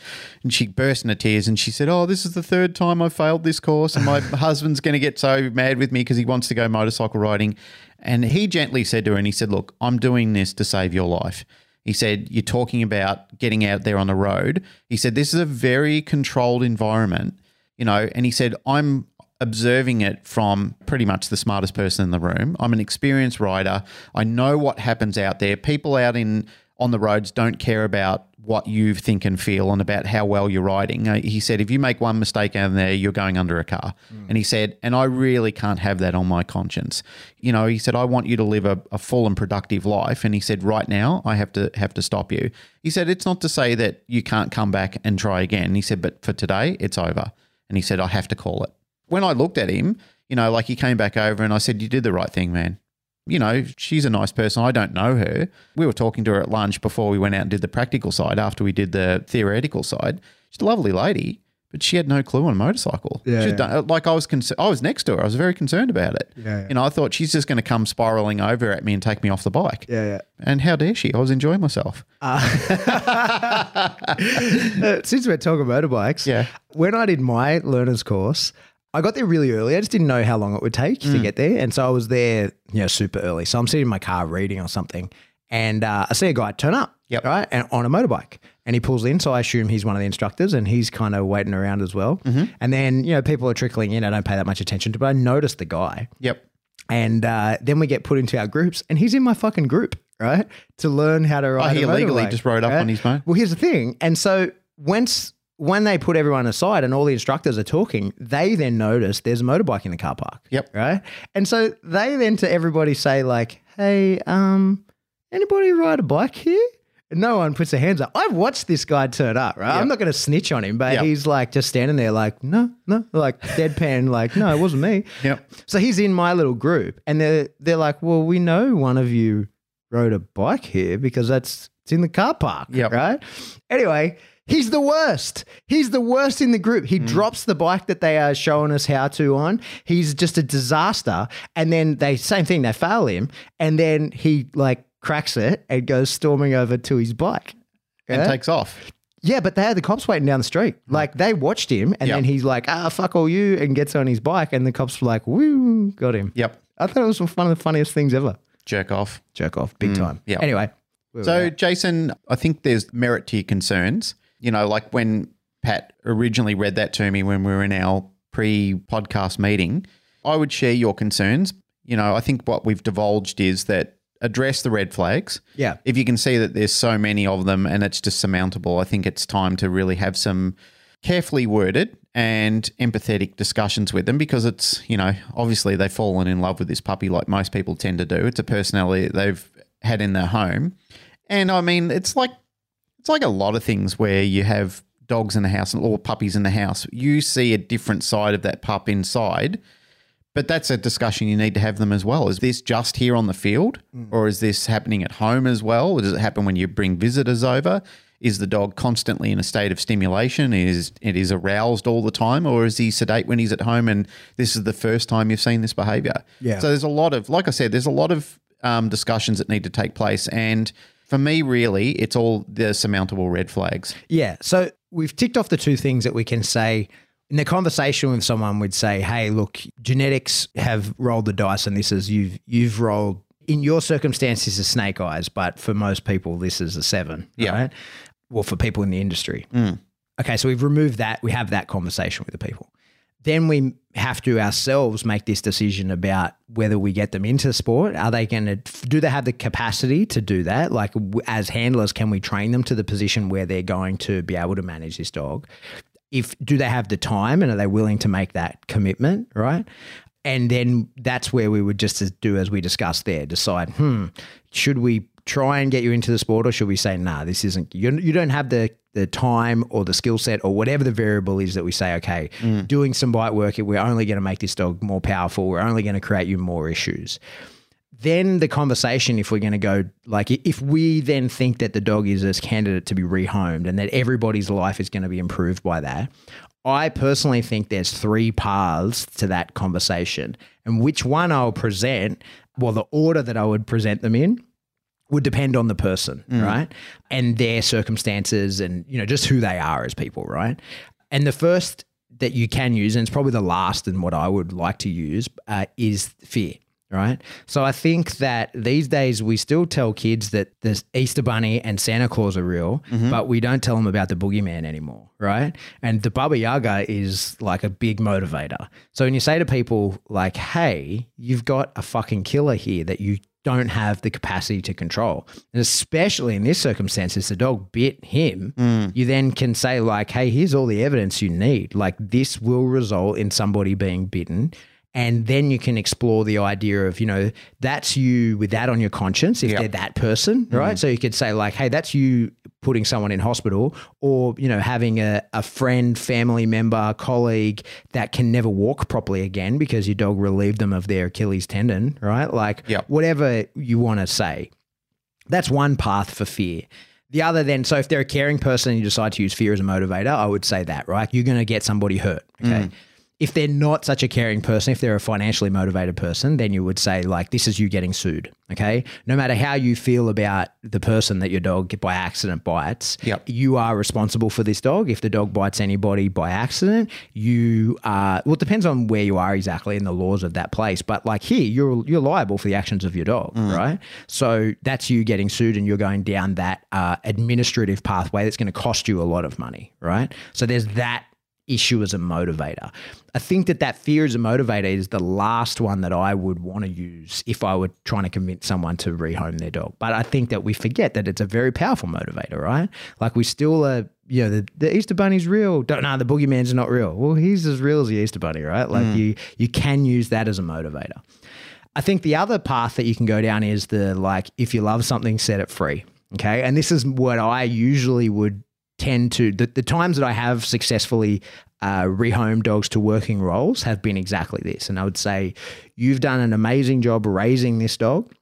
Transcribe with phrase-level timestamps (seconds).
[0.41, 3.13] And she burst into tears and she said, "Oh, this is the third time I've
[3.13, 6.25] failed this course, and my husband's going to get so mad with me because he
[6.25, 7.55] wants to go motorcycle riding."
[7.99, 10.95] And he gently said to her, and he said, "Look, I'm doing this to save
[10.95, 11.45] your life."
[11.85, 15.39] He said, "You're talking about getting out there on the road." He said, "This is
[15.39, 17.39] a very controlled environment,
[17.77, 19.07] you know." And he said, "I'm
[19.39, 22.55] observing it from pretty much the smartest person in the room.
[22.59, 23.83] I'm an experienced rider.
[24.13, 25.55] I know what happens out there.
[25.57, 29.81] People out in on the roads don't care about what you think and feel and
[29.81, 31.07] about how well you're riding.
[31.07, 33.93] Uh, he said, if you make one mistake out there, you're going under a car.
[34.29, 37.03] And he said, and I really can't have that on my conscience.
[37.39, 40.23] You know, he said, I want you to live a, a full and productive life.
[40.23, 42.51] And he said, right now, I have to have to stop you.
[42.81, 45.75] He said, it's not to say that you can't come back and try again.
[45.75, 47.31] He said, but for today, it's over.
[47.69, 48.71] And he said, I have to call it.
[49.07, 49.97] When I looked at him,
[50.29, 52.51] you know, like he came back over and I said, you did the right thing,
[52.51, 52.79] man
[53.27, 54.63] you know, she's a nice person.
[54.63, 55.47] I don't know her.
[55.75, 58.11] We were talking to her at lunch before we went out and did the practical
[58.11, 60.21] side after we did the theoretical side.
[60.51, 63.21] She's a lovely lady, but she had no clue on a motorcycle.
[63.25, 63.55] Yeah, yeah.
[63.55, 65.21] Done, like I was, con- I was next to her.
[65.21, 66.31] I was very concerned about it.
[66.37, 66.67] Yeah, yeah.
[66.69, 69.23] You know, I thought she's just going to come spiraling over at me and take
[69.23, 69.85] me off the bike.
[69.89, 70.19] Yeah, yeah.
[70.39, 71.11] And how dare she?
[71.13, 72.05] I was enjoying myself.
[72.21, 72.39] Uh,
[75.03, 76.47] since we're talking motorbikes, Yeah.
[76.73, 78.53] when I did my learner's course,
[78.95, 79.75] I got there really early.
[79.75, 81.11] I just didn't know how long it would take Mm.
[81.11, 81.57] to get there.
[81.59, 83.45] And so I was there, you know, super early.
[83.45, 85.11] So I'm sitting in my car reading or something.
[85.49, 87.23] And uh, I see a guy turn up, Yep.
[87.23, 89.19] right, and on a motorbike, and he pulls in.
[89.19, 91.93] So I assume he's one of the instructors, and he's kind of waiting around as
[91.93, 92.17] well.
[92.25, 92.45] Mm-hmm.
[92.59, 94.03] And then you know people are trickling in.
[94.03, 96.43] I don't pay that much attention to, but I noticed the guy, Yep.
[96.89, 99.95] and uh, then we get put into our groups, and he's in my fucking group,
[100.19, 100.47] right,
[100.79, 101.71] to learn how to ride.
[101.71, 102.79] Oh, he illegally motorbike, just rode up right?
[102.79, 103.21] on his motor.
[103.27, 103.97] Well, here's the thing.
[104.01, 108.55] And so once when they put everyone aside and all the instructors are talking, they
[108.55, 110.45] then notice there's a motorbike in the car park.
[110.51, 110.69] Yep.
[110.73, 111.01] Right.
[111.33, 114.83] And so they then to everybody say like, "Hey, um,
[115.31, 116.67] anybody ride a bike here?"
[117.11, 118.11] And no one puts their hands up.
[118.15, 119.79] I've watched this guy turn up, right?
[119.79, 121.03] I'm not going to snitch on him, but Yep.
[121.05, 125.03] he's like just standing there, like, no, no, like deadpan, like, no, it wasn't me.
[125.23, 125.51] Yep.
[125.67, 129.11] So he's in my little group, and they're they're like, "Well, we know one of
[129.11, 129.47] you
[129.91, 132.91] rode a bike here because that's it's in the car park, Yep.
[132.91, 133.21] right?"
[133.69, 134.17] Anyway,
[134.47, 135.45] he's the worst.
[135.67, 136.85] He's the worst in the group.
[136.85, 136.87] Mm.
[136.87, 139.61] He drops the bike that they are showing us how to on.
[139.83, 141.27] He's just a disaster.
[141.55, 142.61] And then they same thing.
[142.61, 143.29] They fail him,
[143.59, 147.55] and then he like cracks it and goes storming over to his bike.
[148.07, 148.91] And takes off.
[149.21, 150.75] Yeah, but they had the cops waiting down the street.
[150.87, 152.17] Like they watched him, and Yep.
[152.17, 155.01] then he's like, "Ah, fuck all you," and gets on his bike, and the cops
[155.01, 156.61] were like, "Woo, got him." Yep.
[156.77, 158.35] I thought it was one of the funniest things ever.
[158.67, 159.23] Jerk off.
[159.33, 160.21] Jerk off, big time.
[160.27, 160.37] yeah.
[160.41, 160.69] Anyway,
[161.23, 161.57] So, were we at?
[161.57, 164.13] Jason, I think there's merit to your concerns.
[164.45, 165.33] You know, like when
[165.63, 169.87] Pat originally read that to me when we were in our pre podcast meeting,
[170.23, 171.51] I would share your concerns.
[171.83, 175.41] You know, I think what we've divulged is that address the red flags.
[175.55, 175.77] Yeah.
[175.83, 178.83] If you can see that there's so many of them and it's just surmountable, I
[178.83, 180.55] think it's time to really have some
[181.01, 186.39] carefully worded and empathetic discussions with them because it's, you know, obviously they've fallen in
[186.39, 188.27] love with this puppy like most people tend to do.
[188.27, 189.49] It's a personality they've
[189.81, 190.75] had in their home.
[191.31, 192.29] And I mean, it's like
[193.05, 196.35] it's like a lot of things where you have dogs in the house or puppies
[196.35, 196.87] in the house.
[196.91, 199.61] You see a different side of that pup inside.
[200.33, 202.29] But that's a discussion you need to have them as well.
[202.29, 203.77] Is this just here on the field
[204.09, 205.91] or is this happening at home as well?
[205.91, 207.83] Or Does it happen when you bring visitors over?
[208.21, 210.51] Is the dog constantly in a state of stimulation?
[210.51, 213.87] Is it is aroused all the time or is he sedate when he's at home
[213.87, 216.23] and this is the first time you've seen this behavior?
[216.41, 216.57] Yeah.
[216.57, 219.47] So there's a lot of like I said, there's a lot of um, discussions that
[219.47, 220.71] need to take place and
[221.05, 223.95] for me, really, it's all the surmountable red flags.
[224.09, 224.37] Yeah.
[224.41, 226.89] So we've ticked off the two things that we can say
[227.29, 228.59] in the conversation with someone.
[228.59, 233.21] We'd say, "Hey, look, genetics have rolled the dice, and this is you've you've rolled."
[233.47, 237.29] In your circumstances, a snake eyes, but for most people, this is a seven.
[237.35, 237.51] Yeah.
[237.51, 237.73] Right?
[238.31, 239.45] Well, for people in the industry.
[239.53, 239.79] Mm.
[240.19, 241.21] Okay, so we've removed that.
[241.21, 242.71] We have that conversation with the people.
[243.25, 247.95] Then we have to ourselves make this decision about whether we get them into sport.
[247.95, 248.55] Are they going to
[248.87, 250.71] do they have the capacity to do that?
[250.71, 250.93] Like
[251.27, 254.55] as handlers, can we train them to the position where they're going to be able
[254.55, 255.47] to manage this dog?
[256.11, 259.65] If do they have the time and are they willing to make that commitment, right?
[260.23, 264.07] And then that's where we would just do as we discussed there, decide, hmm,
[264.51, 267.43] should we try and get you into the sport or should we say, nah, this
[267.43, 270.91] isn't, you, you don't have the, the time or the skill set or whatever the
[270.91, 272.67] variable is that we say, okay, mm.
[272.67, 275.47] doing some bite work, we're only going to make this dog more powerful.
[275.47, 277.19] We're only going to create you more issues.
[277.97, 281.81] Then the conversation, if we're going to go, like, if we then think that the
[281.81, 285.17] dog is a candidate to be rehomed and that everybody's life is going to be
[285.17, 286.11] improved by that,
[286.65, 290.35] I personally think there's three paths to that conversation.
[290.65, 292.23] And which one I'll present,
[292.57, 294.43] well, the order that I would present them in
[295.09, 296.73] would depend on the person, right?
[297.11, 300.59] And their circumstances and, you know, just who they are as people, right?
[301.11, 301.85] And the first
[302.17, 304.89] that you can use, and it's probably the last and what I would like to
[304.89, 306.53] use, uh, is fear.
[306.91, 307.19] Right.
[307.45, 311.79] So I think that these days we still tell kids that the Easter Bunny and
[311.79, 315.09] Santa Claus are real, but we don't tell them about the boogeyman anymore.
[315.19, 315.57] Right.
[315.81, 318.69] And the Baba Yaga is like a big motivator.
[318.91, 323.01] So when you say to people, like, hey, you've got a fucking killer here that
[323.01, 325.27] you don't have the capacity to control.
[325.53, 328.91] And especially in this circumstance, if the dog bit him, mm.
[328.95, 331.75] you then can say, like, hey, here's all the evidence you need.
[331.75, 334.51] Like, this will result in somebody being bitten.
[334.95, 337.29] And then you can explore the idea of, you know,
[337.59, 339.59] that's you with that on your conscience if Yep.
[339.59, 340.75] they're that person, right?
[340.75, 340.79] Mm.
[340.79, 342.31] So you could say, like, hey, that's you
[342.65, 347.61] putting someone in hospital or, you know, having a, a friend, family member, colleague
[347.93, 351.97] that can never walk properly again because your dog relieved them of their Achilles tendon,
[352.01, 352.33] right?
[352.33, 352.85] Like, Yep.
[352.89, 354.49] whatever you want to say.
[355.29, 356.63] That's one path for fear.
[357.11, 359.53] The other then, so if they're a caring person and you decide to use fear
[359.53, 361.07] as a motivator, I would say that, right?
[361.13, 362.23] You're going to get somebody hurt.
[362.43, 362.63] Okay.
[362.63, 362.71] Mm.
[363.17, 366.65] If they're not such a caring person, if they're a financially motivated person, then you
[366.65, 368.29] would say, like, this is you getting sued.
[368.51, 368.83] Okay.
[369.07, 373.23] No matter how you feel about the person that your dog by accident bites, Yep.
[373.27, 374.89] you are responsible for this dog.
[374.89, 379.17] If the dog bites anybody by accident, you are, well, it depends on where you
[379.17, 380.81] are exactly in the laws of that place.
[380.81, 383.79] But like here, you're, you're liable for the actions of your dog, right?
[384.07, 388.47] So that's you getting sued and you're going down that uh, administrative pathway that's going
[388.47, 390.13] to cost you a lot of money, right?
[390.33, 391.05] So there's that
[391.47, 392.71] issue as a motivator.
[393.13, 396.39] I think that that fear as a motivator is the last one that I would
[396.39, 399.73] want to use if I were trying to convince someone to rehome their dog.
[399.79, 402.69] But I think that we forget that it's a very powerful motivator, right?
[402.99, 405.61] Like we still are, you know, the, the Easter Bunny's real.
[405.61, 406.93] Don't know, the boogeyman's not real.
[406.93, 408.69] Well, he's as real as the Easter Bunny, right?
[408.69, 408.95] Like mm.
[408.95, 411.01] you you can use that as a motivator.
[411.75, 414.61] I think the other path that you can go down is the like, if you
[414.61, 415.85] love something, set it free.
[416.13, 416.41] Okay.
[416.41, 418.43] And this is what I usually would
[418.77, 421.21] tend to, the, the times that I have successfully
[421.61, 424.69] uh, rehomed dogs to working roles have been exactly this.
[424.69, 425.33] And I would say,
[425.75, 428.13] you've done an amazing job raising this dog.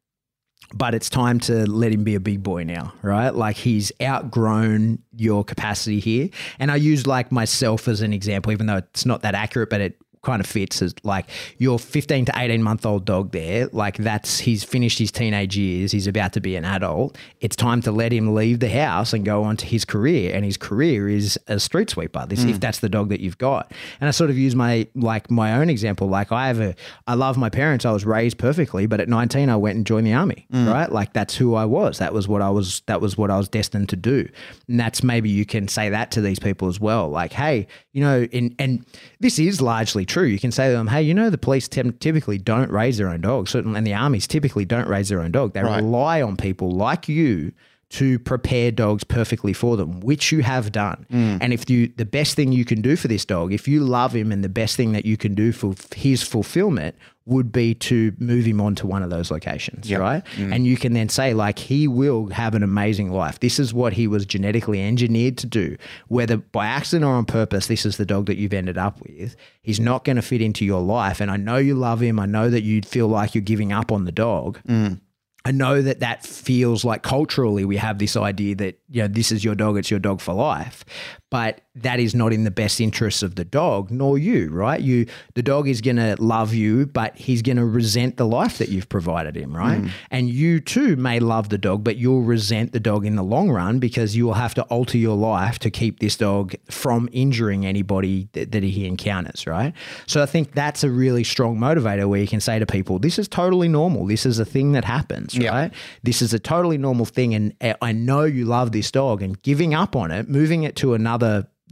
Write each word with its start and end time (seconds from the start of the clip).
But 0.76 0.96
it's 0.96 1.10
time 1.10 1.40
to 1.42 1.70
let 1.70 1.92
him 1.92 2.04
be 2.04 2.16
a 2.16 2.20
big 2.20 2.42
boy 2.42 2.64
now, 2.64 2.94
right? 3.04 3.36
Like 3.36 3.58
he's 3.58 3.92
outgrown 4.02 5.00
your 5.16 5.44
capacity 5.44 6.00
here. 6.00 6.30
And 6.58 6.72
I 6.72 6.78
use 6.78 7.06
like 7.06 7.32
myself 7.32 7.88
as 7.88 8.02
an 8.02 8.12
example, 8.12 8.52
even 8.52 8.66
though 8.66 8.78
it's 8.78 9.06
not 9.06 9.22
that 9.22 9.36
accurate, 9.36 9.70
but 9.70 9.82
it 9.82 10.02
kind 10.24 10.40
of 10.40 10.48
fits 10.48 10.82
as 10.82 10.96
like 11.04 11.30
your 11.58 11.78
15 11.78 12.26
to 12.26 12.34
18 12.36 12.64
month 12.64 12.86
old 12.86 13.06
dog 13.06 13.32
there 13.32 13.68
like 13.74 13.98
that's 13.98 14.40
he's 14.40 14.64
finished 14.64 14.98
his 14.98 15.12
teenage 15.12 15.58
years 15.58 15.92
he's 15.92 16.08
about 16.08 16.32
to 16.32 16.40
be 16.40 16.56
an 16.56 16.64
adult 16.64 17.18
it's 17.42 17.58
time 17.58 17.82
to 17.82 17.92
let 17.92 18.14
him 18.14 18.34
leave 18.34 18.60
the 18.60 18.70
house 18.70 19.12
and 19.12 19.26
go 19.26 19.44
on 19.44 19.58
to 19.58 19.66
his 19.66 19.84
career 19.84 20.34
and 20.34 20.46
his 20.46 20.56
career 20.56 21.10
is 21.10 21.38
a 21.48 21.60
street 21.60 21.90
sweeper 21.90 22.26
this 22.28 22.44
if 22.46 22.56
mm. 22.56 22.60
that's 22.62 22.80
the 22.80 22.90
dog 22.90 23.10
that 23.10 23.20
you've 23.20 23.38
got. 23.38 23.72
And 24.00 24.08
i 24.08 24.12
sort 24.12 24.30
of 24.30 24.38
use 24.38 24.56
my 24.56 24.88
like 24.96 25.30
my 25.30 25.56
own 25.56 25.70
example 25.70 26.08
like 26.08 26.32
i 26.32 26.48
have 26.48 26.62
a 26.62 26.74
i 27.06 27.16
love 27.16 27.38
my 27.38 27.50
parents 27.50 27.86
i 27.86 27.92
was 27.92 28.06
raised 28.06 28.38
perfectly 28.38 28.86
but 28.86 29.02
at 29.02 29.10
19 29.10 29.50
i 29.50 29.56
went 29.56 29.76
and 29.76 29.86
joined 29.86 30.08
the 30.08 30.14
army 30.14 30.48
mm. 30.52 30.72
right? 30.72 30.92
Like 30.92 31.14
that's 31.14 31.36
who 31.36 31.56
i 31.56 31.66
was 31.66 31.98
that 31.98 32.14
was 32.14 32.28
what 32.28 32.42
i 32.42 32.50
was 32.50 32.82
that 32.86 33.02
was 33.02 33.18
what 33.18 33.30
i 33.30 33.38
was 33.38 33.50
destined 33.50 33.90
to 33.90 33.98
do. 33.98 34.30
And 34.70 34.80
that's 34.80 35.04
maybe 35.04 35.30
you 35.30 35.46
can 35.46 35.68
say 35.68 35.90
that 35.90 36.12
to 36.12 36.22
these 36.22 36.40
people 36.40 36.70
as 36.70 36.80
well 36.80 37.10
like 37.10 37.34
hey 37.34 37.68
you 37.92 38.02
know 38.02 38.24
in 38.24 38.56
and 38.58 38.86
this 39.20 39.38
is 39.38 39.62
largely 39.62 40.06
true 40.06 40.13
you 40.22 40.40
can 40.40 40.52
say 40.52 40.68
to 40.70 40.74
them 40.74 40.88
hey 40.88 41.02
you 41.02 41.14
know 41.14 41.30
the 41.30 41.38
police 41.38 41.68
tem- 41.68 41.94
typically 41.94 42.38
don't 42.38 42.70
raise 42.72 42.98
their 42.98 43.10
own 43.10 43.22
dogs. 43.22 43.52
Certainly 43.52 43.78
and 43.78 43.88
the 43.88 43.94
armies 43.94 44.28
typically 44.28 44.66
don't 44.66 44.88
raise 44.88 45.10
their 45.10 45.22
own 45.22 45.32
dog. 45.32 45.54
They 45.54 45.64
Right. 45.64 45.78
rely 45.78 46.22
on 46.22 46.38
people 46.38 46.72
like 46.72 47.10
you 47.10 47.52
to 47.94 48.18
prepare 48.18 48.72
dogs 48.72 49.04
perfectly 49.04 49.54
for 49.54 49.78
them, 49.78 50.00
which 50.02 50.32
you 50.32 50.42
have 50.42 50.72
done. 50.72 51.06
Mm. 51.12 51.38
And 51.42 51.54
if 51.54 51.70
you, 51.70 51.90
the 51.96 52.06
best 52.06 52.36
thing 52.36 52.52
you 52.52 52.66
can 52.66 52.82
do 52.82 52.96
for 52.96 53.08
this 53.08 53.24
dog, 53.24 53.54
if 53.54 53.68
you 53.68 53.82
love 53.82 54.16
him 54.16 54.32
and 54.32 54.44
the 54.44 54.50
best 54.50 54.76
thing 54.76 54.94
that 54.94 55.06
you 55.06 55.16
can 55.16 55.36
do 55.36 55.52
for 55.52 55.76
his 55.96 56.24
fulfillment 56.24 56.96
would 57.26 57.52
be 57.52 57.74
to 57.76 58.12
move 58.18 58.46
him 58.46 58.60
onto 58.60 58.88
one 58.88 59.04
of 59.04 59.10
those 59.12 59.30
locations, 59.30 59.88
Yep. 59.90 60.00
right? 60.00 60.24
Mm. 60.38 60.56
And 60.56 60.66
you 60.68 60.76
can 60.76 60.94
then 60.94 61.08
say, 61.08 61.36
like, 61.36 61.60
he 61.60 61.88
will 61.88 62.28
have 62.30 62.56
an 62.56 62.64
amazing 62.64 63.12
life. 63.12 63.40
This 63.40 63.60
is 63.60 63.74
what 63.76 63.94
he 63.94 64.08
was 64.08 64.26
genetically 64.26 64.82
engineered 64.82 65.38
to 65.38 65.46
do, 65.48 65.78
whether 66.08 66.38
by 66.38 66.66
accident 66.66 67.06
or 67.06 67.14
on 67.14 67.26
purpose. 67.26 67.68
This 67.68 67.86
is 67.86 67.98
the 67.98 68.06
dog 68.08 68.26
that 68.26 68.38
you've 68.38 68.54
ended 68.54 68.78
up 68.80 69.00
with. 69.08 69.36
He's 69.62 69.80
not 69.80 70.04
going 70.04 70.16
to 70.18 70.22
fit 70.24 70.42
into 70.42 70.66
your 70.66 70.82
life. 70.82 71.22
And 71.22 71.30
I 71.30 71.38
know 71.38 71.58
you 71.58 71.76
love 71.76 72.02
him. 72.02 72.20
I 72.20 72.26
know 72.26 72.50
that 72.50 72.64
you'd 72.64 72.86
feel 72.88 73.08
like 73.08 73.36
you're 73.36 73.42
giving 73.44 73.72
up 73.72 73.92
on 73.92 74.04
the 74.06 74.12
dog. 74.12 74.60
Mm. 74.68 75.00
I 75.46 75.52
know 75.52 75.82
that 75.82 76.00
that 76.00 76.26
feels 76.26 76.86
like 76.86 77.04
culturally 77.04 77.66
we 77.66 77.76
have 77.76 78.00
this 78.00 78.16
idea 78.16 78.56
that 78.56 78.80
you 78.90 79.02
know 79.02 79.08
this 79.10 79.32
is 79.32 79.44
your 79.44 79.56
dog, 79.56 79.78
it's 79.78 79.92
your 79.92 80.00
dog 80.00 80.22
for 80.22 80.34
life, 80.34 80.86
but 81.34 81.62
that 81.76 82.00
is 82.00 82.14
not 82.14 82.32
in 82.32 82.44
the 82.44 82.52
best 82.52 82.80
interests 82.80 83.24
of 83.24 83.34
the 83.34 83.44
dog 83.44 83.90
nor 83.90 84.20
you, 84.20 84.50
right? 84.52 84.80
You 84.80 85.08
the 85.34 85.42
dog 85.42 85.68
is 85.68 85.82
going 85.82 85.96
to 85.96 86.16
love 86.20 86.54
you, 86.54 86.86
but 86.86 87.16
he's 87.18 87.42
going 87.42 87.58
to 87.58 87.66
resent 87.66 88.18
the 88.18 88.28
life 88.28 88.60
that 88.60 88.70
you've 88.70 88.88
provided 88.88 89.36
him, 89.36 89.58
right? 89.58 89.82
And 90.12 90.30
you 90.30 90.60
too 90.60 90.96
may 90.96 91.20
love 91.20 91.50
the 91.50 91.58
dog, 91.58 91.84
but 91.84 91.96
you'll 91.98 92.22
resent 92.22 92.72
the 92.74 92.80
dog 92.80 93.04
in 93.08 93.16
the 93.16 93.24
long 93.24 93.50
run 93.50 93.80
because 93.80 94.16
you 94.16 94.26
will 94.28 94.36
have 94.46 94.54
to 94.54 94.62
alter 94.76 95.00
your 95.00 95.18
life 95.18 95.58
to 95.66 95.72
keep 95.72 96.00
this 96.00 96.16
dog 96.18 96.54
from 96.70 97.10
injuring 97.12 97.66
anybody 97.66 98.30
that, 98.34 98.52
that 98.52 98.62
he 98.62 98.86
encounters, 98.86 99.48
right? 99.48 99.74
So 100.06 100.22
I 100.22 100.28
think 100.28 100.54
that's 100.54 100.84
a 100.84 100.92
really 100.92 101.24
strong 101.24 101.58
motivator 101.58 102.08
where 102.08 102.22
you 102.22 102.28
can 102.28 102.42
say 102.42 102.60
to 102.60 102.68
people, 102.68 103.00
this 103.00 103.18
is 103.18 103.28
totally 103.28 103.68
normal. 103.68 104.06
This 104.06 104.28
is 104.28 104.38
a 104.38 104.46
thing 104.46 104.74
that 104.74 104.86
happens, 104.86 105.36
Yeah. 105.36 105.50
right? 105.50 105.74
This 106.04 106.22
is 106.22 106.32
a 106.36 106.40
totally 106.54 106.78
normal 106.78 107.06
thing. 107.08 107.34
And 107.34 107.56
uh, 107.62 107.74
I 107.82 107.92
know 107.94 108.26
you 108.26 108.46
love 108.46 108.72
this 108.74 108.92
dog 108.92 109.24
and 109.24 109.42
giving 109.42 109.74
up 109.74 109.96
on 109.96 110.12
it, 110.12 110.30
moving 110.30 110.62
it 110.62 110.76
to 110.84 110.94
another 110.94 111.23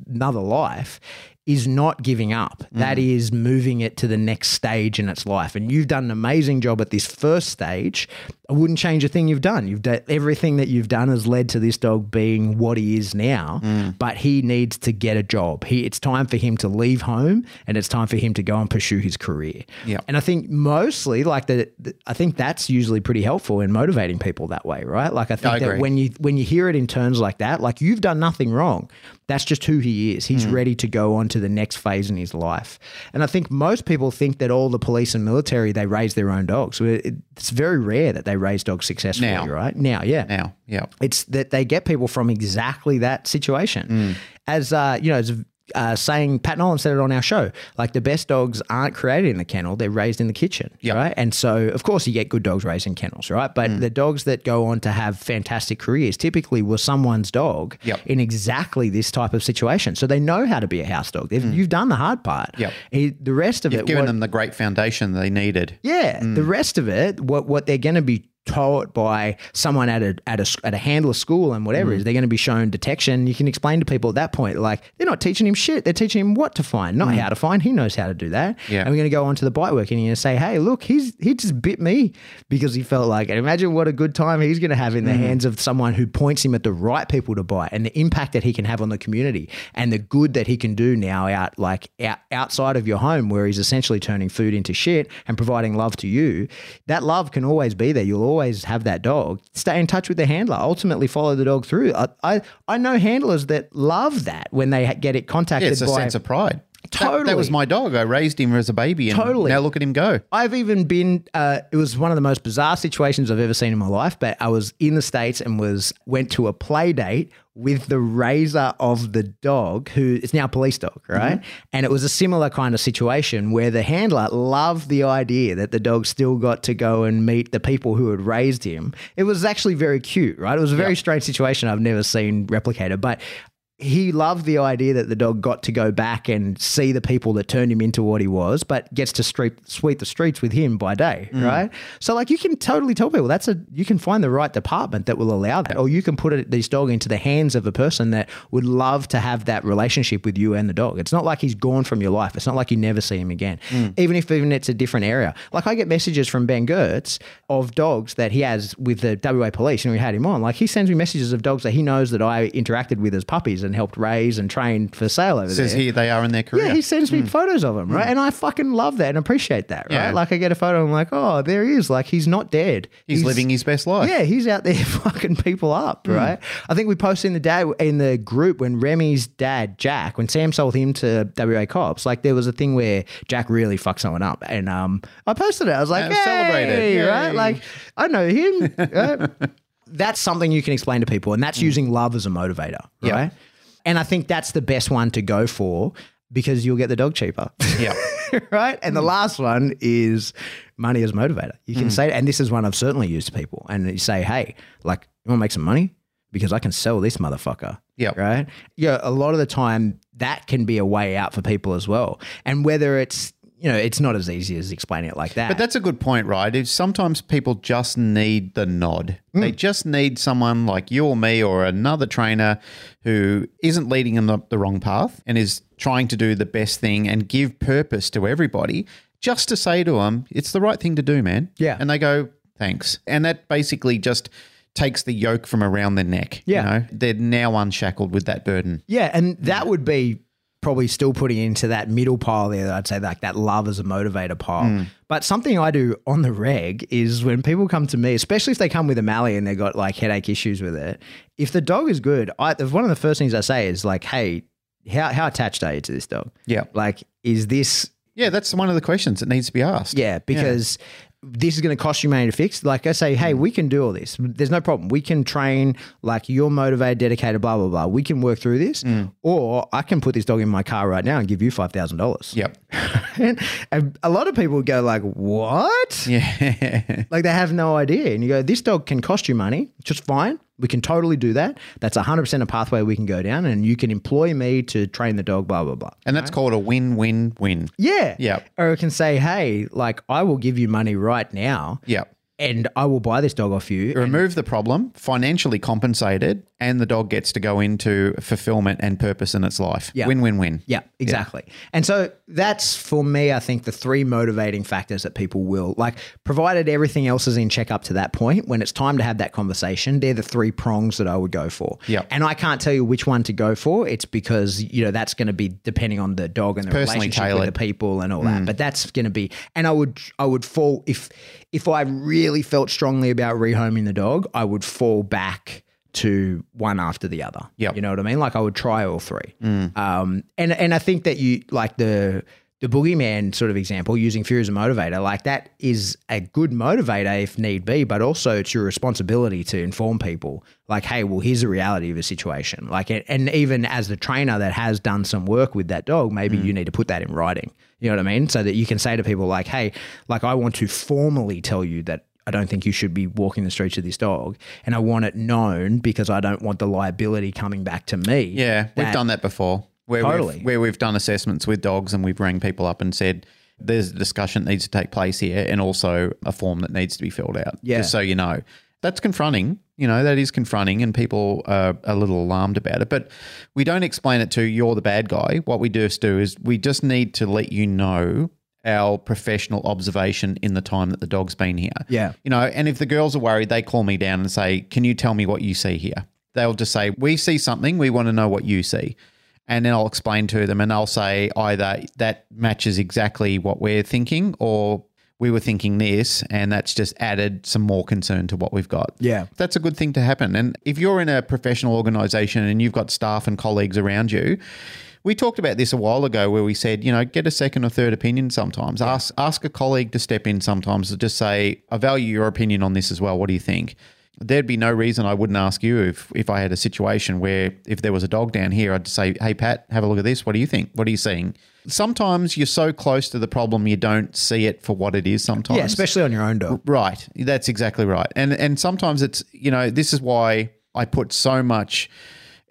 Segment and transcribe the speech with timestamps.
[0.08, 1.00] another life
[1.48, 2.60] is not giving up.
[2.60, 2.80] Mm.
[2.80, 5.56] That is moving it to the next stage in its life.
[5.56, 8.08] And you've done an amazing job at this first stage.
[8.48, 9.68] I wouldn't change a thing you've done.
[9.68, 13.16] You've done everything that you've done has led to this dog being what he is
[13.16, 13.60] now.
[13.64, 13.98] Mm.
[13.98, 15.64] But he needs to get a job.
[15.64, 18.58] He it's time for him to leave home and it's time for him to go
[18.58, 19.64] and pursue his career.
[19.86, 20.00] Yeah.
[20.08, 21.72] And I think mostly like the,
[22.06, 25.12] I think that's usually pretty helpful in motivating people that way, right?
[25.12, 27.62] Like I think I that when you when you hear it in terms like that,
[27.62, 28.92] like you've done nothing wrong.
[29.32, 30.26] That's just who he is.
[30.26, 30.52] He's Hmm.
[30.52, 32.78] ready to go on to the next phase in his life.
[33.14, 36.30] And I think most people think that all the police and military they raise their
[36.30, 36.82] own dogs.
[36.82, 39.48] It's very rare that they raise dogs successfully, Now.
[39.48, 39.76] right?
[39.76, 40.26] Now, yeah.
[40.28, 40.86] Now, yeah.
[41.02, 43.88] It's that they get people from exactly that situation.
[43.90, 44.16] Mm.
[44.48, 45.32] As uh, you know, as
[45.76, 49.30] uh, saying Pat Nolan said it on our show, like the best dogs aren't created
[49.30, 50.96] in the kennel; they're raised in the kitchen, Yep.
[50.96, 51.14] right?
[51.18, 53.54] And so, of course, you get good dogs raised in kennels, right?
[53.54, 53.80] But Mm.
[53.80, 58.00] the dogs that go on to have fantastic careers typically were someone's dog Yep.
[58.06, 59.96] in exactly this type of situation.
[59.96, 61.30] So they know how to be a house dog.
[61.30, 62.52] They've, You've done the hard part.
[62.54, 62.60] Mm.
[62.60, 62.74] Yep.
[62.94, 65.78] Eh, The rest of You've it, given what- them the great foundation they needed.
[65.84, 70.02] yeah, the rest of it, what what they're going to be taught by someone at
[70.02, 72.06] a at a at a handler school and whatever is mm.
[72.06, 73.28] they're going to be shown detection.
[73.28, 75.84] You can explain to people at that point like they're not teaching him shit.
[75.84, 77.18] They're teaching him what to find not mm.
[77.18, 77.62] how to find.
[77.62, 78.58] He knows how to do that.
[78.68, 78.82] Yeah.
[78.82, 80.36] and we're going to go on to the bite work and you're going to say
[80.36, 82.14] hey look he's he just bit me
[82.50, 83.38] because he felt like it.
[83.38, 85.18] Imagine what a good time he's going to have in the mm.
[85.18, 88.34] hands of someone who points him at the right people to bite and the impact
[88.34, 91.28] that he can have on the community and the good that he can do now
[91.28, 95.38] out like out, outside of your home where he's essentially turning food into shit and
[95.38, 96.48] providing love to you.
[96.88, 98.04] That love can always be there.
[98.04, 101.66] You'll always have that dog stay in touch with the handler ultimately follow the dog
[101.66, 105.72] through i i, I know handlers that love that when they get it contacted Yeah,
[105.74, 106.62] it's a by sense of pride.
[107.00, 107.94] That- That, was my dog.
[107.96, 109.50] I raised him as a baby, and Totally.
[109.52, 110.20] now look at him go.
[110.32, 111.24] I've even been.
[111.34, 114.18] Uh, it was one of the most bizarre situations I've ever seen in my life.
[114.20, 118.00] But I was in the states and was went to a play date with the
[118.00, 121.14] raiser of the dog, who is now a police dog, mm-hmm.
[121.14, 121.44] right?
[121.74, 125.72] And it was a similar kind of situation where the handler loved the idea that
[125.72, 128.94] the dog still got to go and meet the people who had raised him.
[129.18, 130.58] It was actually very cute, right?
[130.58, 133.20] It was a very strange situation I've never seen replicated, but
[133.82, 137.34] he loved the idea that the dog got to go back and see the people
[137.34, 140.52] that turned him into what he was, but gets to street, sweep the streets with
[140.52, 141.44] him by day, mm.
[141.44, 141.72] right?
[142.00, 145.08] So, like, you can totally tell people that's a you can find the right department
[145.08, 147.66] that will allow that, or you can put it, this dog into the hands of
[147.66, 151.00] a person that would love to have that relationship with you and the dog.
[151.00, 152.36] It's not like he's gone from your life.
[152.36, 153.94] It's not like you never see him again, mm.
[153.98, 155.34] even if even it's a different area.
[155.52, 157.20] Like, I get messages from Ben Gertz
[157.50, 160.42] of dogs that he has with the WA police, and we had him on.
[160.42, 163.24] Like, he sends me messages of dogs that he knows that I interacted with as
[163.24, 165.82] puppies and helped raise and train for sale over Says there.
[165.82, 166.68] here they are in their career.
[166.68, 167.28] Yeah, he sends me hmm.
[167.28, 168.06] photos of him, right?
[168.06, 168.12] Hmm.
[168.12, 169.96] And I fucking love that and appreciate that, right?
[169.96, 170.12] Yeah.
[170.12, 171.90] Like I get a photo, I'm like, oh, there he is.
[171.90, 172.88] Like he's not dead.
[173.08, 174.10] he's, living his best life.
[174.10, 176.14] Yeah, he's out there fucking people up, hmm.
[176.14, 176.40] right?
[176.70, 180.28] I think we posted in the day in the group when Remy's dad, Jack, when
[180.30, 184.02] Sam sold him to WA cops, like there was a thing where Jack really fucked
[184.02, 184.44] someone up.
[184.48, 185.72] And um I posted it.
[185.72, 187.08] I was like, Yeah, celebrate it.
[187.08, 187.32] Right?
[187.32, 187.62] Like
[187.98, 188.74] I know him.
[188.78, 189.30] right?
[189.92, 193.32] that's something you can explain to people, and that's using love as a motivator, right?
[193.86, 195.94] And I think that's the best one to go for
[196.32, 197.50] because you'll get the dog cheaper.
[197.80, 197.94] Yeah.
[198.52, 198.80] right?
[198.82, 199.06] And the mm.
[199.06, 200.34] last one is
[200.78, 201.58] money as motivator.
[201.66, 201.92] You can mm.
[201.92, 205.08] say, and this is one I've certainly used to people, and you say, hey, like,
[205.26, 205.94] you want to make some money?
[206.32, 207.80] Because I can sell this motherfucker.
[207.98, 208.18] Yep.
[208.18, 208.48] Right?
[208.78, 209.00] Yeah.
[209.04, 212.22] A lot of the time, that can be a way out for people as well.
[212.46, 215.48] And whether it's, you know, it's not as easy as explaining it like that.
[215.48, 216.54] But that's a good point, right?
[216.56, 219.20] Is sometimes people just need the nod.
[219.34, 219.42] Hmm.
[219.42, 222.60] They just need someone like you or me or another trainer
[223.04, 226.80] who isn't leading them the, the wrong path and is trying to do the best
[226.80, 228.88] thing and give purpose to everybody.
[229.20, 231.52] Just to say to them, it's the right thing to do, man.
[231.58, 231.78] Yeah.
[231.80, 232.98] And they go, thanks.
[233.06, 234.30] And that basically just
[234.74, 236.42] takes the yoke from around their neck.
[236.46, 236.62] Yeah.
[236.62, 238.82] You know, they're now unshackled with that burden.
[238.88, 240.20] Yeah, and that would be
[240.62, 242.66] probably still putting into that middle pile there.
[242.68, 244.66] That I'd say like that love as a motivator pile.
[244.66, 244.88] Mm.
[245.08, 248.58] But something I do on the reg is when people come to me, especially if
[248.58, 251.02] they come with a Mally and they've got like headache issues with it.
[251.38, 254.04] If the dog is good, I one of the first things I say is like,
[254.04, 254.44] "Hey,
[254.90, 256.32] how how attached are you to this dog?
[256.46, 256.64] Yeah.
[256.74, 259.98] Like, is this Yeah, that's one of the questions that needs to be asked.
[259.98, 260.78] yeah, because
[261.24, 262.64] this is going to cost you money to fix.
[262.64, 263.38] Like I say, hey, mm.
[263.38, 264.18] we can do all this.
[264.20, 264.90] There's no problem.
[264.90, 267.88] We can train like you're motivated, dedicated, blah blah blah.
[267.88, 269.12] We can work through this, mm.
[269.22, 271.72] or I can put this dog in my car right now and give you five
[271.72, 272.34] thousand dollars.
[272.36, 272.58] Yep.
[273.18, 273.40] and,
[273.72, 277.04] and a lot of people would go like, "What?" Yeah.
[277.12, 278.14] Like they have no idea.
[278.14, 280.40] And you go, "This dog can cost you money, just fine.
[280.62, 281.60] We can totally do that.
[281.82, 285.16] That's 100% a pathway we can go down, and you can employ me to train
[285.18, 285.48] the dog.
[285.48, 287.68] Blah blah blah." and that's called a win win win.
[287.78, 288.16] Yeah.
[288.20, 288.50] Yep.
[288.58, 292.16] Or it can say, hey, like I will give you money right now Yep.
[292.40, 293.94] and I will buy this dog off you.
[293.94, 299.34] remove the problem, financially compensated, and the dog gets to go into fulfillment and purpose
[299.34, 299.92] in its life.
[299.96, 300.08] Yeah.
[300.08, 300.62] Win win win.
[300.68, 301.44] Yeah, exactly.
[301.74, 305.98] And so that's for me, I think the three motivating factors that people will like,
[306.24, 309.18] provided everything else is in check up to that point, when it's time to have
[309.18, 311.80] that conversation, they're the three prongs that I would go for.
[311.88, 312.08] Yep.
[312.12, 313.88] And I can't tell you which one to go for.
[313.88, 317.08] It's because, you know, that's going to be depending on the dog and the personally
[317.08, 317.46] relationship tailored.
[317.48, 318.44] with the people and all that.
[318.44, 318.46] Mm.
[318.46, 321.10] But that's going to be, and I would, I would fall if,
[321.52, 325.64] if I really felt strongly about rehoming the dog, I would fall back
[325.94, 327.42] to one after the other.
[327.58, 328.20] Yeah, You know what I mean?
[328.20, 329.36] Like I would try all three.
[329.42, 332.24] Um, and and I think that you like the
[332.62, 336.52] the boogeyman sort of example using fear as a motivator, like that is a good
[336.52, 341.22] motivator if need be, but also it's your responsibility to inform people like, hey, well,
[341.22, 342.68] here's the reality of a situation.
[342.70, 346.38] Like, and even as the trainer that has done some work with that dog, maybe
[346.38, 347.50] you need to put that in writing.
[347.80, 348.30] You know what I mean?
[348.30, 349.72] So that you can say to people like, hey,
[350.08, 353.44] like I want to formally tell you that I don't think you should be walking
[353.44, 354.38] the streets with this dog.
[354.66, 358.22] And I want it known because I don't want the liability coming back to me.
[358.24, 359.68] Yeah, we've done that before.
[359.88, 360.38] Where Totally.
[360.38, 363.26] We've, where we've done assessments with dogs and we've rang people up and said,
[363.60, 366.96] there's a discussion that needs to take place here and also a form that needs
[366.98, 367.60] to be filled out.
[367.62, 367.80] Yeah.
[367.80, 368.42] Just so you know.
[368.82, 369.60] That's confronting.
[369.78, 372.90] You know, that is confronting and people are a little alarmed about it.
[372.90, 373.12] But
[373.54, 375.42] we don't explain it to you're the bad guy.
[375.46, 378.30] What we just do is we just need to let you know
[378.66, 381.72] our professional observation in the time that the dog's been here.
[381.90, 382.14] Yeah.
[382.24, 384.84] You know, and if the girls are worried, they call me down and say, Can
[384.84, 386.06] you tell me what you see here?
[386.34, 388.96] They'll just say, We see something, we want to know what you see.
[389.48, 393.84] And then I'll explain to them and I'll say either that matches exactly what we're
[393.84, 394.86] thinking or
[395.20, 398.96] we were thinking this and that's just added some more concern to what we've got.
[399.00, 399.28] Yeah.
[399.38, 400.36] That's a good thing to happen.
[400.36, 404.40] And if you're in a professional organization and you've got staff and colleagues around you,
[405.04, 407.66] we talked about this a while ago where we said, you know, get a second
[407.66, 408.82] or third opinion sometimes.
[408.82, 412.64] Ask ask a colleague to step in sometimes to just say, I value your opinion
[412.64, 413.18] on this as well.
[413.18, 413.76] What do you think?
[414.20, 417.54] There'd be no reason I wouldn't ask you if if I had a situation where
[417.66, 420.04] if there was a dog down here, I'd say, Hey Pat, have a look at
[420.04, 420.26] this.
[420.26, 420.70] What do you think?
[420.76, 421.36] What are you seeing?
[421.68, 425.24] Sometimes you're so close to the problem you don't see it for what it is
[425.24, 425.58] sometimes.
[425.58, 426.62] Yeah, especially on your own dog.
[426.66, 427.08] Right.
[427.16, 428.12] That's exactly right.
[428.16, 431.90] And and sometimes it's you know this is why I put so much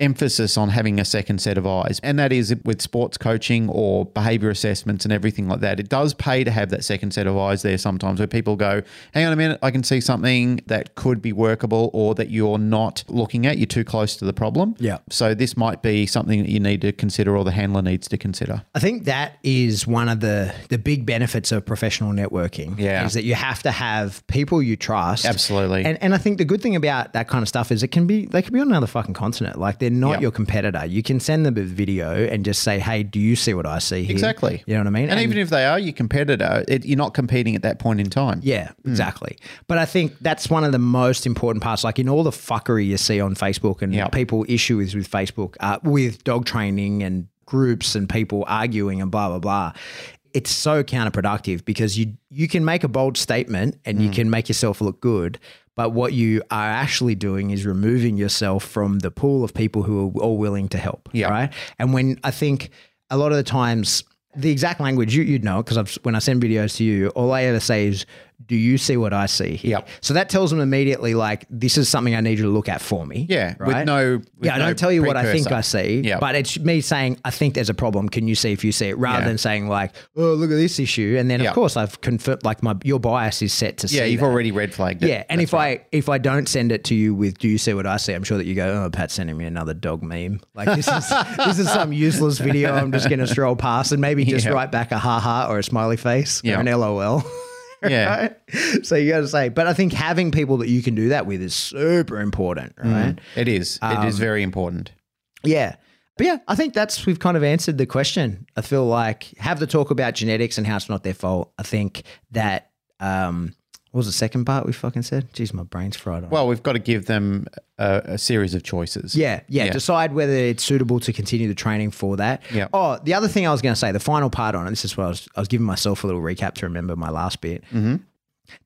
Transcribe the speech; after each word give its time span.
emphasis 0.01 0.57
on 0.57 0.71
having 0.71 0.99
a 0.99 1.05
second 1.05 1.41
set 1.41 1.59
of 1.59 1.67
eyes. 1.67 2.01
And 2.03 2.19
that 2.19 2.33
is 2.33 2.55
with 2.65 2.81
sports 2.81 3.19
coaching 3.19 3.69
or 3.69 4.07
behavior 4.07 4.51
assessments 4.51 5.05
and 5.05 5.13
everything 5.13 5.49
like 5.49 5.61
that. 5.61 5.79
It 5.79 5.89
does 5.89 6.15
pay 6.15 6.45
to 6.45 6.51
have 6.51 6.71
that 6.71 6.85
second 6.85 7.13
set 7.13 7.27
of 7.27 7.37
eyes 7.37 7.63
there 7.63 7.79
sometimes 7.79 8.19
where 8.19 8.27
people 8.27 8.57
go, 8.57 8.83
hang 9.13 9.27
on 9.27 9.33
a 9.33 9.37
minute, 9.37 9.59
I 9.63 9.71
can 9.71 9.83
see 9.83 10.01
something 10.01 10.61
that 10.67 10.95
could 10.95 11.21
be 11.23 11.33
workable 11.33 11.91
or 11.93 12.15
that 12.15 12.31
you're 12.31 12.59
not 12.59 13.05
looking 13.09 13.47
at. 13.47 13.59
You're 13.59 13.67
too 13.67 13.85
close 13.85 14.17
to 14.17 14.25
the 14.25 14.33
problem. 14.33 14.75
Yeah. 14.79 14.99
So 15.11 15.35
this 15.35 15.57
might 15.57 15.83
be 15.83 16.07
something 16.07 16.43
that 16.43 16.51
you 16.51 16.61
need 16.61 16.81
to 16.83 16.93
consider 16.93 17.37
or 17.37 17.45
the 17.45 17.51
handler 17.51 17.83
needs 17.83 18.09
to 18.09 18.19
consider. 18.19 18.63
I 18.75 18.81
think 18.81 19.05
that 19.05 19.39
is 19.43 19.87
one 19.87 20.09
of 20.09 20.21
the 20.21 20.55
the 20.69 20.79
big 20.79 21.07
benefits 21.07 21.53
of 21.53 21.67
professional 21.67 22.13
networking. 22.13 22.79
Yeah. 22.79 23.05
Is 23.05 23.15
that 23.15 23.25
you 23.25 23.35
have 23.35 23.63
to 23.63 23.71
have 23.71 24.27
people 24.27 24.63
you 24.63 24.77
trust. 24.77 25.25
Absolutely. 25.25 25.85
And 25.85 25.99
and 26.03 26.15
I 26.15 26.19
think 26.19 26.39
the 26.39 26.45
good 26.45 26.63
thing 26.63 26.77
about 26.77 27.13
that 27.13 27.29
kind 27.29 27.43
of 27.43 27.49
stuff 27.49 27.71
is 27.71 27.83
it 27.83 27.89
can 27.89 28.07
be 28.07 28.27
they 28.27 28.43
can 28.43 28.53
be 28.53 28.61
on 28.61 28.69
another 28.69 28.87
fucking 28.87 29.15
continent. 29.15 29.59
Like 29.59 29.79
they're 29.79 29.90
not 29.91 30.13
Yep. 30.13 30.21
your 30.23 30.31
competitor. 30.31 30.87
You 30.87 31.03
can 31.03 31.21
send 31.21 31.45
them 31.45 31.57
a 31.59 31.63
video 31.63 32.13
and 32.27 32.45
just 32.45 32.63
say, 32.63 32.79
Hey, 32.79 33.03
do 33.03 33.19
you 33.21 33.37
see 33.37 33.53
what 33.55 33.67
I 33.67 33.79
see 33.81 34.05
here? 34.05 34.13
Exactly. 34.13 34.63
You 34.67 34.75
know 34.75 34.81
what 34.81 34.87
I 34.87 34.91
mean? 34.91 35.11
And, 35.11 35.21
even 35.21 35.37
if 35.39 35.51
they 35.51 35.67
are 35.67 35.79
your 35.79 35.93
competitor, 35.93 36.65
it, 36.69 36.85
you're 36.87 36.97
not 36.97 37.15
competing 37.15 37.55
at 37.57 37.63
that 37.63 37.79
point 37.79 38.01
in 38.01 38.09
time. 38.11 38.41
Yeah, 38.43 38.71
Hmm. 38.85 38.91
exactly. 38.91 39.37
But 39.67 39.79
I 39.79 39.85
think 39.85 40.15
that's 40.21 40.49
one 40.49 40.65
of 40.65 40.73
the 40.73 40.79
most 40.79 41.27
important 41.27 41.63
parts. 41.63 41.85
Like 41.85 41.99
in 41.99 42.09
all 42.09 42.23
the 42.23 42.31
fuckery 42.31 42.87
you 42.87 42.97
see 42.97 43.21
on 43.21 43.35
Facebook 43.35 43.83
and 43.83 43.93
Yeah. 43.95 44.09
people 44.09 44.45
issues 44.49 44.95
with 44.95 45.11
Facebook, 45.11 45.57
uh, 45.61 45.79
with 45.83 46.23
dog 46.25 46.47
training 46.47 47.03
and 47.03 47.27
groups 47.47 47.97
and 47.97 48.09
people 48.09 48.45
arguing 48.47 49.03
and 49.03 49.11
blah 49.11 49.29
blah 49.29 49.39
blah. 49.41 49.73
It's 50.33 50.51
so 50.51 50.83
counterproductive 50.83 51.65
because 51.65 51.99
you 51.99 52.15
you 52.31 52.47
can 52.49 52.65
make 52.65 52.85
a 52.85 52.89
bold 52.89 53.17
statement 53.17 53.77
and 53.85 53.99
Hmm. 53.99 54.05
you 54.05 54.11
can 54.11 54.31
make 54.31 54.49
yourself 54.49 54.81
look 54.81 55.01
good. 55.01 55.39
But 55.77 55.93
what 55.93 56.13
you 56.13 56.43
are 56.51 56.69
actually 56.69 57.15
doing 57.15 57.51
is 57.51 57.65
removing 57.65 58.17
yourself 58.17 58.65
from 58.65 58.99
the 58.99 59.11
pool 59.11 59.43
of 59.45 59.55
people 59.55 59.83
who 59.83 60.09
are 60.09 60.21
all 60.23 60.37
willing 60.37 60.69
to 60.71 60.79
help. 60.79 61.09
Yeah. 61.13 61.29
Right. 61.31 61.53
And 61.79 61.95
when 61.95 62.19
I 62.23 62.31
think 62.31 62.71
a 63.09 63.17
lot 63.17 63.31
of 63.33 63.37
the 63.39 63.43
times 63.45 64.05
the 64.37 64.51
exact 64.51 64.81
language 64.81 65.15
you, 65.17 65.23
you'd 65.25 65.43
know 65.43 65.63
because 65.63 65.97
when 66.03 66.15
I 66.15 66.19
send 66.21 66.41
videos 66.43 66.77
to 66.77 66.85
you, 66.85 67.09
all 67.11 67.33
I 67.33 67.43
ever 67.45 67.59
say 67.61 67.89
is, 67.89 68.07
"Do 68.47 68.57
you 68.57 68.79
see 68.79 68.97
what 68.97 69.13
I 69.13 69.27
see?" 69.27 69.57
Here? 69.57 69.71
Yep. 69.73 69.89
So 70.01 70.15
that 70.15 70.29
tells 70.29 70.51
them 70.51 70.61
immediately, 70.61 71.15
like, 71.15 71.47
this 71.51 71.77
is 71.79 71.89
something 71.89 72.15
I 72.15 72.21
need 72.21 72.39
you 72.39 72.45
to 72.45 72.51
look 72.51 72.69
at 72.69 72.81
for 72.81 73.07
me. 73.07 73.27
Yeah, 73.29 73.55
with 73.61 73.85
no- 73.87 74.17
with 74.19 74.29
yeah, 74.43 74.55
I 74.55 74.59
no 74.59 74.67
don't 74.67 74.79
tell 74.79 74.93
you 74.93 75.03
what 75.03 75.17
I 75.17 75.31
think. 75.33 75.51
I 75.53 75.61
see. 75.63 76.01
Yep. 76.05 76.21
But 76.21 76.35
it's 76.35 76.59
me 76.59 76.81
saying, 76.81 77.19
I 77.25 77.31
think 77.31 77.55
there's 77.55 77.71
a 77.71 77.75
problem. 77.75 78.09
Can 78.09 78.29
you 78.29 78.35
see 78.35 78.53
if 78.53 78.65
you 78.65 78.73
see 78.73 78.89
it? 78.89 78.99
Rather 78.99 79.21
Yeah. 79.23 79.29
than 79.29 79.39
saying 79.39 79.69
like, 79.69 79.93
oh, 80.17 80.35
look 80.35 80.51
at 80.51 80.55
this 80.57 80.79
issue, 80.79 81.17
and 81.19 81.31
then 81.31 81.41
Yep. 81.41 81.49
of 81.51 81.55
course 81.55 81.77
I've 81.77 82.01
confirmed 82.01 82.45
like 82.45 82.63
my 82.63 82.75
your 82.85 83.01
bias 83.01 83.43
is 83.43 83.53
set 83.53 83.79
to 83.79 83.89
see. 83.89 83.97
Yeah, 83.99 84.05
you've 84.05 84.21
that. 84.21 84.27
already 84.27 84.53
red 84.53 84.73
flagged 84.75 85.03
it. 85.05 85.09
Yeah, 85.09 85.25
and 85.29 85.41
if 85.41 85.55
I 85.55 85.81
if 85.93 86.09
I 86.09 86.19
don't 86.19 86.49
send 86.49 86.73
it 86.73 86.85
to 86.85 86.95
you 86.95 87.15
with 87.15 87.39
"Do 87.39 87.49
you 87.49 87.59
see 87.59 87.75
what 87.75 87.87
I 87.87 87.97
see?" 87.97 88.13
I'm 88.13 88.25
sure 88.25 88.39
that 88.39 88.47
you 88.47 88.55
go, 88.55 88.85
"Oh, 88.85 88.91
Pat's 88.91 89.15
sending 89.15 89.37
me 89.37 89.45
another 89.45 89.75
dog 89.75 90.03
meme. 90.03 90.41
Like 90.55 90.67
this 90.77 90.89
is 90.89 91.09
this 91.37 91.59
is 91.59 91.69
some 91.71 91.93
useless 91.93 92.39
video. 92.39 92.73
I'm 92.75 92.93
just 92.93 93.09
going 93.09 93.19
to 93.21 93.27
stroll 93.27 93.57
past 93.57 93.93
and 93.93 94.01
maybe 94.01 94.25
just 94.25 94.47
write 94.47 94.71
back 94.73 94.93
a 94.93 94.99
ha 94.99 95.19
ha 95.21 95.47
or 95.51 95.59
a 95.59 95.63
smiley 95.65 95.97
face 95.97 96.41
or 96.45 96.53
an 96.55 96.67
LOL." 96.67 97.23
Yeah. 97.89 98.17
right? 98.53 98.85
So 98.85 98.95
you 98.97 99.11
got 99.11 99.21
to 99.21 99.29
say, 99.29 99.49
but 99.49 99.67
I 99.67 99.73
think 99.73 99.93
having 99.93 100.31
people 100.31 100.59
that 100.59 100.69
you 100.69 100.83
can 100.83 100.95
do 100.95 101.09
that 101.11 101.27
with 101.27 101.41
is 101.43 101.55
super 101.55 102.21
important, 102.21 102.75
right? 102.77 103.19
It 103.37 103.49
is. 103.49 103.77
it 103.77 103.83
Um, 103.83 104.07
is 104.07 104.19
very 104.19 104.43
important. 104.43 104.93
Yeah. 105.43 105.77
But 106.17 106.27
yeah, 106.27 106.37
I 106.49 106.55
think 106.55 106.75
that's 106.75 107.07
we've 107.07 107.19
kind 107.19 107.37
of 107.37 107.43
answered 107.43 107.79
the 107.79 107.87
question. 107.87 108.47
I 108.55 108.61
feel 108.61 108.85
like 108.85 109.33
have 109.39 109.59
the 109.59 109.67
talk 109.67 109.91
about 109.91 110.15
genetics 110.15 110.59
and 110.59 110.67
how 110.67 110.77
it's 110.77 110.89
not 110.91 111.03
their 111.03 111.15
fault. 111.15 111.53
I 111.59 111.63
think 111.63 112.03
that 112.33 112.71
um 113.01 113.55
what 113.93 113.99
was 113.99 114.07
the 114.07 114.13
second 114.13 114.45
part 114.45 114.67
we 114.67 114.73
fucking 114.73 115.03
said? 115.03 115.33
Jeez, 115.33 115.53
my 115.53 115.65
brain's 115.65 115.97
fried 115.97 116.23
on. 116.25 116.31
Well, 116.31 116.47
we've 116.47 116.63
got 116.63 116.75
to 116.75 116.79
give 116.79 117.07
them 117.07 117.47
a, 117.79 118.03
a 118.05 118.19
series 118.19 118.55
of 118.55 118.63
choices. 118.63 119.17
Yeah, 119.17 119.41
yeah, 119.49 119.65
Yeah. 119.65 119.73
Decide 119.73 120.13
whether 120.15 120.33
it's 120.33 120.63
suitable 120.63 121.01
to 121.01 121.13
continue 121.13 121.49
the 121.49 121.55
training 121.55 121.91
for 121.91 122.17
that. 122.17 122.43
Yeah. 122.53 122.69
Oh, 122.73 122.99
the 123.03 123.15
other 123.15 123.27
thing 123.27 123.47
I 123.47 123.51
was 123.53 123.61
going 123.63 123.73
to 123.75 123.79
say, 123.79 123.91
the 123.91 123.99
final 123.99 124.31
part 124.31 124.55
on 124.55 124.67
it. 124.67 124.71
This 124.71 124.85
is 124.85 124.97
what 124.97 125.05
I 125.07 125.09
was. 125.09 125.29
I 125.37 125.41
was 125.41 125.49
giving 125.49 125.67
myself 125.67 126.05
a 126.05 126.07
little 126.07 126.23
recap 126.23 126.55
to 126.55 126.67
remember 126.67 126.95
my 126.95 127.11
last 127.11 127.41
bit. 127.41 127.65
Mm-hmm. 127.73 127.97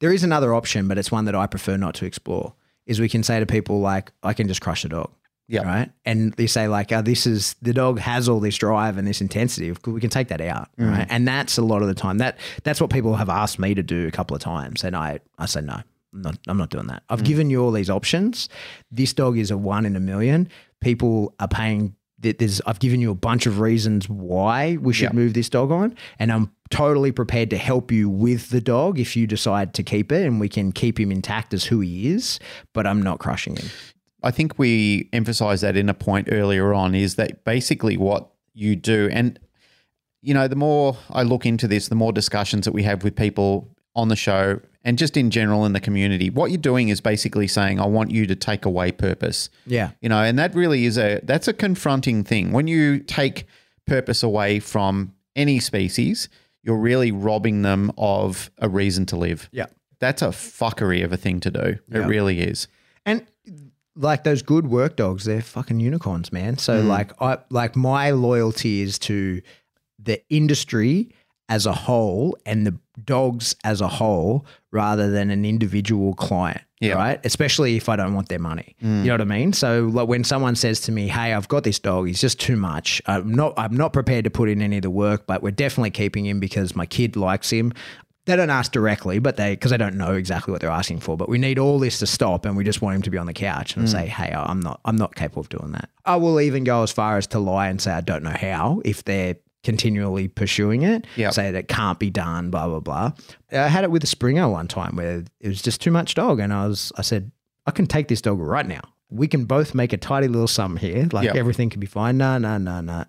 is 0.02 0.24
another 0.24 0.54
option, 0.54 0.88
but 0.88 0.98
it's 0.98 1.10
one 1.10 1.24
that 1.24 1.34
I 1.34 1.46
prefer 1.46 1.76
not 1.78 1.94
to 1.96 2.06
explore. 2.06 2.52
Is 2.86 3.00
we 3.00 3.08
can 3.08 3.22
say 3.22 3.40
to 3.40 3.46
people 3.46 3.80
like, 3.80 4.12
I 4.22 4.34
can 4.34 4.46
just 4.46 4.60
crush 4.60 4.84
a 4.84 4.88
dog. 4.90 5.10
Yeah. 5.46 5.62
Right. 5.62 5.90
And 6.06 6.32
they 6.34 6.46
say 6.46 6.68
like, 6.68 6.90
oh, 6.92 7.02
this 7.02 7.26
is 7.26 7.54
the 7.60 7.74
dog 7.74 7.98
has 7.98 8.28
all 8.30 8.40
this 8.40 8.56
drive 8.56 8.96
and 8.96 9.06
this 9.06 9.20
intensity. 9.20 9.72
We 9.86 10.00
can 10.00 10.08
take 10.10 10.28
that 10.28 10.40
out. 10.40 10.68
Mm. 10.78 10.90
Right. 10.90 11.06
And 11.10 11.28
that's 11.28 11.58
a 11.58 11.62
lot 11.62 11.82
of 11.82 11.88
the 11.88 11.94
time 11.94 12.18
that 12.18 12.38
that's 12.62 12.80
what 12.80 12.90
people 12.90 13.14
have 13.16 13.28
asked 13.28 13.58
me 13.58 13.74
to 13.74 13.82
do 13.82 14.06
a 14.06 14.10
couple 14.10 14.34
of 14.34 14.40
times, 14.42 14.84
and 14.84 14.96
I 14.96 15.20
I 15.38 15.46
say 15.46 15.60
no. 15.60 15.80
I'm 16.14 16.22
not, 16.22 16.38
I'm 16.46 16.56
not 16.56 16.70
doing 16.70 16.86
that. 16.86 17.02
I've 17.08 17.22
Mm. 17.22 17.26
given 17.26 17.50
you 17.50 17.62
all 17.62 17.72
these 17.72 17.90
options. 17.90 18.48
This 18.90 19.12
dog 19.12 19.36
is 19.36 19.50
a 19.50 19.58
one 19.58 19.84
in 19.84 19.96
a 19.96 20.00
million. 20.00 20.48
People 20.80 21.34
are 21.40 21.48
paying. 21.48 21.94
th- 22.22 22.38
There's, 22.38 22.60
I've 22.66 22.78
given 22.78 23.00
you 23.00 23.10
a 23.10 23.14
bunch 23.16 23.44
of 23.46 23.58
reasons 23.60 24.08
why 24.08 24.78
we 24.80 24.94
should 24.94 25.10
Yeah. 25.10 25.16
move 25.16 25.34
this 25.34 25.48
dog 25.50 25.70
on, 25.72 25.94
and 26.18 26.32
I'm 26.32 26.52
totally 26.70 27.10
prepared 27.12 27.50
to 27.50 27.58
help 27.58 27.90
you 27.92 28.08
with 28.08 28.48
the 28.50 28.60
dog 28.60 28.98
if 28.98 29.14
you 29.16 29.26
decide 29.26 29.74
to 29.74 29.82
keep 29.82 30.10
it, 30.12 30.24
and 30.24 30.38
we 30.40 30.48
can 30.48 30.72
keep 30.72 30.98
him 30.98 31.10
intact 31.12 31.52
as 31.52 31.64
who 31.64 31.80
he 31.80 32.08
is. 32.08 32.38
But 32.72 32.86
I'm 32.86 33.02
not 33.02 33.18
crushing 33.18 33.56
him. 33.56 33.66
I 34.24 34.30
think 34.30 34.58
we 34.58 35.08
emphasized 35.12 35.62
that 35.62 35.76
in 35.76 35.88
a 35.88 35.94
point 35.94 36.28
earlier 36.30 36.74
on 36.74 36.94
is 36.94 37.14
that 37.16 37.44
basically 37.44 37.96
what 37.96 38.30
you 38.54 38.74
do, 38.74 39.08
and 39.12 39.38
you 40.22 40.32
know, 40.32 40.48
the 40.48 40.56
more 40.56 40.96
I 41.10 41.22
look 41.22 41.44
into 41.44 41.68
this, 41.68 41.88
the 41.88 41.94
more 41.94 42.12
discussions 42.12 42.64
that 42.64 42.72
we 42.72 42.82
have 42.84 43.04
with 43.04 43.14
people 43.14 43.68
on 43.94 44.08
the 44.08 44.16
show 44.16 44.60
and 44.82 44.98
just 44.98 45.16
in 45.16 45.30
general 45.30 45.64
in 45.64 45.72
the 45.72 45.80
community, 45.80 46.30
what 46.30 46.50
you're 46.50 46.58
doing 46.58 46.88
is 46.88 47.00
basically 47.00 47.46
saying, 47.46 47.80
I 47.80 47.86
want 47.86 48.10
you 48.10 48.26
to 48.26 48.34
take 48.34 48.64
away 48.64 48.92
purpose. 48.92 49.50
Yeah. 49.66 49.90
You 50.00 50.08
know, 50.08 50.18
and 50.18 50.38
that 50.38 50.54
really 50.54 50.84
is 50.84 50.98
a 50.98 51.20
that's 51.22 51.48
a 51.48 51.52
confronting 51.52 52.24
thing. 52.24 52.52
When 52.52 52.66
you 52.66 52.98
take 53.00 53.46
purpose 53.86 54.22
away 54.22 54.60
from 54.60 55.14
any 55.36 55.58
species, 55.60 56.28
you're 56.62 56.78
really 56.78 57.12
robbing 57.12 57.62
them 57.62 57.92
of 57.98 58.50
a 58.58 58.68
reason 58.68 59.06
to 59.06 59.16
live. 59.16 59.48
Yeah. 59.52 59.66
That's 60.00 60.22
a 60.22 60.28
fuckery 60.28 61.04
of 61.04 61.12
a 61.12 61.16
thing 61.16 61.40
to 61.40 61.50
do. 61.50 61.78
Yeah. 61.88 62.00
It 62.00 62.06
really 62.06 62.40
is. 62.40 62.68
And 63.06 63.26
like 63.96 64.24
those 64.24 64.42
good 64.42 64.66
work 64.66 64.96
dogs, 64.96 65.24
they're 65.24 65.40
fucking 65.42 65.80
unicorns, 65.80 66.32
man. 66.32 66.58
So 66.58 66.82
Mm. 66.82 66.88
like 66.88 67.12
I 67.22 67.38
like 67.50 67.76
my 67.76 68.10
loyalty 68.10 68.82
is 68.82 68.98
to 69.00 69.40
the 70.02 70.20
industry 70.30 71.10
as 71.48 71.66
a 71.66 71.72
whole 71.72 72.36
and 72.46 72.66
the 72.66 72.74
dogs 73.04 73.54
as 73.64 73.80
a 73.80 73.88
whole 73.88 74.46
rather 74.72 75.10
than 75.10 75.30
an 75.30 75.44
individual 75.44 76.14
client. 76.14 76.62
Yeah. 76.80 76.94
Mm. 76.94 76.96
Right. 76.96 77.20
Especially 77.24 77.76
if 77.76 77.88
I 77.88 77.96
don't 77.96 78.14
want 78.14 78.28
their 78.28 78.38
money. 78.38 78.74
You 78.80 78.88
know 78.88 79.12
what 79.14 79.20
I 79.20 79.24
mean? 79.24 79.52
So 79.52 79.84
like 79.92 80.08
when 80.08 80.24
someone 80.24 80.56
says 80.56 80.80
to 80.82 80.92
me, 80.92 81.08
Hey, 81.08 81.32
I've 81.32 81.48
got 81.48 81.62
this 81.64 81.78
dog, 81.78 82.06
he's 82.08 82.20
just 82.20 82.40
too 82.40 82.56
much. 82.56 83.00
I'm 83.06 83.32
not 83.34 83.54
I'm 83.56 83.76
not 83.76 83.92
prepared 83.92 84.24
to 84.24 84.30
put 84.30 84.48
in 84.48 84.60
any 84.62 84.76
of 84.76 84.82
the 84.82 84.90
work, 84.90 85.26
but 85.26 85.42
we're 85.42 85.50
definitely 85.50 85.90
keeping 85.90 86.26
him 86.26 86.40
because 86.40 86.74
my 86.74 86.86
kid 86.86 87.14
likes 87.16 87.50
him. 87.50 87.72
They 88.26 88.36
don't 88.36 88.50
ask 88.50 88.72
directly, 88.72 89.18
but 89.18 89.36
they 89.36 89.52
because 89.52 89.70
they 89.70 89.76
don't 89.76 89.96
know 89.96 90.14
exactly 90.14 90.52
what 90.52 90.60
they're 90.62 90.70
asking 90.70 91.00
for. 91.00 91.16
But 91.16 91.28
we 91.28 91.36
need 91.38 91.58
all 91.58 91.78
this 91.78 91.98
to 91.98 92.06
stop, 92.06 92.46
and 92.46 92.56
we 92.56 92.64
just 92.64 92.80
want 92.80 92.96
him 92.96 93.02
to 93.02 93.10
be 93.10 93.18
on 93.18 93.26
the 93.26 93.34
couch 93.34 93.76
and 93.76 93.88
say, 93.88 94.06
mm. 94.06 94.08
"Hey, 94.08 94.32
I'm 94.34 94.60
not, 94.60 94.80
I'm 94.84 94.96
not 94.96 95.14
capable 95.14 95.40
of 95.40 95.48
doing 95.50 95.72
that." 95.72 95.90
I 96.06 96.16
will 96.16 96.40
even 96.40 96.64
go 96.64 96.82
as 96.82 96.90
far 96.90 97.18
as 97.18 97.26
to 97.28 97.38
lie 97.38 97.68
and 97.68 97.80
say 97.80 97.92
I 97.92 98.00
don't 98.00 98.22
know 98.22 98.30
how 98.38 98.80
if 98.84 99.04
they're 99.04 99.36
continually 99.62 100.28
pursuing 100.28 100.82
it, 100.82 101.06
Yep. 101.16 101.32
say 101.34 101.50
that 101.50 101.58
it 101.58 101.68
can't 101.68 101.98
be 101.98 102.10
done, 102.10 102.50
blah 102.50 102.66
blah 102.68 102.80
blah. 102.80 103.12
I 103.52 103.68
had 103.68 103.84
it 103.84 103.90
with 103.90 104.04
a 104.04 104.06
Springer 104.06 104.48
one 104.48 104.68
time 104.68 104.96
where 104.96 105.24
it 105.40 105.48
was 105.48 105.60
just 105.62 105.80
too 105.80 105.90
much 105.90 106.14
dog, 106.14 106.40
and 106.40 106.52
I 106.52 106.66
was 106.66 106.92
I 106.96 107.02
said 107.02 107.30
I 107.66 107.70
can 107.72 107.86
take 107.86 108.08
this 108.08 108.20
dog 108.22 108.38
right 108.40 108.66
now. 108.66 108.82
We 109.10 109.28
can 109.28 109.44
both 109.44 109.74
make 109.74 109.92
a 109.92 109.96
tidy 109.98 110.28
little 110.28 110.48
sum 110.48 110.76
here, 110.76 111.08
like 111.12 111.26
Yep. 111.26 111.36
everything 111.36 111.70
can 111.70 111.80
be 111.80 111.86
fine. 111.86 112.16
No, 112.16 112.38
no, 112.38 112.56
no, 112.58 112.80
no. 112.80 113.04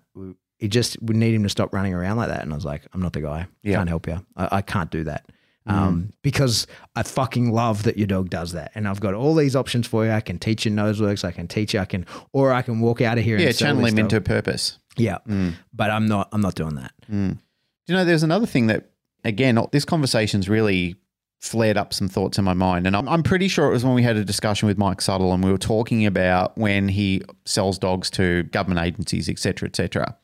It 0.58 0.68
just 0.68 0.96
we 1.02 1.14
need 1.14 1.34
him 1.34 1.42
to 1.42 1.48
stop 1.48 1.74
running 1.74 1.94
around 1.94 2.16
like 2.16 2.28
that, 2.28 2.42
and 2.42 2.52
I 2.52 2.54
was 2.54 2.64
like, 2.64 2.86
I'm 2.92 3.02
not 3.02 3.12
the 3.12 3.20
guy. 3.20 3.46
Yep. 3.62 3.76
Can't 3.76 3.88
help 3.88 4.06
you. 4.06 4.24
I, 4.36 4.48
I 4.58 4.62
can't 4.62 4.90
do 4.90 5.04
that. 5.04 5.30
Mm. 5.68 5.72
Um, 5.72 6.12
because 6.22 6.66
I 6.94 7.02
fucking 7.02 7.50
love 7.52 7.82
that 7.82 7.98
your 7.98 8.06
dog 8.06 8.30
does 8.30 8.52
that, 8.52 8.72
and 8.74 8.86
I've 8.88 9.00
got 9.00 9.14
all 9.14 9.34
these 9.34 9.56
options 9.56 9.86
for 9.86 10.04
you. 10.04 10.12
I 10.12 10.20
can 10.20 10.38
teach 10.38 10.64
you 10.64 10.70
nose 10.70 11.00
works. 11.00 11.24
I 11.24 11.32
can 11.32 11.48
teach 11.48 11.74
you. 11.74 11.80
I 11.80 11.84
can, 11.84 12.06
or 12.32 12.52
I 12.52 12.62
can 12.62 12.80
walk 12.80 13.00
out 13.00 13.18
of 13.18 13.24
here. 13.24 13.38
Yeah, 13.38 13.52
channel 13.52 13.84
him 13.84 13.96
dog. 13.96 14.04
into 14.04 14.20
purpose. 14.20 14.78
Yeah, 14.96 15.18
mm. 15.28 15.54
but 15.74 15.90
I'm 15.90 16.06
not. 16.06 16.28
I'm 16.32 16.40
not 16.40 16.54
doing 16.54 16.76
that. 16.76 16.92
Mm. 17.10 17.38
Do 17.86 17.92
you 17.92 17.94
know, 17.94 18.04
there's 18.04 18.22
another 18.22 18.46
thing 18.46 18.66
that, 18.66 18.90
again, 19.24 19.58
this 19.70 19.84
conversation's 19.84 20.48
really 20.48 20.96
flared 21.38 21.76
up 21.76 21.92
some 21.92 22.08
thoughts 22.08 22.38
in 22.38 22.44
my 22.44 22.54
mind. 22.54 22.86
And 22.86 22.96
I'm, 22.96 23.08
I'm 23.08 23.22
pretty 23.22 23.46
sure 23.46 23.68
it 23.68 23.72
was 23.72 23.84
when 23.84 23.94
we 23.94 24.02
had 24.02 24.16
a 24.16 24.24
discussion 24.24 24.66
with 24.66 24.78
Mike 24.78 24.98
Suttle 24.98 25.32
and 25.32 25.44
we 25.44 25.52
were 25.52 25.58
talking 25.58 26.06
about 26.06 26.56
when 26.58 26.88
he 26.88 27.22
sells 27.44 27.78
dogs 27.78 28.10
to 28.10 28.42
government 28.44 28.84
agencies, 28.84 29.28
et 29.28 29.38
cetera, 29.38 29.68
et 29.68 29.76
cetera. 29.76 30.16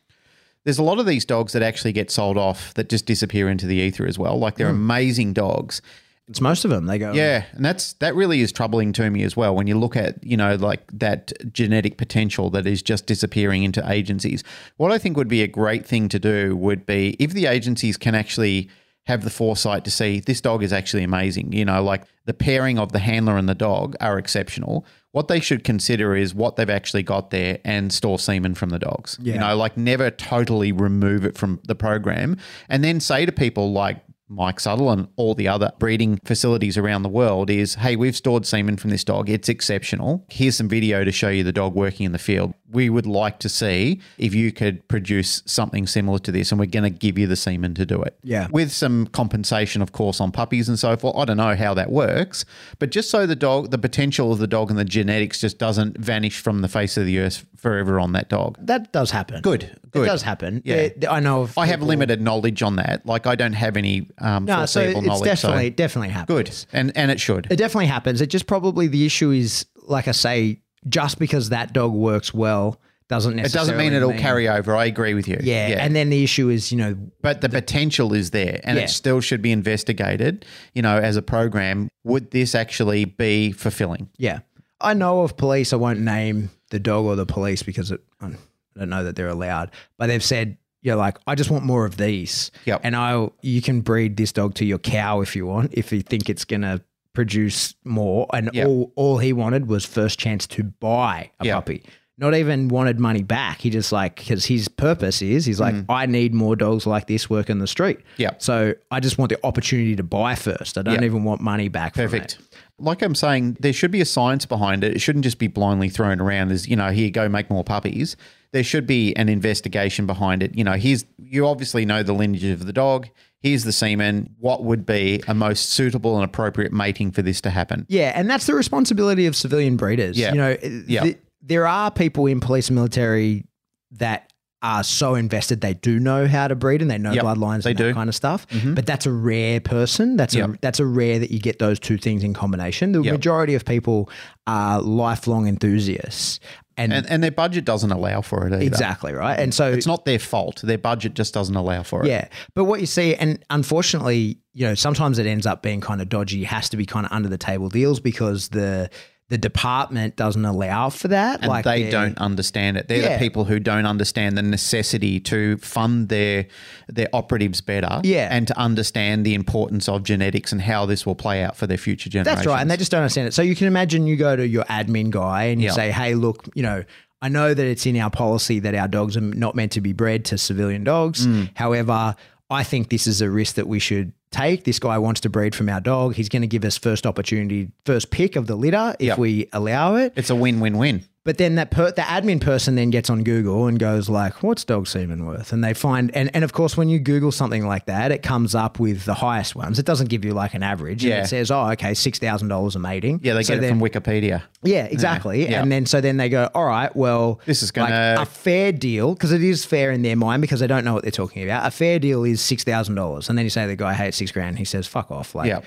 There's 0.65 0.79
a 0.79 0.83
lot 0.83 0.99
of 0.99 1.07
these 1.07 1.25
dogs 1.25 1.53
that 1.53 1.63
actually 1.63 1.93
get 1.93 2.11
sold 2.11 2.39
off 2.39 2.73
that 2.75 2.89
just 2.89 3.07
disappear 3.07 3.49
into 3.49 3.67
the 3.67 3.77
ether 3.77 4.07
as 4.07 4.19
well. 4.19 4.39
Like 4.39 4.57
they're 4.57 4.69
hmm. 4.69 4.77
amazing 4.77 5.33
dogs. 5.33 5.83
It's 6.29 6.41
most 6.41 6.65
of 6.65 6.71
them. 6.71 6.87
They 6.87 6.99
go. 6.99 7.13
Yeah, 7.13 7.45
and 7.53 7.65
that's 7.65 7.95
that 7.95 8.15
really 8.15 8.41
is 8.41 8.53
troubling 8.53 8.93
to 8.95 9.11
me 9.11 9.25
as 9.25 9.37
well. 9.37 9.55
When 9.55 9.67
you 9.67 9.77
look 9.79 9.97
at 9.97 10.23
you 10.25 10.37
know 10.37 10.55
like 10.55 10.81
that 10.93 11.33
genetic 11.53 11.97
potential 11.99 12.49
that 12.51 12.67
is 12.67 12.81
just 12.81 13.07
disappearing 13.07 13.65
into 13.65 13.83
agencies. 13.91 14.45
What 14.77 14.93
I 14.93 14.99
think 14.99 15.17
would 15.17 15.29
be 15.29 15.43
a 15.43 15.49
great 15.49 15.85
thing 15.85 16.09
to 16.11 16.19
do 16.19 16.57
would 16.57 16.87
be 16.87 17.17
if 17.19 17.33
the 17.33 17.47
agencies 17.47 17.97
can 17.97 18.15
actually 18.15 18.71
have 19.07 19.25
the 19.25 19.31
foresight 19.31 19.85
to 19.85 19.91
see 19.91 20.21
this 20.21 20.41
dog 20.41 20.63
is 20.63 20.73
actually 20.73 21.03
amazing. 21.03 21.53
You 21.53 21.65
know, 21.65 21.83
like 21.83 22.05
the 22.25 22.35
pairing 22.35 22.79
of 22.79 22.93
the 22.93 23.01
handler 23.01 23.37
and 23.37 23.49
the 23.49 23.55
dog 23.55 23.97
are 24.01 24.17
exceptional. 24.17 24.87
What 25.13 25.29
they 25.29 25.41
should 25.41 25.63
consider 25.63 26.17
is 26.17 26.35
what 26.35 26.57
they've 26.57 26.69
actually 26.69 27.03
got 27.03 27.31
there 27.31 27.59
and 27.65 27.93
store 27.93 28.19
semen 28.19 28.55
from 28.55 28.71
the 28.71 28.79
dogs. 28.79 29.19
You 29.35 29.39
know, 29.39 29.57
like 29.57 29.77
never 29.77 30.11
totally 30.11 30.73
remove 30.73 31.25
it 31.25 31.37
from 31.37 31.61
the 31.65 31.75
program 31.75 32.39
and 32.69 32.83
then 32.83 32.99
say 32.99 33.27
to 33.27 33.33
people 33.33 33.73
like 33.73 34.03
Mike 34.33 34.57
Suttle 34.57 34.91
and 34.91 35.09
all 35.17 35.35
the 35.35 35.47
other 35.47 35.71
breeding 35.79 36.19
facilities 36.25 36.79
around 36.79 37.03
the 37.03 37.09
world 37.11 37.51
is, 37.51 37.75
hey, 37.75 37.97
we've 37.97 38.17
stored 38.17 38.47
semen 38.47 38.79
from 38.79 38.89
this 38.89 39.05
dog. 39.05 39.29
It's 39.29 39.51
exceptional. 39.51 40.25
Here's 40.31 40.57
some 40.57 40.69
video 40.69 41.05
to 41.05 41.13
show 41.13 41.29
you 41.29 41.45
the 41.45 41.53
dog 41.53 41.75
working 41.75 42.07
in 42.07 42.13
the 42.13 42.19
field. 42.19 42.55
We 42.73 42.89
would 42.91 43.07
like 43.07 43.39
to 43.41 43.49
see 43.49 44.01
if 44.19 44.35
you 44.35 44.51
could 44.53 44.87
produce 44.89 45.43
something 45.47 45.87
similar 45.87 46.19
to 46.21 46.33
this, 46.33 46.51
and 46.51 46.59
we're 46.59 46.67
going 46.67 46.85
to 46.85 46.91
give 46.91 47.19
you 47.19 47.27
the 47.27 47.37
semen 47.37 47.75
to 47.75 47.87
do 47.87 48.03
it. 48.03 48.19
Yeah. 48.23 48.49
With 48.51 48.73
some 48.73 49.07
compensation, 49.09 49.83
of 49.83 49.93
course, 49.93 50.21
on 50.21 50.33
puppies 50.33 50.69
and 50.69 50.79
so 50.79 50.97
forth. 50.97 51.17
I 51.17 51.25
don't 51.25 51.37
know 51.37 51.55
how 51.55 51.75
that 51.75 51.91
works, 51.91 52.45
but 52.79 52.91
just 52.91 53.11
so 53.11 53.27
the 53.27 53.37
dog, 53.37 53.71
the 53.71 53.79
potential 53.79 54.33
of 54.33 54.39
the 54.39 54.47
dog 54.47 54.71
and 54.71 54.79
the 54.79 54.85
genetics 54.85 55.41
just 55.41 55.59
doesn't 55.59 55.99
vanish 55.99 56.41
from 56.41 56.63
the 56.63 56.69
face 56.69 56.97
of 56.97 57.07
the 57.07 57.19
earth 57.19 57.45
forever 57.57 58.01
on 58.01 58.13
that 58.13 58.29
dog. 58.29 58.57
that 58.67 58.93
does 58.93 59.11
happen. 59.13 59.41
Good, 59.41 59.65
It 59.95 60.05
does 60.05 60.23
happen. 60.23 60.63
Yeah. 60.65 60.89
I 61.09 61.21
know. 61.21 61.43
Of 61.43 61.57
I 61.57 61.67
have 61.67 61.83
limited 61.83 62.21
knowledge 62.21 62.63
on 62.63 62.77
that. 62.77 63.05
Like 63.07 63.27
I 63.27 63.35
don't 63.37 63.53
have 63.53 63.77
any 63.77 64.09
um, 64.19 64.47
No, 64.47 64.67
so 64.67 64.81
it's 64.81 65.01
knowledge. 65.01 65.25
definitely 65.25 65.69
so 65.71 65.75
definitely 65.75 66.09
happens. 66.09 66.37
good, 66.37 66.77
and 66.79 66.93
and 66.97 67.11
it 67.11 67.21
should. 67.21 67.47
It 67.51 67.57
definitely 67.57 67.87
happens. 67.87 68.21
It 68.21 68.27
just 68.29 68.47
probably 68.47 68.89
the 68.89 69.07
issue 69.07 69.31
is, 69.31 69.67
like 69.87 70.09
I 70.09 70.13
say, 70.13 70.61
just 70.89 71.19
because 71.19 71.49
that 71.51 71.73
dog 71.73 71.93
works 71.93 72.33
well 72.35 72.81
doesn't 73.09 73.39
It 73.39 73.53
doesn't 73.53 73.77
mean 73.77 73.93
it'll 73.93 74.13
carry 74.15 74.49
over. 74.49 74.75
I 74.75 74.87
agree 74.87 75.13
with 75.15 75.29
you. 75.29 75.37
Yeah, 75.43 75.77
and 75.85 75.95
then 75.95 76.09
the 76.09 76.25
issue 76.25 76.49
is, 76.49 76.73
you 76.73 76.79
know, 76.79 76.97
but 77.21 77.41
the 77.43 77.49
potential 77.49 78.15
is 78.15 78.31
there, 78.31 78.61
and 78.65 78.79
Yeah. 78.79 78.85
it 78.85 78.89
still 78.89 79.21
should 79.21 79.43
be 79.43 79.53
investigated. 79.53 80.47
You 80.75 80.83
know, 80.83 80.97
as 80.99 81.17
a 81.17 81.23
program, 81.23 81.89
would 82.05 82.31
this 82.31 82.55
actually 82.55 83.05
be 83.05 83.53
fulfilling? 83.53 84.09
yeah, 84.17 84.41
I 84.81 84.95
know 84.95 85.23
of 85.23 85.37
police. 85.37 85.73
I 85.73 85.77
won't 85.77 86.01
name 86.01 86.51
the 86.71 86.79
dog 86.81 87.05
or 87.05 87.17
the 87.17 87.27
police 87.27 87.63
because 87.63 87.91
it, 87.91 88.01
I 88.21 88.31
don't 88.79 88.89
know 88.89 89.05
that 89.05 89.15
they're 89.17 89.29
allowed, 89.29 89.71
but 89.99 90.07
they've 90.07 90.25
said. 90.25 90.57
You're 90.85 90.97
like, 90.97 91.17
I 91.29 91.37
just 91.37 91.49
want 91.49 91.65
more 91.65 91.85
of 91.87 91.97
these. 91.97 92.51
Yep. 92.65 92.81
And 92.83 92.97
I, 92.97 93.29
you 93.41 93.63
can 93.63 93.83
breed 93.83 94.17
this 94.17 94.33
dog 94.33 94.55
to 94.55 94.65
your 94.65 94.79
cow 94.81 95.21
if 95.21 95.37
you 95.37 95.47
want, 95.47 95.75
if 95.75 95.93
you 95.93 96.03
think 96.03 96.29
it's 96.29 96.45
gonna 96.45 96.81
produce 97.13 97.75
more. 97.85 98.27
And 98.33 98.51
Yep. 98.53 98.67
all, 98.67 98.93
all 98.97 99.19
he 99.19 99.33
wanted 99.33 99.67
was 99.69 99.85
first 99.85 100.19
chance 100.19 100.47
to 100.49 100.63
buy 100.65 101.31
a 101.41 101.47
Yep. 101.47 101.55
puppy. 101.55 101.83
Not 102.19 102.35
even 102.35 102.69
wanted 102.69 103.01
money 103.01 103.23
back. 103.23 103.63
He 103.63 103.71
just 103.71 103.91
like 103.91 104.17
because 104.17 104.45
his 104.45 104.69
purpose 104.69 105.23
is 105.23 105.45
he's 105.47 105.59
like, 105.59 105.75
mm. 105.75 105.85
I 105.89 106.07
need 106.07 106.35
more 106.35 106.55
dogs 106.55 106.87
like 106.87 107.07
this 107.07 107.29
working 107.29 107.59
the 107.59 107.67
street. 107.67 107.99
Yeah. 108.19 108.31
So 108.39 108.75
I 108.91 109.01
just 109.01 109.19
want 109.19 109.31
the 109.31 109.39
opportunity 109.45 109.97
to 109.97 110.03
buy 110.03 110.35
first. 110.35 110.77
I 110.79 110.83
don't 110.83 110.95
Yep. 110.95 111.03
even 111.05 111.25
want 111.25 111.41
money 111.41 111.69
back. 111.69 111.95
Perfect. 111.95 112.39
Like 112.79 113.03
I'm 113.03 113.15
saying, 113.15 113.57
there 113.61 113.73
should 113.73 113.91
be 113.91 114.01
a 114.01 114.05
science 114.05 114.45
behind 114.45 114.85
it. 114.85 114.95
It 114.95 115.01
shouldn't 115.01 115.25
just 115.25 115.39
be 115.39 115.47
blindly 115.49 115.89
thrown 115.89 116.21
around 116.21 116.53
as, 116.53 116.69
you 116.69 116.77
know, 116.77 116.91
here, 116.91 117.11
go 117.11 117.29
make 117.29 117.49
more 117.51 117.65
puppies. 117.65 118.17
There 118.53 118.63
should 118.65 118.87
be 118.87 119.17
an 119.17 119.29
investigation 119.29 120.07
behind 120.07 120.43
it. 120.43 120.55
You 120.57 120.65
know, 120.65 120.73
here's, 120.75 121.05
you 121.19 121.47
obviously 121.47 121.87
know 121.87 122.03
the 122.03 122.13
lineage 122.13 122.45
of 122.45 122.67
the 122.67 122.73
dog. 122.73 123.09
Here's 123.43 123.65
the 123.65 123.73
semen. 123.73 124.35
What 124.39 124.63
would 124.65 124.87
be 124.87 125.23
a 125.27 125.35
most 125.35 125.71
suitable 125.71 126.15
and 126.17 126.25
appropriate 126.25 126.73
mating 126.73 127.11
for 127.11 127.23
this 127.23 127.41
to 127.43 127.51
happen? 127.51 127.87
Yeah, 127.89 128.13
and 128.15 128.31
that's 128.31 128.47
the 128.47 128.55
responsibility 128.55 129.27
of 129.27 129.35
civilian 129.37 129.77
breeders. 129.77 130.17
Yeah. 130.19 130.31
You 130.33 130.39
know, 130.39 130.57
Yeah. 130.87 131.03
th- 131.03 131.19
there 131.43 131.67
are 131.67 131.91
people 131.91 132.27
in 132.27 132.39
police 132.41 132.69
and 132.69 132.77
military 132.77 133.45
that 133.93 134.29
are 134.65 134.85
so 134.85 135.17
invested 135.17 135.61
they 135.61 135.75
do 135.75 135.99
know 135.99 136.25
how 136.29 136.47
to 136.47 136.55
breed 136.55 136.81
and 136.81 136.89
they 136.89 136.97
know 136.97 137.11
Yep, 137.11 137.25
bloodlines 137.25 137.65
they 137.65 137.71
and 137.71 137.79
that 137.81 137.83
do. 137.83 137.89
Mm-hmm. 137.89 137.99
kind 137.99 138.09
of 138.09 138.15
stuff. 138.15 138.47
But 138.65 138.87
that's 138.87 139.07
a 139.07 139.11
rare 139.13 139.59
person. 139.61 140.17
That's 140.17 140.37
a 140.37 140.55
that's 140.63 140.79
a 140.79 140.87
rare 140.87 141.19
that 141.19 141.33
you 141.33 141.41
get 141.41 141.59
those 141.59 141.81
two 141.81 141.99
things 141.99 142.23
in 142.23 142.33
combination. 142.33 142.93
The 142.93 143.03
Yep. 143.03 143.13
majority 143.13 143.55
of 143.57 143.65
people 143.65 144.09
are 144.47 144.81
lifelong 144.81 145.49
enthusiasts. 145.49 146.39
And, 146.77 146.93
And, 146.93 147.07
and 147.09 147.23
their 147.23 147.31
budget 147.31 147.65
doesn't 147.65 147.91
allow 147.93 148.21
for 148.23 148.47
it 148.47 148.53
either. 148.53 148.65
exactly, 148.65 149.13
right? 149.13 149.39
And 149.39 149.53
so 149.53 149.71
It's 149.71 149.87
not 149.87 150.05
their 150.05 150.19
fault. 150.19 150.61
Their 150.63 150.79
budget 150.79 151.15
just 151.15 151.35
doesn't 151.35 151.55
allow 151.57 151.83
for 151.83 152.03
it. 152.05 152.09
Yeah. 152.09 152.29
But 152.55 152.65
what 152.65 152.81
you 152.81 152.87
see, 152.87 153.15
and 153.15 153.45
unfortunately, 153.51 154.39
you 154.55 154.67
know, 154.67 154.75
sometimes 154.75 155.19
it 155.19 155.27
ends 155.27 155.47
up 155.47 155.63
being 155.63 155.81
kind 155.81 156.01
of 156.01 156.09
dodgy. 156.09 156.45
Has 156.45 156.69
to 156.71 156.77
be 156.77 156.87
kind 156.87 157.07
of 157.07 157.13
under 157.13 157.29
the 157.29 157.39
table 157.39 157.69
deals 157.69 158.01
because 158.01 158.49
the 158.49 158.91
the 159.29 159.39
department 159.39 160.15
doesn't 160.17 160.45
allow 160.45 160.91
for 160.91 161.09
that. 161.09 161.41
and 161.41 161.49
like 161.49 161.65
they 161.65 161.89
don't 161.89 162.19
understand 162.19 162.77
it. 162.77 162.89
They're 162.89 163.01
Yeah. 163.03 163.13
the 163.15 163.19
people 163.19 163.45
who 163.45 163.59
don't 163.59 163.87
understand 163.87 164.37
the 164.37 164.43
necessity 164.43 165.21
to 165.21 165.57
fund 165.59 166.09
their 166.11 166.47
their 166.89 167.09
operatives 167.15 167.61
better, 167.63 168.01
Yeah. 168.05 168.29
and 168.31 168.47
to 168.49 168.59
understand 168.59 169.25
the 169.25 169.33
importance 169.35 169.89
of 169.89 170.03
genetics 170.05 170.53
and 170.53 170.61
how 170.61 170.85
this 170.85 171.07
will 171.07 171.15
play 171.15 171.43
out 171.43 171.57
for 171.57 171.67
their 171.67 171.79
future 171.79 172.11
generations. 172.11 172.45
That's 172.45 172.47
right. 172.47 172.61
And 172.61 172.71
they 172.71 172.77
just 172.77 172.91
don't 172.91 173.01
understand 173.03 173.29
it. 173.29 173.33
So 173.35 173.41
you 173.41 173.57
can 173.57 173.67
imagine 173.69 174.07
you 174.07 174.17
go 174.17 174.37
to 174.37 174.47
your 174.47 174.65
admin 174.65 175.09
guy 175.11 175.45
and 175.45 175.61
you 175.63 175.69
Yeah. 175.69 175.75
say, 175.75 175.91
hey, 175.91 176.15
look, 176.15 176.49
you 176.55 176.63
know, 176.63 176.85
I 177.23 177.29
know 177.29 177.55
that 177.55 177.65
it's 177.67 177.87
in 177.87 177.97
our 177.99 178.11
policy 178.11 178.59
that 178.59 178.75
our 178.75 178.89
dogs 178.89 179.17
are 179.17 179.21
not 179.23 179.55
meant 179.55 179.73
to 179.73 179.81
be 179.81 179.93
bred 179.93 180.25
to 180.27 180.37
civilian 180.37 180.83
dogs. 180.85 181.25
Mm. 181.27 181.51
However, 181.55 182.17
I 182.53 182.63
think 182.65 182.91
this 182.91 183.07
is 183.07 183.21
a 183.23 183.31
risk 183.31 183.55
that 183.57 183.67
we 183.67 183.79
should 183.79 184.13
take. 184.31 184.65
This 184.65 184.79
guy 184.79 184.99
wants 184.99 185.21
to 185.23 185.31
breed 185.31 185.55
from 185.55 185.69
our 185.69 185.81
dog. 185.81 186.15
He's 186.15 186.29
going 186.29 186.43
to 186.43 186.49
give 186.49 186.65
us 186.65 186.77
first 186.79 187.07
opportunity, 187.07 187.71
first 187.87 188.11
pick 188.11 188.37
of 188.37 188.47
the 188.47 188.57
litter 188.57 188.95
if 188.99 189.07
Yep. 189.09 189.19
we 189.19 189.49
allow 189.53 189.97
it. 189.97 190.13
it's 190.17 190.31
a 190.31 190.37
win 190.37 190.61
win 190.61 190.77
win. 190.79 191.05
But 191.25 191.39
then 191.39 191.55
that 191.55 191.71
per, 191.71 191.93
the 191.93 192.03
admin 192.03 192.41
person 192.41 192.75
then 192.75 192.91
gets 192.91 193.09
on 193.09 193.23
Google 193.23 193.69
and 193.69 193.79
goes 193.79 194.09
like, 194.09 194.43
"What's 194.43 194.65
dog 194.65 194.89
semen 194.89 195.25
worth?" 195.25 195.53
And 195.53 195.63
they 195.63 195.73
find 195.73 196.11
and 196.17 196.35
and 196.35 196.43
of 196.43 196.53
course 196.53 196.77
when 196.77 196.89
you 196.89 196.99
Google 196.99 197.31
something 197.31 197.65
like 197.65 197.87
that, 197.87 198.11
it 198.11 198.25
comes 198.25 198.57
up 198.57 198.81
with 198.81 199.05
the 199.05 199.15
highest 199.15 199.55
ones. 199.55 199.79
It 199.79 199.87
doesn't 199.87 200.09
give 200.09 200.25
you 200.25 200.33
like 200.35 200.55
an 200.55 200.65
average. 200.65 201.05
Yeah. 201.05 201.17
And 201.19 201.25
it 201.25 201.29
says, 201.29 201.53
"Oh, 201.53 201.71
okay, 201.71 201.95
six 201.95 202.19
thousand 202.19 202.49
dollars 202.49 202.75
a 202.75 202.81
mating." 202.81 203.21
Yeah, 203.23 203.35
they 203.35 203.45
So 203.45 203.55
get 203.55 203.63
it 203.63 203.69
from 203.69 203.81
Wikipedia. 203.81 204.43
Yeah, 204.65 204.87
exactly. 204.87 205.49
Yeah. 205.49 205.63
And 205.63 205.71
then 205.71 205.87
so 205.87 206.01
then 206.01 206.17
they 206.17 206.29
go, 206.29 206.51
"All 206.57 206.65
right, 206.67 206.95
well, 206.97 207.39
This 207.47 207.63
is 207.63 207.71
gonna- 207.71 208.17
a 208.19 208.27
fair 208.27 208.73
deal 208.73 209.15
because 209.15 209.31
it 209.31 209.45
is 209.45 209.65
fair 209.65 209.93
in 209.93 210.03
their 210.03 210.17
mind 210.17 210.41
because 210.43 210.59
they 210.59 210.67
don't 210.67 210.85
know 210.85 210.95
what 210.95 211.03
they're 211.03 211.13
talking 211.13 211.45
about. 211.45 211.65
A 211.65 211.71
fair 211.71 212.01
deal 212.01 212.25
is 212.25 212.41
six 212.41 212.65
thousand 212.65 212.97
dollars." 212.97 213.29
And 213.29 213.39
then 213.39 213.47
you 213.47 213.51
say 213.51 213.63
to 213.63 213.69
the 213.69 213.77
guy, 213.77 213.95
"Hey, 213.95 214.09
it's 214.09 214.17
six 214.17 214.33
grand." 214.33 214.59
He 214.59 214.65
says, 214.65 214.89
"Fuck 214.89 215.13
off!" 215.13 215.37
Like. 215.37 215.47
Yeah. 215.47 215.61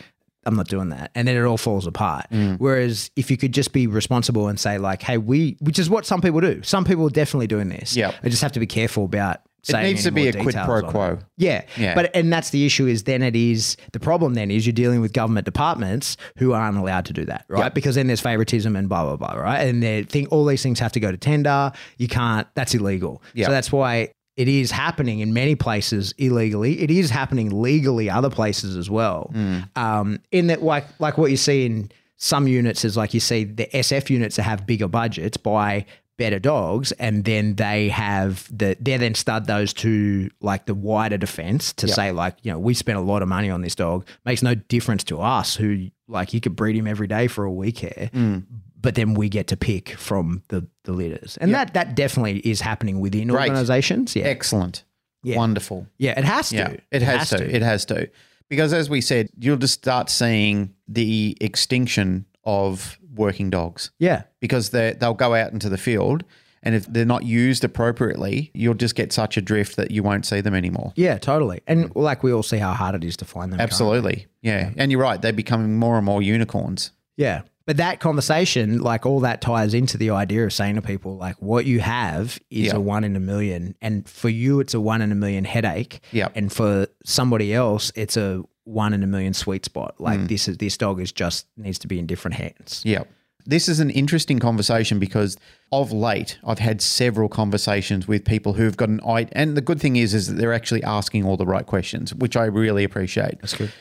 I'm 0.45 0.55
not 0.55 0.67
doing 0.67 0.89
that. 0.89 1.11
And 1.15 1.27
then 1.27 1.35
it 1.35 1.43
all 1.43 1.57
falls 1.57 1.87
apart. 1.87 2.27
Mm. 2.31 2.57
Whereas 2.59 3.09
if 3.15 3.31
you 3.31 3.37
could 3.37 3.53
just 3.53 3.73
be 3.73 3.87
responsible 3.87 4.47
and 4.47 4.59
say, 4.59 4.77
like, 4.77 5.01
hey, 5.01 5.17
we, 5.17 5.57
which 5.59 5.79
is 5.79 5.89
what 5.89 6.05
some 6.05 6.21
people 6.21 6.41
do. 6.41 6.61
Some 6.63 6.85
people 6.85 7.07
are 7.07 7.11
definitely 7.11 7.47
doing 7.47 7.69
this. 7.69 7.95
Yeah. 7.95 8.11
I 8.23 8.29
just 8.29 8.41
have 8.41 8.51
to 8.51 8.59
be 8.59 8.67
careful 8.67 9.05
about 9.05 9.41
It 9.67 9.81
needs 9.81 10.03
to 10.03 10.11
be 10.11 10.27
a 10.27 10.33
quid 10.33 10.55
pro 10.55 10.83
quo. 10.83 11.19
Yeah. 11.37 11.63
Yeah. 11.77 11.95
But, 11.95 12.15
and 12.15 12.31
that's 12.31 12.51
the 12.51 12.65
issue 12.65 12.85
is 12.85 13.03
then 13.03 13.23
it 13.23 13.35
is, 13.35 13.75
the 13.91 13.99
problem 13.99 14.35
then 14.35 14.51
is 14.51 14.67
you're 14.67 14.73
dealing 14.73 15.01
with 15.01 15.13
government 15.13 15.45
departments 15.45 16.17
who 16.37 16.53
aren't 16.53 16.77
allowed 16.77 17.05
to 17.05 17.13
do 17.13 17.25
that, 17.25 17.45
right? 17.47 17.63
Yep. 17.63 17.73
Because 17.73 17.95
then 17.95 18.07
there's 18.07 18.21
favoritism 18.21 18.75
and 18.75 18.87
blah, 18.87 19.03
blah, 19.03 19.15
blah, 19.15 19.33
right? 19.41 19.67
And 19.67 19.81
they 19.81 20.03
think 20.03 20.31
all 20.31 20.45
these 20.45 20.61
things 20.61 20.79
have 20.79 20.91
to 20.91 20.99
go 20.99 21.11
to 21.11 21.17
tender. 21.17 21.71
You 21.97 22.07
can't, 22.07 22.47
that's 22.53 22.75
illegal. 22.75 23.23
Yep. 23.33 23.45
So 23.47 23.51
that's 23.51 23.71
why 23.71 24.11
it 24.37 24.47
is 24.47 24.71
happening 24.71 25.19
in 25.19 25.33
many 25.33 25.55
places 25.55 26.13
illegally. 26.17 26.81
It 26.81 26.91
is 26.91 27.09
happening 27.09 27.61
legally 27.61 28.09
other 28.09 28.29
places 28.29 28.75
as 28.75 28.89
well. 28.89 29.31
Um, 29.75 30.19
in 30.31 30.47
that, 30.47 30.61
like 30.61 30.85
like 30.99 31.17
what 31.17 31.31
you 31.31 31.37
see 31.37 31.65
in 31.65 31.91
some 32.17 32.47
units 32.47 32.83
is 32.85 32.97
like 32.97 33.13
you 33.13 33.19
see 33.19 33.45
the 33.45 33.67
SF 33.67 34.09
units 34.09 34.35
that 34.35 34.43
have 34.43 34.65
bigger 34.65 34.87
budgets 34.87 35.37
buy 35.37 35.85
better 36.17 36.39
dogs, 36.39 36.91
and 36.93 37.25
then 37.25 37.55
they 37.55 37.89
have 37.89 38.47
the 38.55 38.77
they 38.79 38.97
then 38.97 39.15
stud 39.15 39.47
those 39.47 39.73
to 39.73 40.29
like 40.41 40.65
the 40.65 40.73
wider 40.73 41.17
defense 41.17 41.73
to 41.73 41.87
say 41.87 42.11
like 42.11 42.35
you 42.43 42.51
know 42.51 42.59
we 42.59 42.73
spent 42.73 42.97
a 42.97 43.01
lot 43.01 43.21
of 43.21 43.27
money 43.27 43.49
on 43.49 43.61
this 43.61 43.75
dog 43.75 44.05
makes 44.25 44.41
no 44.41 44.55
difference 44.55 45.03
to 45.05 45.21
us 45.21 45.55
who 45.55 45.89
like 46.07 46.33
you 46.33 46.39
could 46.41 46.55
breed 46.55 46.75
him 46.75 46.87
every 46.87 47.07
day 47.07 47.27
for 47.27 47.43
a 47.43 47.51
week 47.51 47.79
here. 47.79 48.09
Mm. 48.13 48.43
But 48.85 48.93
then 48.93 49.15
we 49.15 49.29
get 49.29 49.47
to 49.47 49.57
pick 49.57 49.89
from 49.97 50.43
the 50.49 50.67
the 50.83 50.93
litters, 50.93 51.37
and 51.37 51.53
that 51.55 51.73
that 51.73 51.95
definitely 51.95 52.37
is 52.39 52.61
happening 52.61 52.99
within 52.99 53.29
Great. 53.29 53.49
organizations. 53.49 54.15
Yeah, 54.15 54.25
Excellent. 54.25 54.83
Yeah. 55.23 55.37
Wonderful. 55.37 55.87
yeah, 55.97 56.17
it 56.19 56.23
has 56.23 56.49
to. 56.49 56.55
Yeah, 56.55 56.75
it 56.91 57.01
has, 57.01 57.29
to. 57.31 57.55
It 57.55 57.63
has 57.63 57.85
to. 57.85 58.09
Because 58.47 58.73
as 58.73 58.87
we 58.91 59.01
said, 59.01 59.29
you'll 59.39 59.57
just 59.57 59.73
start 59.73 60.11
seeing 60.11 60.75
the 60.87 61.35
extinction 61.41 62.27
of 62.43 62.99
working 63.15 63.49
dogs 63.49 63.89
Yeah, 63.97 64.23
because 64.39 64.69
they 64.69 64.93
they'll 64.93 65.15
go 65.15 65.33
out 65.33 65.51
into 65.51 65.67
the 65.67 65.79
field 65.79 66.23
and 66.61 66.75
if 66.75 66.85
they're 66.85 67.05
not 67.05 67.23
used 67.23 67.63
appropriately, 67.63 68.51
you'll 68.53 68.73
just 68.75 68.95
get 68.95 69.13
such 69.13 69.37
a 69.37 69.41
drift 69.41 69.77
that 69.77 69.91
you 69.91 70.03
won't 70.03 70.25
see 70.25 70.41
them 70.41 70.53
anymore. 70.53 70.93
yeah, 70.95 71.17
totally. 71.17 71.61
And 71.65 71.95
like 71.95 72.23
we 72.23 72.33
all 72.33 72.43
see 72.43 72.57
how 72.57 72.73
hard 72.73 72.95
it 72.95 73.03
is 73.03 73.17
to 73.17 73.25
find 73.25 73.51
them. 73.51 73.59
Absolutely. 73.59 74.27
Yeah. 74.41 74.71
And 74.77 74.91
you're 74.91 75.01
right, 75.01 75.21
they're 75.21 75.33
becoming 75.33 75.77
more 75.77 75.97
and 75.97 76.05
more 76.05 76.21
unicorns. 76.21 76.91
Yeah. 77.17 77.41
But 77.65 77.77
that 77.77 77.99
conversation, 77.99 78.79
like 78.79 79.05
all 79.05 79.19
that 79.21 79.41
ties 79.41 79.73
into 79.73 79.97
the 79.97 80.11
idea 80.11 80.45
of 80.45 80.53
saying 80.53 80.75
to 80.75 80.81
people, 80.81 81.17
like, 81.17 81.35
what 81.41 81.65
you 81.65 81.79
have 81.79 82.39
is 82.51 82.67
Yeah. 82.67 82.75
a 82.75 82.79
one 82.79 83.03
in 83.03 83.15
a 83.15 83.19
million. 83.19 83.75
And 83.81 84.07
for 84.07 84.29
you, 84.29 84.59
it's 84.59 84.73
a 84.75 84.79
one 84.79 85.01
in 85.01 85.11
a 85.11 85.15
million 85.15 85.45
headache. 85.45 85.99
Yep. 86.11 86.31
And 86.35 86.53
for 86.53 86.87
somebody 87.03 87.53
else, 87.53 87.91
it's 87.95 88.17
a 88.17 88.43
one 88.65 88.93
in 88.93 89.01
a 89.03 89.07
million 89.07 89.33
sweet 89.33 89.65
spot. 89.65 89.95
Like 89.99 90.19
Mm. 90.19 90.27
this 90.27 90.47
is 90.47 90.57
this 90.57 90.77
dog 90.77 90.99
is 91.01 91.11
just 91.11 91.47
needs 91.57 91.79
to 91.79 91.87
be 91.87 91.97
in 91.99 92.05
different 92.05 92.35
hands. 92.35 92.81
Yeah. 92.83 93.03
This 93.47 93.69
is 93.69 93.79
an 93.79 93.91
interesting 93.91 94.39
conversation 94.39 94.97
because 94.97 95.37
of 95.71 95.91
late 95.91 96.39
I've 96.43 96.57
had 96.57 96.81
several 96.81 97.29
conversations 97.29 98.07
with 98.07 98.25
people 98.25 98.53
who've 98.53 98.75
got 98.75 98.89
an 98.89 99.01
eye 99.07 99.27
and 99.33 99.55
the 99.55 99.61
good 99.61 99.79
thing 99.79 99.97
is 99.97 100.15
is 100.15 100.27
that 100.27 100.37
they're 100.37 100.53
actually 100.53 100.83
asking 100.83 101.25
all 101.25 101.37
the 101.37 101.45
right 101.45 101.65
questions, 101.65 102.13
which 102.13 102.35
I 102.35 102.45
really 102.45 102.83
appreciate. 102.83 103.39
That's 103.41 103.53
good. 103.55 103.71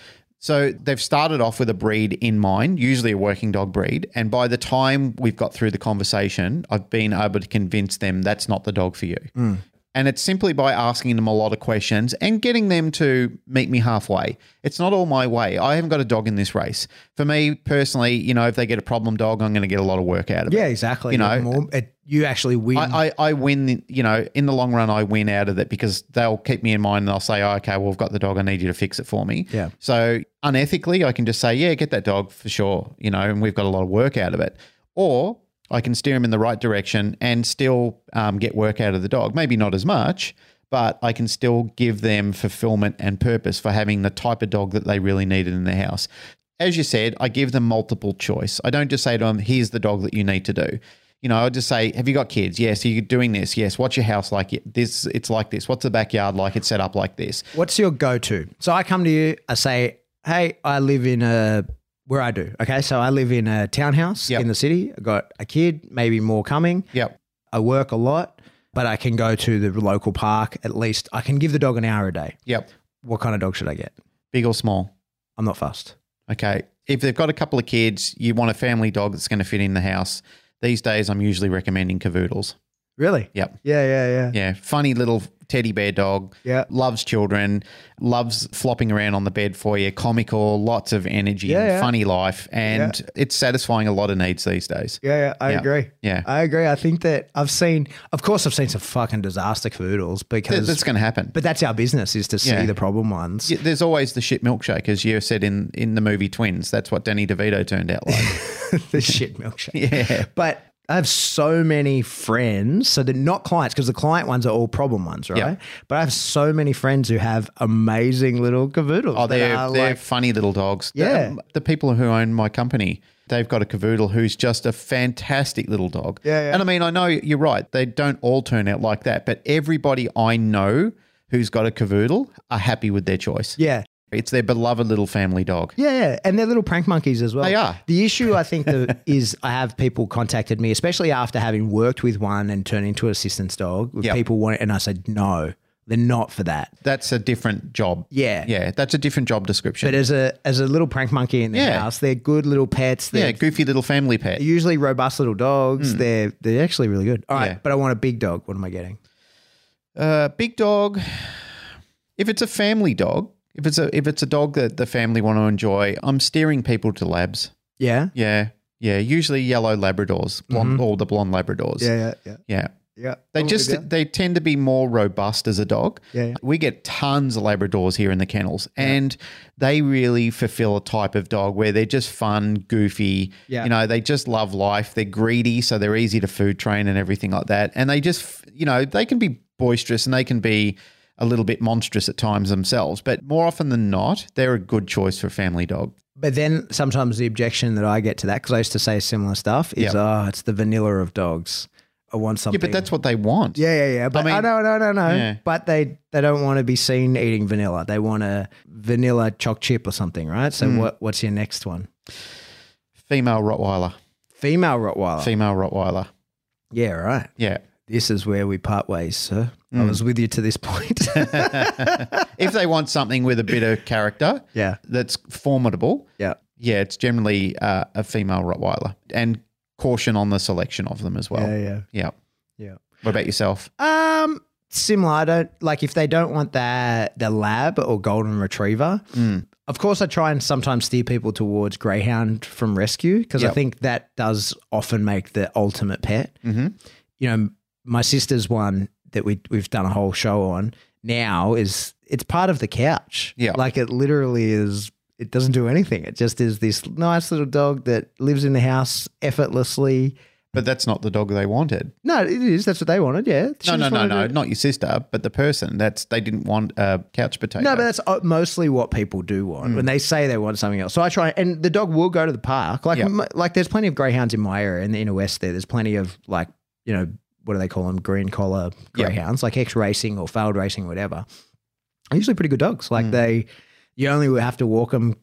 So 0.45 0.72
they've 0.72 1.01
started 1.01 1.40
off 1.40 1.59
with 1.59 1.70
a 1.70 1.74
breed 1.74 2.18
in 2.20 2.38
mind, 2.38 2.78
usually 2.78 3.12
a 3.12 3.16
working 3.16 3.51
dog 3.51 3.72
breed, 3.72 4.11
and 4.14 4.30
by 4.30 4.47
the 4.47 4.59
time 4.59 5.14
we've 5.18 5.34
got 5.34 5.55
through 5.55 5.70
the 5.70 5.78
conversation, 5.78 6.66
I've 6.68 6.90
been 6.90 7.14
able 7.14 7.40
to 7.40 7.49
convince 7.49 7.97
them 7.97 8.20
that's 8.20 8.47
not 8.47 8.64
the 8.64 8.70
dog 8.70 8.95
for 8.95 9.07
you. 9.07 9.16
Hmm. 9.34 9.55
And 9.97 10.09
it's 10.09 10.20
simply 10.20 10.53
by 10.53 10.72
asking 10.72 11.14
them 11.14 11.28
a 11.28 11.32
lot 11.32 11.53
of 11.53 11.61
questions 11.61 12.14
and 12.14 12.42
getting 12.42 12.68
them 12.68 12.90
to 12.92 13.38
meet 13.47 13.70
me 13.70 13.78
halfway. 13.78 14.38
It's 14.64 14.80
not 14.80 14.92
all 14.92 15.07
my 15.07 15.24
way. 15.28 15.57
I 15.57 15.76
haven't 15.76 15.90
got 15.90 16.01
a 16.01 16.05
dog 16.05 16.26
in 16.26 16.34
this 16.34 16.53
race. 16.53 16.88
For 17.16 17.24
me 17.24 17.55
personally, 17.55 18.14
you 18.16 18.34
know, 18.34 18.49
if 18.49 18.57
they 18.57 18.66
get 18.66 18.80
a 18.80 18.82
problem 18.82 19.16
dog, 19.16 19.40
I'm 19.40 19.53
going 19.53 19.62
to 19.62 19.68
get 19.68 19.78
a 19.78 19.84
lot 19.84 20.01
of 20.01 20.05
work 20.05 20.32
out 20.32 20.49
of 20.49 20.53
it. 20.53 20.57
Yeah, 20.57 20.66
exactly. 20.66 21.12
You 21.12 21.18
know, 21.18 21.40
more, 21.42 21.68
it, 21.72 21.95
you 22.05 22.24
actually 22.24 22.57
win. 22.57 22.78
I, 22.78 23.07
I, 23.07 23.12
I 23.18 23.32
win, 23.34 23.84
you 23.86 24.03
know, 24.03 24.26
in 24.34 24.47
the 24.47 24.53
long 24.53 24.72
run, 24.74 24.90
I 24.90 25.05
win 25.05 25.28
out 25.28 25.49
of 25.49 25.61
it 25.61 25.68
because 25.68 26.03
they'll 26.11 26.38
keep 26.38 26.64
me 26.64 26.72
in 26.72 26.80
mind 26.80 27.03
and 27.03 27.09
they'll 27.09 27.20
say, 27.20 27.42
oh, 27.42 27.53
okay, 27.59 27.76
well, 27.76 27.90
I've 27.90 27.97
got 27.97 28.11
the 28.11 28.18
dog. 28.18 28.36
I 28.36 28.42
need 28.42 28.61
you 28.61 28.66
to 28.66 28.74
fix 28.74 28.99
it 28.99 29.07
for 29.07 29.24
me. 29.24 29.47
Yeah. 29.53 29.70
So 29.78 30.20
unethically, 30.45 31.07
I 31.07 31.12
can 31.12 31.24
just 31.24 31.38
say, 31.38 31.55
yeah, 31.55 31.72
get 31.74 31.90
that 31.92 32.03
dog 32.03 32.32
for 32.32 32.49
sure, 32.49 32.92
you 32.99 33.12
know, 33.12 33.20
and 33.20 33.40
we've 33.40 33.55
got 33.55 33.64
a 33.64 33.68
lot 33.68 33.84
of 33.84 33.88
work 33.88 34.16
out 34.16 34.34
of 34.34 34.40
it. 34.40 34.57
Or 34.97 35.38
I 35.75 35.81
can 35.81 35.95
steer 35.95 36.14
them 36.14 36.25
in 36.25 36.31
the 36.31 36.39
right 36.39 36.61
direction 36.61 37.16
and 37.20 37.45
still 37.45 38.01
um, 38.12 38.39
get 38.39 38.55
work 38.55 38.81
out 38.81 38.95
of 38.95 39.03
the 39.03 39.09
dog. 39.09 39.35
Maybe 39.35 39.57
not 39.57 39.75
as 39.75 39.85
much, 39.85 40.35
but 40.70 40.99
I 41.03 41.12
can 41.12 41.29
still 41.29 41.64
give 41.77 42.01
them 42.01 42.33
fulfillment 42.33 42.97
and 42.99 43.20
purpose 43.20 43.61
for 43.61 43.72
having 43.72 44.03
the 44.03 44.11
type 44.11 44.41
of 44.41 44.51
dog 44.51 44.70
that 44.72 44.85
they 44.85 44.99
really 44.99 45.27
needed 45.27 45.53
in 45.53 45.64
their 45.64 45.77
house. 45.77 46.09
As 46.61 46.77
you 46.77 46.85
said, 46.85 47.16
I 47.18 47.29
give 47.29 47.51
them 47.51 47.64
multiple 47.64 48.14
choice. 48.14 48.61
I 48.64 48.70
don't 48.70 48.89
just 48.89 49.03
say 49.03 49.16
to 49.16 49.25
them, 49.25 49.41
here's 49.41 49.70
the 49.70 49.81
dog 49.81 50.03
that 50.03 50.14
you 50.14 50.22
need 50.22 50.45
to 50.45 50.53
do. 50.53 50.79
You 51.20 51.29
know, 51.29 51.39
I 51.39 51.49
just 51.49 51.68
say, 51.68 51.93
have 51.97 52.07
you 52.07 52.14
got 52.14 52.29
kids? 52.29 52.61
Yes. 52.61 52.85
Are 52.85 52.89
you 52.89 53.01
doing 53.01 53.33
this? 53.33 53.57
Yes. 53.57 53.79
What's 53.79 53.97
your 53.97 54.05
house 54.05 54.31
like? 54.31 54.62
This, 54.64 55.07
it's 55.07 55.31
like 55.31 55.51
this. 55.51 55.68
What's 55.68 55.83
the 55.83 55.91
backyard 55.91 56.37
like? 56.37 56.55
It's 56.55 56.68
set 56.68 56.81
up 56.81 56.95
like 56.95 57.16
this. 57.16 57.43
What's 57.55 57.79
your 57.79 57.91
go 57.91 58.18
to? 58.18 58.49
So 58.61 58.72
I 58.72 58.83
come 58.85 59.05
to 59.05 59.11
you, 59.11 59.37
I 59.49 59.55
say, 59.55 59.99
hey, 60.25 60.59
I 60.62 60.79
live 60.79 61.07
in 61.07 61.22
a, 61.22 61.64
where 62.07 62.20
I 62.20 62.30
do. 62.30 62.55
Okay. 62.61 62.80
So 62.82 63.00
I 63.00 63.11
live 63.11 63.32
in 63.32 63.46
a 63.46 63.66
townhouse 63.68 64.28
Yep. 64.30 64.40
in 64.42 64.48
the 64.48 64.55
city. 64.55 64.92
I 64.96 65.00
got 65.00 65.32
a 65.38 65.44
kid, 65.46 65.88
maybe 65.90 66.20
more 66.20 66.42
coming. 66.42 66.84
Yep. 66.92 67.18
I 67.52 67.61
work 67.61 67.92
a 67.92 67.96
lot, 67.96 68.40
but 68.72 68.86
I 68.86 68.96
can 68.96 69.16
go 69.16 69.34
to 69.36 69.59
the 69.61 69.80
local 69.80 70.12
park 70.12 70.57
at 70.64 70.76
least. 70.76 71.09
I 71.12 71.20
can 71.20 71.36
give 71.38 71.52
the 71.52 71.59
dog 71.59 71.76
an 71.76 71.84
hour 71.84 72.09
a 72.09 72.12
day. 72.12 72.36
Yep. 72.44 72.70
What 73.02 73.20
kind 73.20 73.34
of 73.34 73.40
dog 73.40 73.57
should 73.57 73.68
I 73.68 73.74
get? 73.74 73.92
Big 74.32 74.44
or 74.44 74.55
small? 74.55 74.90
I'm 75.36 75.44
not 75.44 75.57
fussed. 75.57 75.94
Okay. 76.30 76.62
If 76.86 77.00
they've 77.00 77.14
got 77.14 77.30
a 77.30 77.32
couple 77.32 77.59
of 77.59 77.66
kids, 77.66 78.14
you 78.18 78.34
want 78.34 78.50
a 78.50 78.55
family 78.55 78.90
dog 78.90 79.12
that's 79.12 79.28
going 79.28 79.38
to 79.38 79.44
fit 79.44 79.61
in 79.61 79.74
the 79.74 79.80
house. 79.80 80.22
These 80.62 80.82
days, 80.82 81.09
I'm 81.11 81.20
usually 81.20 81.48
recommending 81.48 81.98
cavoodles. 81.98 82.55
Really? 82.96 83.28
Yep. 83.34 83.59
Yeah, 83.64 83.84
yeah, 83.86 84.09
yeah. 84.09 84.30
Yeah. 84.34 84.52
Funny 84.55 84.94
little 84.94 85.22
teddy 85.49 85.72
bear 85.72 85.92
dog. 85.92 86.34
Yeah. 86.45 86.64
Loves 86.70 87.05
children, 87.05 87.62
loves 88.01 88.47
flopping 88.49 88.90
around 88.92 89.14
on 89.14 89.24
the 89.24 89.30
bed 89.30 89.57
for 89.57 89.78
you, 89.78 89.92
comical, 89.92 90.62
lots 90.62 90.92
of 90.92 91.07
energy, 91.07 91.49
Yeah, 91.49 91.66
yeah. 91.66 91.80
funny 91.80 92.05
life. 92.05 92.49
And 92.53 93.01
it's 93.14 93.34
satisfying 93.36 93.86
a 93.88 93.92
lot 93.92 94.11
of 94.11 94.18
needs 94.18 94.45
these 94.45 94.66
days. 94.66 94.99
Yeah, 95.03 95.18
yeah, 95.18 95.34
I 95.40 95.53
Yeah. 95.53 95.59
agree. 95.59 95.90
Yeah. 96.03 96.22
I 96.26 96.42
agree. 96.42 96.66
I 96.66 96.74
think 96.74 97.03
that 97.03 97.30
I've 97.34 97.51
seen, 97.51 97.86
of 98.12 98.22
course, 98.22 98.47
I've 98.47 98.55
seen 98.55 98.68
some 98.68 98.80
fucking 98.80 99.22
disaster 99.22 99.68
cavoodles 99.70 100.22
because, 100.28 100.66
That's 100.66 100.82
going 100.82 100.95
to 100.95 101.01
happen. 101.01 101.30
but 101.32 101.42
that's 101.42 101.62
our 101.62 101.74
business 101.74 102.16
is 102.16 102.28
to 102.28 102.38
see 102.38 102.51
Yeah. 102.51 102.66
the 102.66 102.74
problem 102.74 103.11
ones. 103.11 103.51
Yeah, 103.51 103.59
There's 103.62 103.82
always 103.82 104.14
the 104.14 104.20
shit 104.20 104.42
milkshake, 104.42 104.88
as 104.88 105.05
you 105.05 105.20
said 105.20 105.45
in, 105.45 105.70
in 105.74 105.95
the 105.95 106.01
movie 106.01 106.28
Twins. 106.28 106.70
That's 106.70 106.90
what 106.90 107.05
Danny 107.05 107.26
DeVito 107.26 107.66
turned 107.66 107.90
out 107.90 108.07
like. 108.07 108.24
the 108.90 109.01
shit 109.01 109.38
milkshake. 109.38 109.92
yeah. 110.11 110.24
But 110.34 110.61
I 110.89 110.97
have 110.97 111.09
so 111.09 111.64
many 111.64 112.03
friends, 112.03 112.89
so 112.91 113.03
they're 113.03 113.14
not 113.14 113.45
clients 113.45 113.74
because 113.74 113.87
the 113.87 113.95
client 113.95 114.28
ones 114.28 114.45
are 114.45 114.51
all 114.51 114.68
problem 114.68 115.07
ones, 115.07 115.30
right? 115.30 115.39
Yeah. 115.39 115.57
But 115.89 115.97
I 115.97 116.01
have 116.01 116.12
so 116.12 116.53
many 116.53 116.74
friends 116.74 117.09
who 117.09 117.16
have 117.16 117.51
amazing 117.57 118.43
little 118.43 118.68
cavoodles. 118.68 119.14
Oh, 119.16 119.26
they're, 119.26 119.57
they're 119.57 119.68
like, 119.68 119.97
funny 119.97 120.32
little 120.32 120.53
dogs. 120.53 120.93
Yeah. 120.95 121.30
The, 121.30 121.43
the 121.55 121.61
people 121.62 121.95
who 121.95 122.05
own 122.05 122.35
my 122.35 122.51
company, 122.51 123.01
they've 123.28 123.49
got 123.49 123.62
a 123.62 123.64
cavoodle 123.64 124.11
who's 124.11 124.37
just 124.37 124.66
a 124.66 124.72
fantastic 124.72 125.68
little 125.68 125.89
dog. 125.89 126.20
Yeah, 126.22 126.43
yeah. 126.43 126.53
And 126.53 126.62
I 126.62 126.66
mean, 126.66 126.82
I 126.82 126.91
know 126.91 127.07
you're 127.07 127.39
right. 127.39 127.70
They 127.72 127.87
don't 127.87 128.18
all 128.20 128.43
turn 128.43 128.68
out 128.68 128.82
like 128.82 129.05
that, 129.05 129.24
but 129.24 129.41
everybody 129.47 130.09
I 130.14 130.37
know 130.37 130.93
who's 131.30 131.49
got 131.49 131.66
a 131.66 131.70
cavoodle 131.70 132.28
are 132.51 132.59
happy 132.59 132.91
with 132.91 133.07
their 133.07 133.16
choice. 133.18 133.59
yeah. 133.59 133.85
It's 134.18 134.30
their 134.30 134.42
beloved 134.42 134.86
little 134.86 135.06
family 135.06 135.44
dog. 135.44 135.72
Yeah, 135.76 135.90
yeah, 135.92 136.18
and 136.24 136.38
they're 136.38 136.46
little 136.46 136.62
prank 136.62 136.86
monkeys 136.86 137.22
as 137.22 137.34
well. 137.34 137.44
They 137.44 137.54
are. 137.54 137.78
The 137.86 138.04
issue 138.04 138.34
I 138.34 138.42
think 138.42 138.66
that 138.66 139.00
is 139.06 139.36
I 139.42 139.50
have 139.50 139.76
people 139.76 140.06
contacted 140.06 140.60
me, 140.60 140.70
especially 140.70 141.10
after 141.10 141.38
having 141.38 141.70
worked 141.70 142.02
with 142.02 142.18
one 142.18 142.50
and 142.50 142.64
turned 142.64 142.86
into 142.86 143.06
an 143.06 143.12
assistance 143.12 143.56
dog. 143.56 143.90
Yep. 144.04 144.14
people 144.14 144.38
want, 144.38 144.56
it. 144.56 144.60
and 144.62 144.72
I 144.72 144.78
said 144.78 145.06
no, 145.08 145.52
they're 145.86 145.98
not 145.98 146.32
for 146.32 146.42
that. 146.44 146.70
That's 146.82 147.12
a 147.12 147.18
different 147.18 147.72
job. 147.74 148.06
Yeah. 148.08 148.44
Yeah, 148.48 148.70
that's 148.70 148.94
a 148.94 148.98
different 148.98 149.28
job 149.28 149.46
description. 149.46 149.86
But 149.88 149.94
as 149.94 150.10
a 150.10 150.32
as 150.46 150.58
a 150.60 150.66
little 150.66 150.86
prank 150.86 151.12
monkey 151.12 151.42
in 151.42 151.52
the 151.52 151.58
Yeah. 151.58 151.78
house, 151.80 151.98
they're 151.98 152.14
good 152.14 152.46
little 152.46 152.66
pets. 152.66 153.10
They're 153.10 153.26
yeah, 153.26 153.32
goofy 153.32 153.64
little 153.66 153.82
family 153.82 154.16
pet. 154.16 154.40
usually 154.40 154.78
robust 154.78 155.18
little 155.18 155.34
dogs. 155.34 155.96
They're 155.96 156.32
they're 156.40 156.64
actually 156.64 156.88
really 156.88 157.04
good. 157.04 157.24
All 157.28 157.36
right, 157.36 157.46
Yeah. 157.52 157.58
but 157.62 157.70
I 157.72 157.74
want 157.74 157.92
a 157.92 157.96
big 157.96 158.18
dog. 158.18 158.42
What 158.46 158.56
am 158.56 158.64
I 158.64 158.70
getting? 158.70 158.96
Uh, 159.96 160.28
big 160.30 160.56
dog. 160.56 160.98
If 162.16 162.28
it's 162.28 162.42
a 162.42 162.46
family 162.46 162.94
dog, 162.94 163.30
if 163.55 163.66
it's 163.66 163.78
a 163.78 163.94
if 163.96 164.07
it's 164.07 164.22
a 164.22 164.26
dog 164.26 164.55
that 164.55 164.76
the 164.76 164.86
family 164.86 165.20
want 165.20 165.38
to 165.38 165.42
enjoy, 165.42 165.96
I'm 166.02 166.20
steering 166.20 166.62
people 166.62 166.92
to 166.94 167.05
labs. 167.05 167.50
Yeah. 167.78 168.09
Yeah, 168.14 168.48
yeah. 168.80 168.98
Usually 168.98 169.40
yellow 169.40 169.76
Labradors, 169.76 170.46
blonde, 170.46 170.80
or 170.80 170.96
the 170.96 171.07
blonde 171.07 171.32
Labradors. 171.32 171.82
Yeah, 171.82 172.14
yeah, 172.24 172.36
yeah. 172.46 172.68
yeah. 172.96 173.14
They 173.32 173.42
just 173.42 173.88
they 173.90 174.05
tend 174.05 174.36
to 174.36 174.40
be 174.40 174.57
more 174.57 174.88
robust 174.88 175.48
as 175.48 175.59
a 175.59 175.64
dog. 175.64 176.00
Yeah, 176.12 176.26
yeah. 176.26 176.34
We 176.42 176.59
get 176.59 176.84
tons 176.84 177.36
of 177.36 177.42
Labradors 177.42 177.96
here 177.96 178.11
in 178.11 178.18
the 178.18 178.26
kennels, 178.26 178.68
and 178.76 179.16
they 179.59 179.82
really 179.82 180.30
fulfill 180.30 180.76
a 180.76 180.80
type 180.80 181.14
of 181.14 181.28
dog 181.28 181.55
where 181.55 181.72
they're 181.72 181.84
just 181.84 182.11
fun, 182.11 182.64
goofy. 182.68 183.32
Yeah. 183.48 183.64
You 183.64 183.70
know, 183.70 183.86
they 183.86 184.00
just 184.00 184.28
love 184.28 184.55
life. 184.55 184.94
They're 184.94 185.05
greedy, 185.05 185.61
so 185.61 185.78
they're 185.78 185.96
easy 185.96 186.20
to 186.20 186.28
food 186.28 186.59
train 186.59 186.88
and 186.88 186.98
everything 186.98 187.30
like 187.30 187.46
that. 187.46 187.72
And 187.74 187.90
they 187.90 188.00
just, 188.00 188.44
you 188.52 188.66
know, 188.66 188.84
they 188.84 189.07
can 189.07 189.18
be 189.18 189.40
boisterous 189.59 190.07
and 190.07 190.14
they 190.14 190.24
can 190.24 190.40
be 190.40 190.76
a 191.18 191.24
little 191.26 191.44
bit 191.44 191.60
monstrous 191.60 192.08
at 192.08 192.16
times 192.16 192.50
themselves, 192.50 193.00
but 193.00 193.22
more 193.24 193.46
often 193.46 193.68
than 193.68 193.88
not, 193.90 194.26
they're 194.34 194.54
a 194.54 194.58
good 194.58 194.86
choice 194.88 195.18
for 195.18 195.28
a 195.28 195.30
family 195.30 195.66
dog. 195.66 195.92
But 196.16 196.34
then 196.34 196.66
sometimes 196.70 197.18
the 197.18 197.26
objection 197.26 197.74
that 197.76 197.84
I 197.84 198.00
get 198.00 198.18
to 198.18 198.26
that, 198.28 198.42
because 198.42 198.52
I 198.52 198.58
used 198.58 198.72
to 198.72 198.78
say 198.78 199.00
similar 199.00 199.34
stuff, 199.34 199.72
is 199.74 199.84
Yep. 199.84 199.94
oh, 199.96 200.26
it's 200.28 200.42
the 200.42 200.52
vanilla 200.52 200.96
of 200.99 201.12
dogs. 201.14 201.68
I 202.12 202.16
want 202.16 202.38
something. 202.38 202.61
Yeah, 202.61 202.66
but 202.68 202.72
that's 202.72 202.92
what 202.92 203.03
they 203.03 203.16
want. 203.16 203.58
Yeah, 203.58 203.74
yeah, 203.86 203.92
yeah. 203.95 204.08
But 204.08 204.20
I, 204.26 204.32
mean- 204.34 204.42
know, 204.42 204.62
no, 204.62 204.78
no, 204.78 204.92
no. 204.92 205.08
Yeah. 205.14 205.36
But 205.42 205.66
they 205.66 205.99
they 206.12 206.20
don't 206.20 206.42
want 206.45 206.58
to 206.58 206.64
be 206.64 206.76
seen 206.76 207.16
eating 207.16 207.49
vanilla. 207.49 207.84
They 207.84 207.99
want 207.99 208.22
a 208.22 208.49
vanilla 208.68 209.32
choc 209.32 209.61
chip 209.61 209.84
or 209.88 209.91
something, 209.91 210.28
right? 210.28 210.53
So 210.53 210.68
Hmm. 210.68 210.76
what 210.78 211.03
what's 211.03 211.22
your 211.24 211.32
next 211.32 211.66
one? 211.66 211.88
Female 212.92 213.41
Rottweiler. 213.42 213.95
Female 214.32 214.78
Rottweiler. 214.78 215.24
Female 215.24 215.54
Rottweiler. 215.54 216.07
yeah, 216.72 216.91
right. 216.92 217.28
Yeah. 217.36 217.58
This 217.86 218.11
is 218.11 218.24
where 218.24 218.46
we 218.46 218.56
part 218.56 218.88
ways, 218.88 219.16
sir. 219.16 219.50
Hmm. 219.72 219.82
I 219.82 219.84
was 219.84 220.02
with 220.02 220.18
you 220.18 220.26
to 220.28 220.40
this 220.40 220.56
point. 220.56 221.00
if 222.38 222.52
they 222.52 222.66
want 222.66 222.88
something 222.88 223.24
with 223.24 223.38
a 223.38 223.44
bit 223.44 223.62
of 223.62 223.84
character 223.84 224.42
yeah, 224.54 224.76
that's 224.84 225.16
formidable, 225.28 226.08
yeah. 226.18 226.34
yeah, 226.56 226.80
it's 226.80 226.96
generally 226.96 227.56
uh, 227.58 227.84
a 227.94 228.02
female 228.02 228.42
Rottweiler. 228.42 228.96
And 229.12 229.40
caution 229.78 230.16
on 230.16 230.30
the 230.30 230.38
selection 230.38 230.86
of 230.88 231.02
them 231.02 231.16
as 231.16 231.30
well. 231.30 231.46
Yeah, 231.46 231.58
yeah. 231.58 231.80
Yeah. 231.92 232.11
Yeah. 232.56 232.74
What 233.02 233.11
about 233.11 233.26
yourself? 233.26 233.70
Um, 233.78 234.40
similar. 234.70 235.12
I 235.12 235.24
don't 235.24 235.50
like 235.62 235.82
if 235.82 235.94
they 235.94 236.06
don't 236.06 236.32
want 236.32 236.52
that 236.52 237.18
the 237.18 237.30
lab 237.30 237.78
or 237.78 238.00
golden 238.00 238.38
retriever. 238.38 239.02
Mm. 239.12 239.46
Of 239.66 239.78
course, 239.78 240.02
I 240.02 240.06
try 240.06 240.30
and 240.30 240.42
sometimes 240.42 240.84
steer 240.86 241.04
people 241.04 241.32
towards 241.32 241.76
greyhound 241.76 242.44
from 242.44 242.76
rescue 242.76 243.18
because 243.18 243.44
I 243.44 243.50
think 243.50 243.78
that 243.80 244.14
does 244.14 244.54
often 244.70 245.04
make 245.04 245.32
the 245.32 245.50
ultimate 245.56 246.02
pet. 246.02 246.38
Mm-hmm. 246.44 246.68
You 247.18 247.36
know, 247.36 247.48
my 247.84 248.02
sister's 248.02 248.48
one 248.48 248.88
that 249.12 249.24
we 249.24 249.40
we've 249.50 249.70
done 249.70 249.86
a 249.86 249.90
whole 249.90 250.12
show 250.12 250.42
on 250.50 250.74
now 251.02 251.54
is 251.54 251.94
it's 252.06 252.22
part 252.24 252.50
of 252.50 252.58
the 252.58 252.66
couch. 252.68 253.34
Yeah. 253.36 253.52
like 253.56 253.76
it 253.76 253.90
literally 253.90 254.50
is. 254.50 254.90
It 255.18 255.30
doesn't 255.30 255.52
do 255.52 255.68
anything. 255.68 256.04
It 256.04 256.16
just 256.16 256.40
is 256.40 256.58
this 256.58 256.84
nice 256.88 257.30
little 257.30 257.46
dog 257.46 257.84
that 257.84 258.11
lives 258.18 258.44
in 258.44 258.52
the 258.52 258.61
house 258.61 259.08
effortlessly. 259.22 260.16
But 260.52 260.64
that's 260.64 260.86
not 260.86 261.02
the 261.02 261.11
dog 261.11 261.30
they 261.30 261.46
wanted. 261.46 261.90
No, 262.04 262.22
it 262.22 262.30
is. 262.30 262.64
That's 262.64 262.80
what 262.80 262.86
they 262.86 263.00
wanted. 263.00 263.26
Yeah. 263.26 263.50
She 263.61 263.70
No, 263.72 263.76
no, 263.76 263.88
no, 263.88 264.06
no, 264.06 264.24
it- 264.24 264.32
not 264.32 264.46
your 264.46 264.54
sister, 264.54 265.04
but 265.11 265.24
the 265.24 265.30
person. 265.30 265.78
That's 265.78 266.04
they 266.06 266.20
didn't 266.20 266.44
want 266.44 266.72
a 266.76 267.02
couch 267.12 267.40
potato. 267.40 267.64
No, 267.64 267.74
but 267.74 267.82
that's 267.82 267.98
uh, 268.06 268.20
mostly 268.22 268.68
what 268.68 268.92
people 268.92 269.22
do 269.22 269.46
want 269.46 269.72
Mm. 269.72 269.76
when 269.76 269.86
they 269.86 269.98
say 269.98 270.28
they 270.28 270.38
want 270.38 270.58
something 270.58 270.78
else. 270.80 270.94
So 270.94 271.02
I 271.02 271.08
try, 271.08 271.32
and 271.36 271.61
the 271.61 271.70
dog 271.70 271.92
will 271.92 272.08
go 272.11 272.24
to 272.24 272.30
the 272.32 272.38
park. 272.38 272.86
Like, 272.86 273.00
m- 273.00 273.20
like 273.34 273.54
there's 273.54 273.66
plenty 273.68 273.88
of 273.88 273.96
greyhounds 273.96 274.32
in 274.32 274.40
my 274.40 274.62
area 274.62 274.84
in 274.84 274.92
the 274.92 275.00
inner 275.00 275.14
west. 275.14 275.40
There, 275.40 275.50
there's 275.50 275.64
plenty 275.64 275.96
of 275.96 276.16
like, 276.28 276.48
you 276.84 276.92
know, 276.92 277.08
what 277.45 277.54
do 277.54 277.61
they 277.61 277.68
call 277.68 277.87
them? 277.87 278.00
Green 278.00 278.29
collar 278.29 278.71
Yeah. 278.96 279.07
greyhounds, 279.07 279.42
like 279.42 279.57
ex 279.57 279.75
racing 279.76 280.18
or 280.18 280.26
failed 280.29 280.57
racing, 280.57 280.84
or 280.84 280.88
whatever. 280.88 281.25
Are 282.11 282.16
usually 282.16 282.34
pretty 282.34 282.49
good 282.49 282.61
dogs. 282.61 282.88
Mm. 282.88 282.91
Like 282.91 283.11
they, 283.11 283.46
you 283.96 284.08
only 284.08 284.41
have 284.41 284.57
to 284.58 284.66
walk 284.66 284.91
them, 284.91 285.16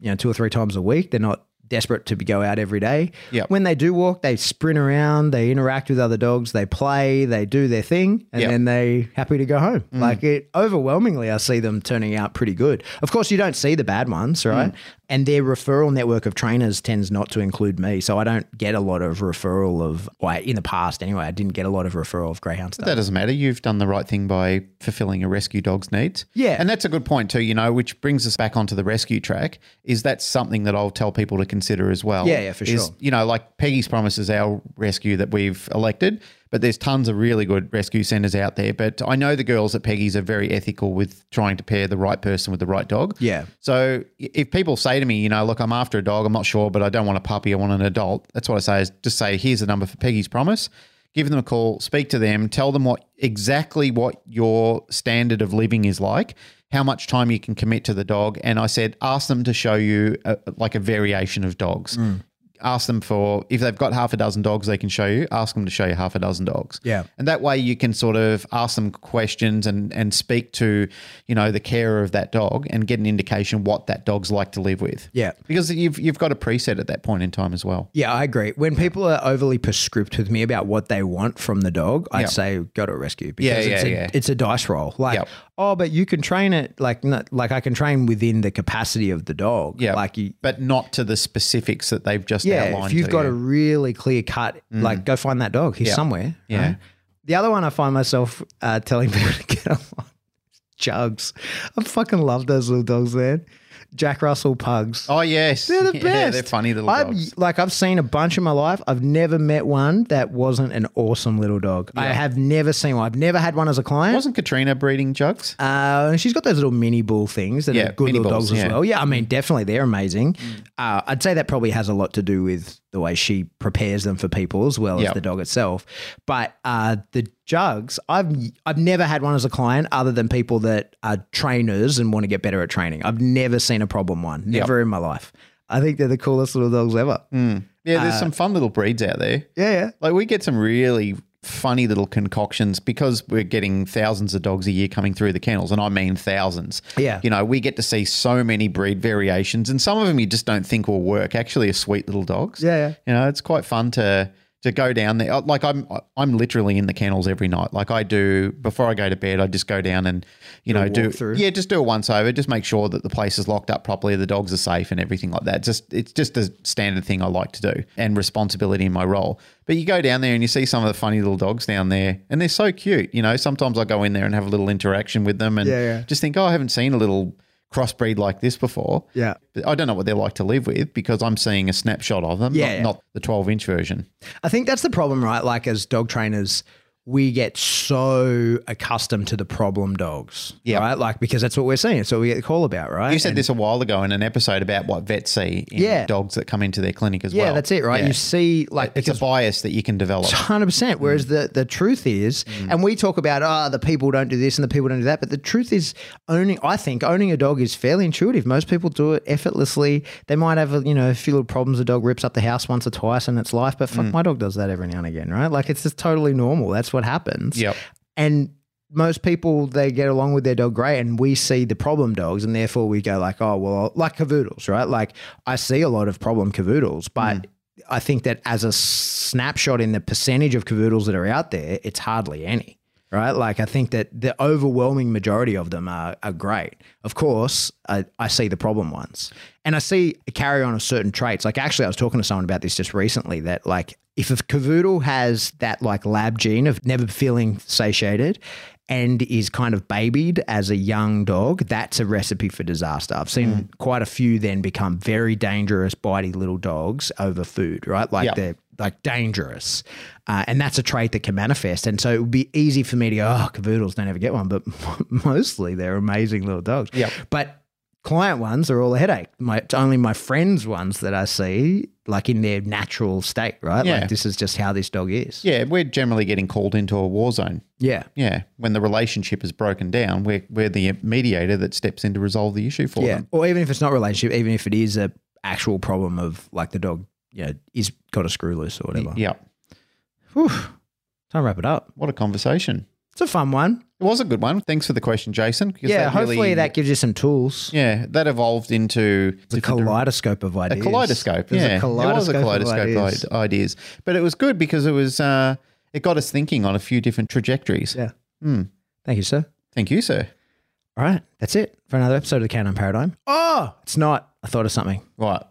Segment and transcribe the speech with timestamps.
[0.00, 1.10] you know, two or three times a week.
[1.10, 3.12] They're not desperate to be- go out every day.
[3.30, 3.48] Yep.
[3.48, 7.46] When they do walk, they sprint around, they interact with other dogs, they play, they
[7.46, 8.50] do their thing, and Yep.
[8.50, 9.84] then they happy to go home.
[9.94, 10.00] Mm.
[10.00, 12.82] Like it overwhelmingly I see them turning out pretty good.
[13.02, 14.74] Of course you don't see the bad ones, Mm.
[15.10, 18.00] And their referral network of trainers tends not to include me.
[18.00, 21.32] So I don't get a lot of referral of well, in the past anyway, I
[21.32, 22.86] didn't get a lot of referral of greyhound stuff.
[22.86, 23.32] That doesn't matter.
[23.32, 26.26] You've done the right thing by fulfilling a rescue dog's needs.
[26.32, 26.56] Yeah.
[26.58, 29.18] And that's a good point too, you know, which brings us back onto the rescue
[29.18, 32.28] track, is that something that I'll tell people to consider as well.
[32.28, 32.94] Yeah, yeah, for is, sure.
[33.00, 37.16] You know, like Peggy's Promise is our rescue that we've elected, but there's tons of
[37.16, 38.74] really good rescue centres out there.
[38.74, 41.96] But I know the girls at Peggy's are very ethical with trying to pair the
[41.96, 43.16] right person with the right dog.
[43.20, 43.46] Yeah.
[43.60, 46.46] So if people say to me, you know, look, I'm after a dog, I'm not
[46.46, 48.28] sure, but I don't want a puppy, I want an adult.
[48.34, 50.68] That's what I say is just say, here's the number for Peggy's Promise.
[51.12, 55.52] Give them a call, speak to them, tell them what exactly what your standard of
[55.52, 56.36] living is like,
[56.70, 59.52] how much time you can commit to the dog, and I said, ask them to
[59.52, 61.96] show you a, like a variation of dogs.
[61.96, 62.22] Mm.
[62.62, 65.26] Ask them for if they've got half a dozen dogs, they can show you.
[65.30, 66.80] Ask them to show you half a dozen dogs.
[66.82, 67.04] Yeah.
[67.18, 70.88] And that way you can sort of ask them questions and, and speak to,
[71.26, 74.52] you know, the carer of that dog and get an indication what that dog's like
[74.52, 75.08] to live with.
[75.12, 75.32] Yeah.
[75.46, 77.90] Because you've you've got a preset at that point in time as well.
[77.92, 78.52] Yeah, I agree.
[78.56, 82.20] When people are overly prescriptive with me about what they want from the dog, I'd
[82.22, 82.26] Yeah.
[82.26, 84.94] say go to a rescue because Yeah, it's, yeah, a, it's a dice roll.
[84.98, 85.26] Like.
[85.62, 89.10] Oh, but you can train it like not, like I can train within the capacity
[89.10, 89.78] of the dog.
[89.80, 89.94] Yeah.
[89.94, 90.32] like you.
[90.40, 92.86] But not to the specifics that they've just Yeah, outlined.
[92.86, 93.28] if you've to got you.
[93.28, 95.76] a really clear cut, like go find that dog.
[95.76, 95.94] He's Yeah.
[95.94, 96.34] somewhere.
[96.48, 96.66] Yeah.
[96.66, 96.76] right?
[97.26, 99.78] The other one I find myself uh, telling people to get on
[100.78, 101.34] Jugs.
[101.76, 103.44] I fucking love those little dogs, man.
[103.94, 105.06] Jack Russell pugs.
[105.08, 105.66] Oh yes.
[105.66, 106.04] They're the best.
[106.10, 107.36] Yeah, they're funny little I've, dogs.
[107.38, 108.80] Like I've seen a bunch in my life.
[108.86, 111.90] I've never met one that wasn't an awesome little dog.
[111.96, 113.04] I have never seen one.
[113.06, 114.14] I've never had one as a client.
[114.14, 115.54] Wasn't Katrina breeding jugs?
[115.58, 118.52] Uh, she's got those little mini bull things that Yeah, are good little bulls, dogs
[118.52, 118.68] as yeah.
[118.68, 118.70] Mm.
[118.72, 118.84] well.
[118.84, 120.36] Yeah, I mean, definitely they're amazing.
[120.78, 124.02] Uh, I'd say that probably has a lot to do with the way she prepares
[124.04, 125.08] them for people as well Yeah.
[125.10, 125.86] as the dog itself.
[126.26, 128.34] But uh, the jugs, I've
[128.66, 132.24] I've never had one as a client other than people that are trainers and want
[132.24, 133.02] to get better at training.
[133.04, 134.42] I've never seen a problem one.
[134.46, 135.32] Never in my life.
[135.68, 137.20] I think they're the coolest little dogs ever.
[137.32, 137.60] Yeah,
[138.02, 139.44] there's Uh, some fun little breeds out there.
[139.56, 139.90] Yeah, yeah.
[140.00, 144.70] Like we get some really funny little concoctions because we're getting thousands of dogs a
[144.70, 146.82] year coming through the kennels, and I mean thousands.
[146.96, 147.20] Yeah.
[147.22, 150.26] you know, we get to see so many breed variations, and some of them you
[150.26, 151.34] just don't think will work.
[151.34, 152.62] Actually, are sweet little dogs.
[152.62, 152.94] Yeah, yeah.
[153.06, 154.30] You know, it's quite fun to
[154.62, 155.32] to go down there.
[155.32, 157.72] Uh, like I'm I'm literally in the kennels every night.
[157.72, 160.26] Like I do before I go to bed, I just go down and
[160.64, 161.38] you know do walkthrough.
[161.38, 162.30] yeah, just do a once over.
[162.32, 165.00] Just make sure that the place is locked up properly, the dogs are safe, and
[165.00, 165.62] everything like that.
[165.62, 169.40] Just it's just a standard thing I like to do and responsibility in my role.
[169.66, 171.88] But you go down there and you see some of the funny little dogs down
[171.88, 173.14] there, and they're so cute.
[173.14, 175.68] You know, sometimes I go in there and have a little interaction with them, and
[175.68, 176.02] Yeah, yeah.
[176.02, 177.34] just think, oh, I haven't seen a little
[177.72, 179.04] crossbreed like this before.
[179.14, 179.34] Yeah.
[179.54, 182.24] But I don't know what they're like to live with because I'm seeing a snapshot
[182.24, 182.82] of them, Yeah, not, yeah.
[182.82, 184.06] not the 12 inch version.
[184.42, 185.44] I think that's the problem, right?
[185.44, 186.64] Like as dog trainers,
[187.06, 190.78] we get so accustomed to the problem dogs, Yeah.
[190.78, 190.98] right?
[190.98, 191.98] Like because that's what we're seeing.
[191.98, 193.12] It's what we get the call about, right?
[193.12, 195.82] You said And- this a while ago in an episode about what vets see in
[195.82, 196.06] Yeah.
[196.06, 197.50] dogs that come into their clinic as Yeah, well.
[197.50, 198.02] Yeah, that's it, right?
[198.02, 198.08] Yeah.
[198.08, 200.30] You see, like it's a bias that you can develop.
[200.30, 201.00] Hundred percent.
[201.00, 201.28] Whereas mm.
[201.30, 202.70] the the truth is, mm.
[202.70, 205.04] and we talk about oh the people don't do this and the people don't do
[205.04, 205.94] that, but the truth is
[206.28, 206.58] owning.
[206.62, 208.44] I think owning a dog is fairly intuitive.
[208.44, 210.04] Most people do it effortlessly.
[210.26, 211.78] They might have a you know a few little problems.
[211.78, 214.12] The dog rips up the house once or twice in its life, but fuck, mm.
[214.12, 215.50] my dog does that every now and again, right?
[215.50, 216.68] Like it's just totally normal.
[216.68, 217.60] That's what happens.
[217.60, 217.76] Yep.
[218.16, 218.54] And
[218.92, 222.44] most people they get along with their dog great, and we see the problem dogs,
[222.44, 224.88] and therefore we go like, oh well, like cavoodles, right?
[224.88, 225.12] Like
[225.46, 227.44] I see a lot of problem cavoodles, but mm.
[227.88, 231.78] I think that as a snapshot in the percentage of cavoodles that are out there,
[231.82, 232.76] it's hardly any.
[233.12, 236.76] Right, like I think that the overwhelming majority of them are, are great.
[237.02, 239.32] Of course, I, I see the problem ones,
[239.64, 241.44] and I see a carry on of certain traits.
[241.44, 243.40] Like actually, I was talking to someone about this just recently.
[243.40, 248.38] That like if a cavoodle has that like lab gene of never feeling satiated
[248.88, 253.14] and is kind of babied as a young dog, that's a recipe for disaster.
[253.14, 258.12] I've seen quite a few then become very dangerous, bitey little dogs over food, right?
[258.12, 258.34] Like Yep.
[258.36, 259.84] they're like dangerous.
[260.26, 261.86] Uh, and that's a trait that can manifest.
[261.86, 264.32] And so it would be easy for me to go, oh, cavoodles don't ever get
[264.32, 264.62] one, but
[265.24, 266.90] mostly they're amazing little dogs.
[266.92, 267.12] Yep.
[267.30, 267.59] But
[268.02, 269.28] client ones are all a headache.
[269.38, 273.84] My it's only my friends ones that I see like in their natural state, right?
[273.84, 274.00] Yeah.
[274.00, 275.44] Like this is just how this dog is.
[275.44, 277.62] Yeah, we're generally getting called into a war zone.
[277.78, 278.04] Yeah.
[278.16, 282.20] Yeah, when the relationship is broken down, we're, we're the mediator that steps in to
[282.20, 283.16] resolve the issue for Yeah.
[283.16, 283.28] them.
[283.30, 285.12] Or even if it's not relationship, even if it is a
[285.44, 289.12] actual problem of like the dog, you know, is got a screw loose or whatever.
[289.16, 289.34] Yeah.
[290.32, 290.48] Whew.
[290.48, 290.72] Time
[291.32, 291.92] to wrap it up.
[291.94, 292.86] What a conversation.
[293.12, 293.84] It's a fun one.
[294.00, 294.62] It was a good one.
[294.62, 295.76] Thanks for the question, Jason.
[295.80, 296.04] yeah.
[296.04, 297.70] that Hopefully really- that gives you some tools.
[297.72, 300.80] Yeah, that evolved into a kaleidoscope of ideas.
[300.80, 301.50] a kaleidoscope.
[301.50, 303.24] Yeah, a kaleidoscope, it was a kaleidoscope of ideas.
[303.30, 303.76] ideas.
[304.04, 305.56] But it was good because it was uh,
[305.92, 307.94] it got us thinking on a few different trajectories.
[307.94, 308.12] Yeah.
[308.42, 308.62] Hmm.
[309.04, 309.44] Thank you, sir.
[309.74, 310.28] Thank you, sir.
[310.96, 311.22] All right.
[311.38, 313.16] That's it for another episode of the Canine Paradigm.
[313.26, 314.30] Oh, it's not.
[314.42, 315.02] I thought of something.
[315.18, 315.42] Right.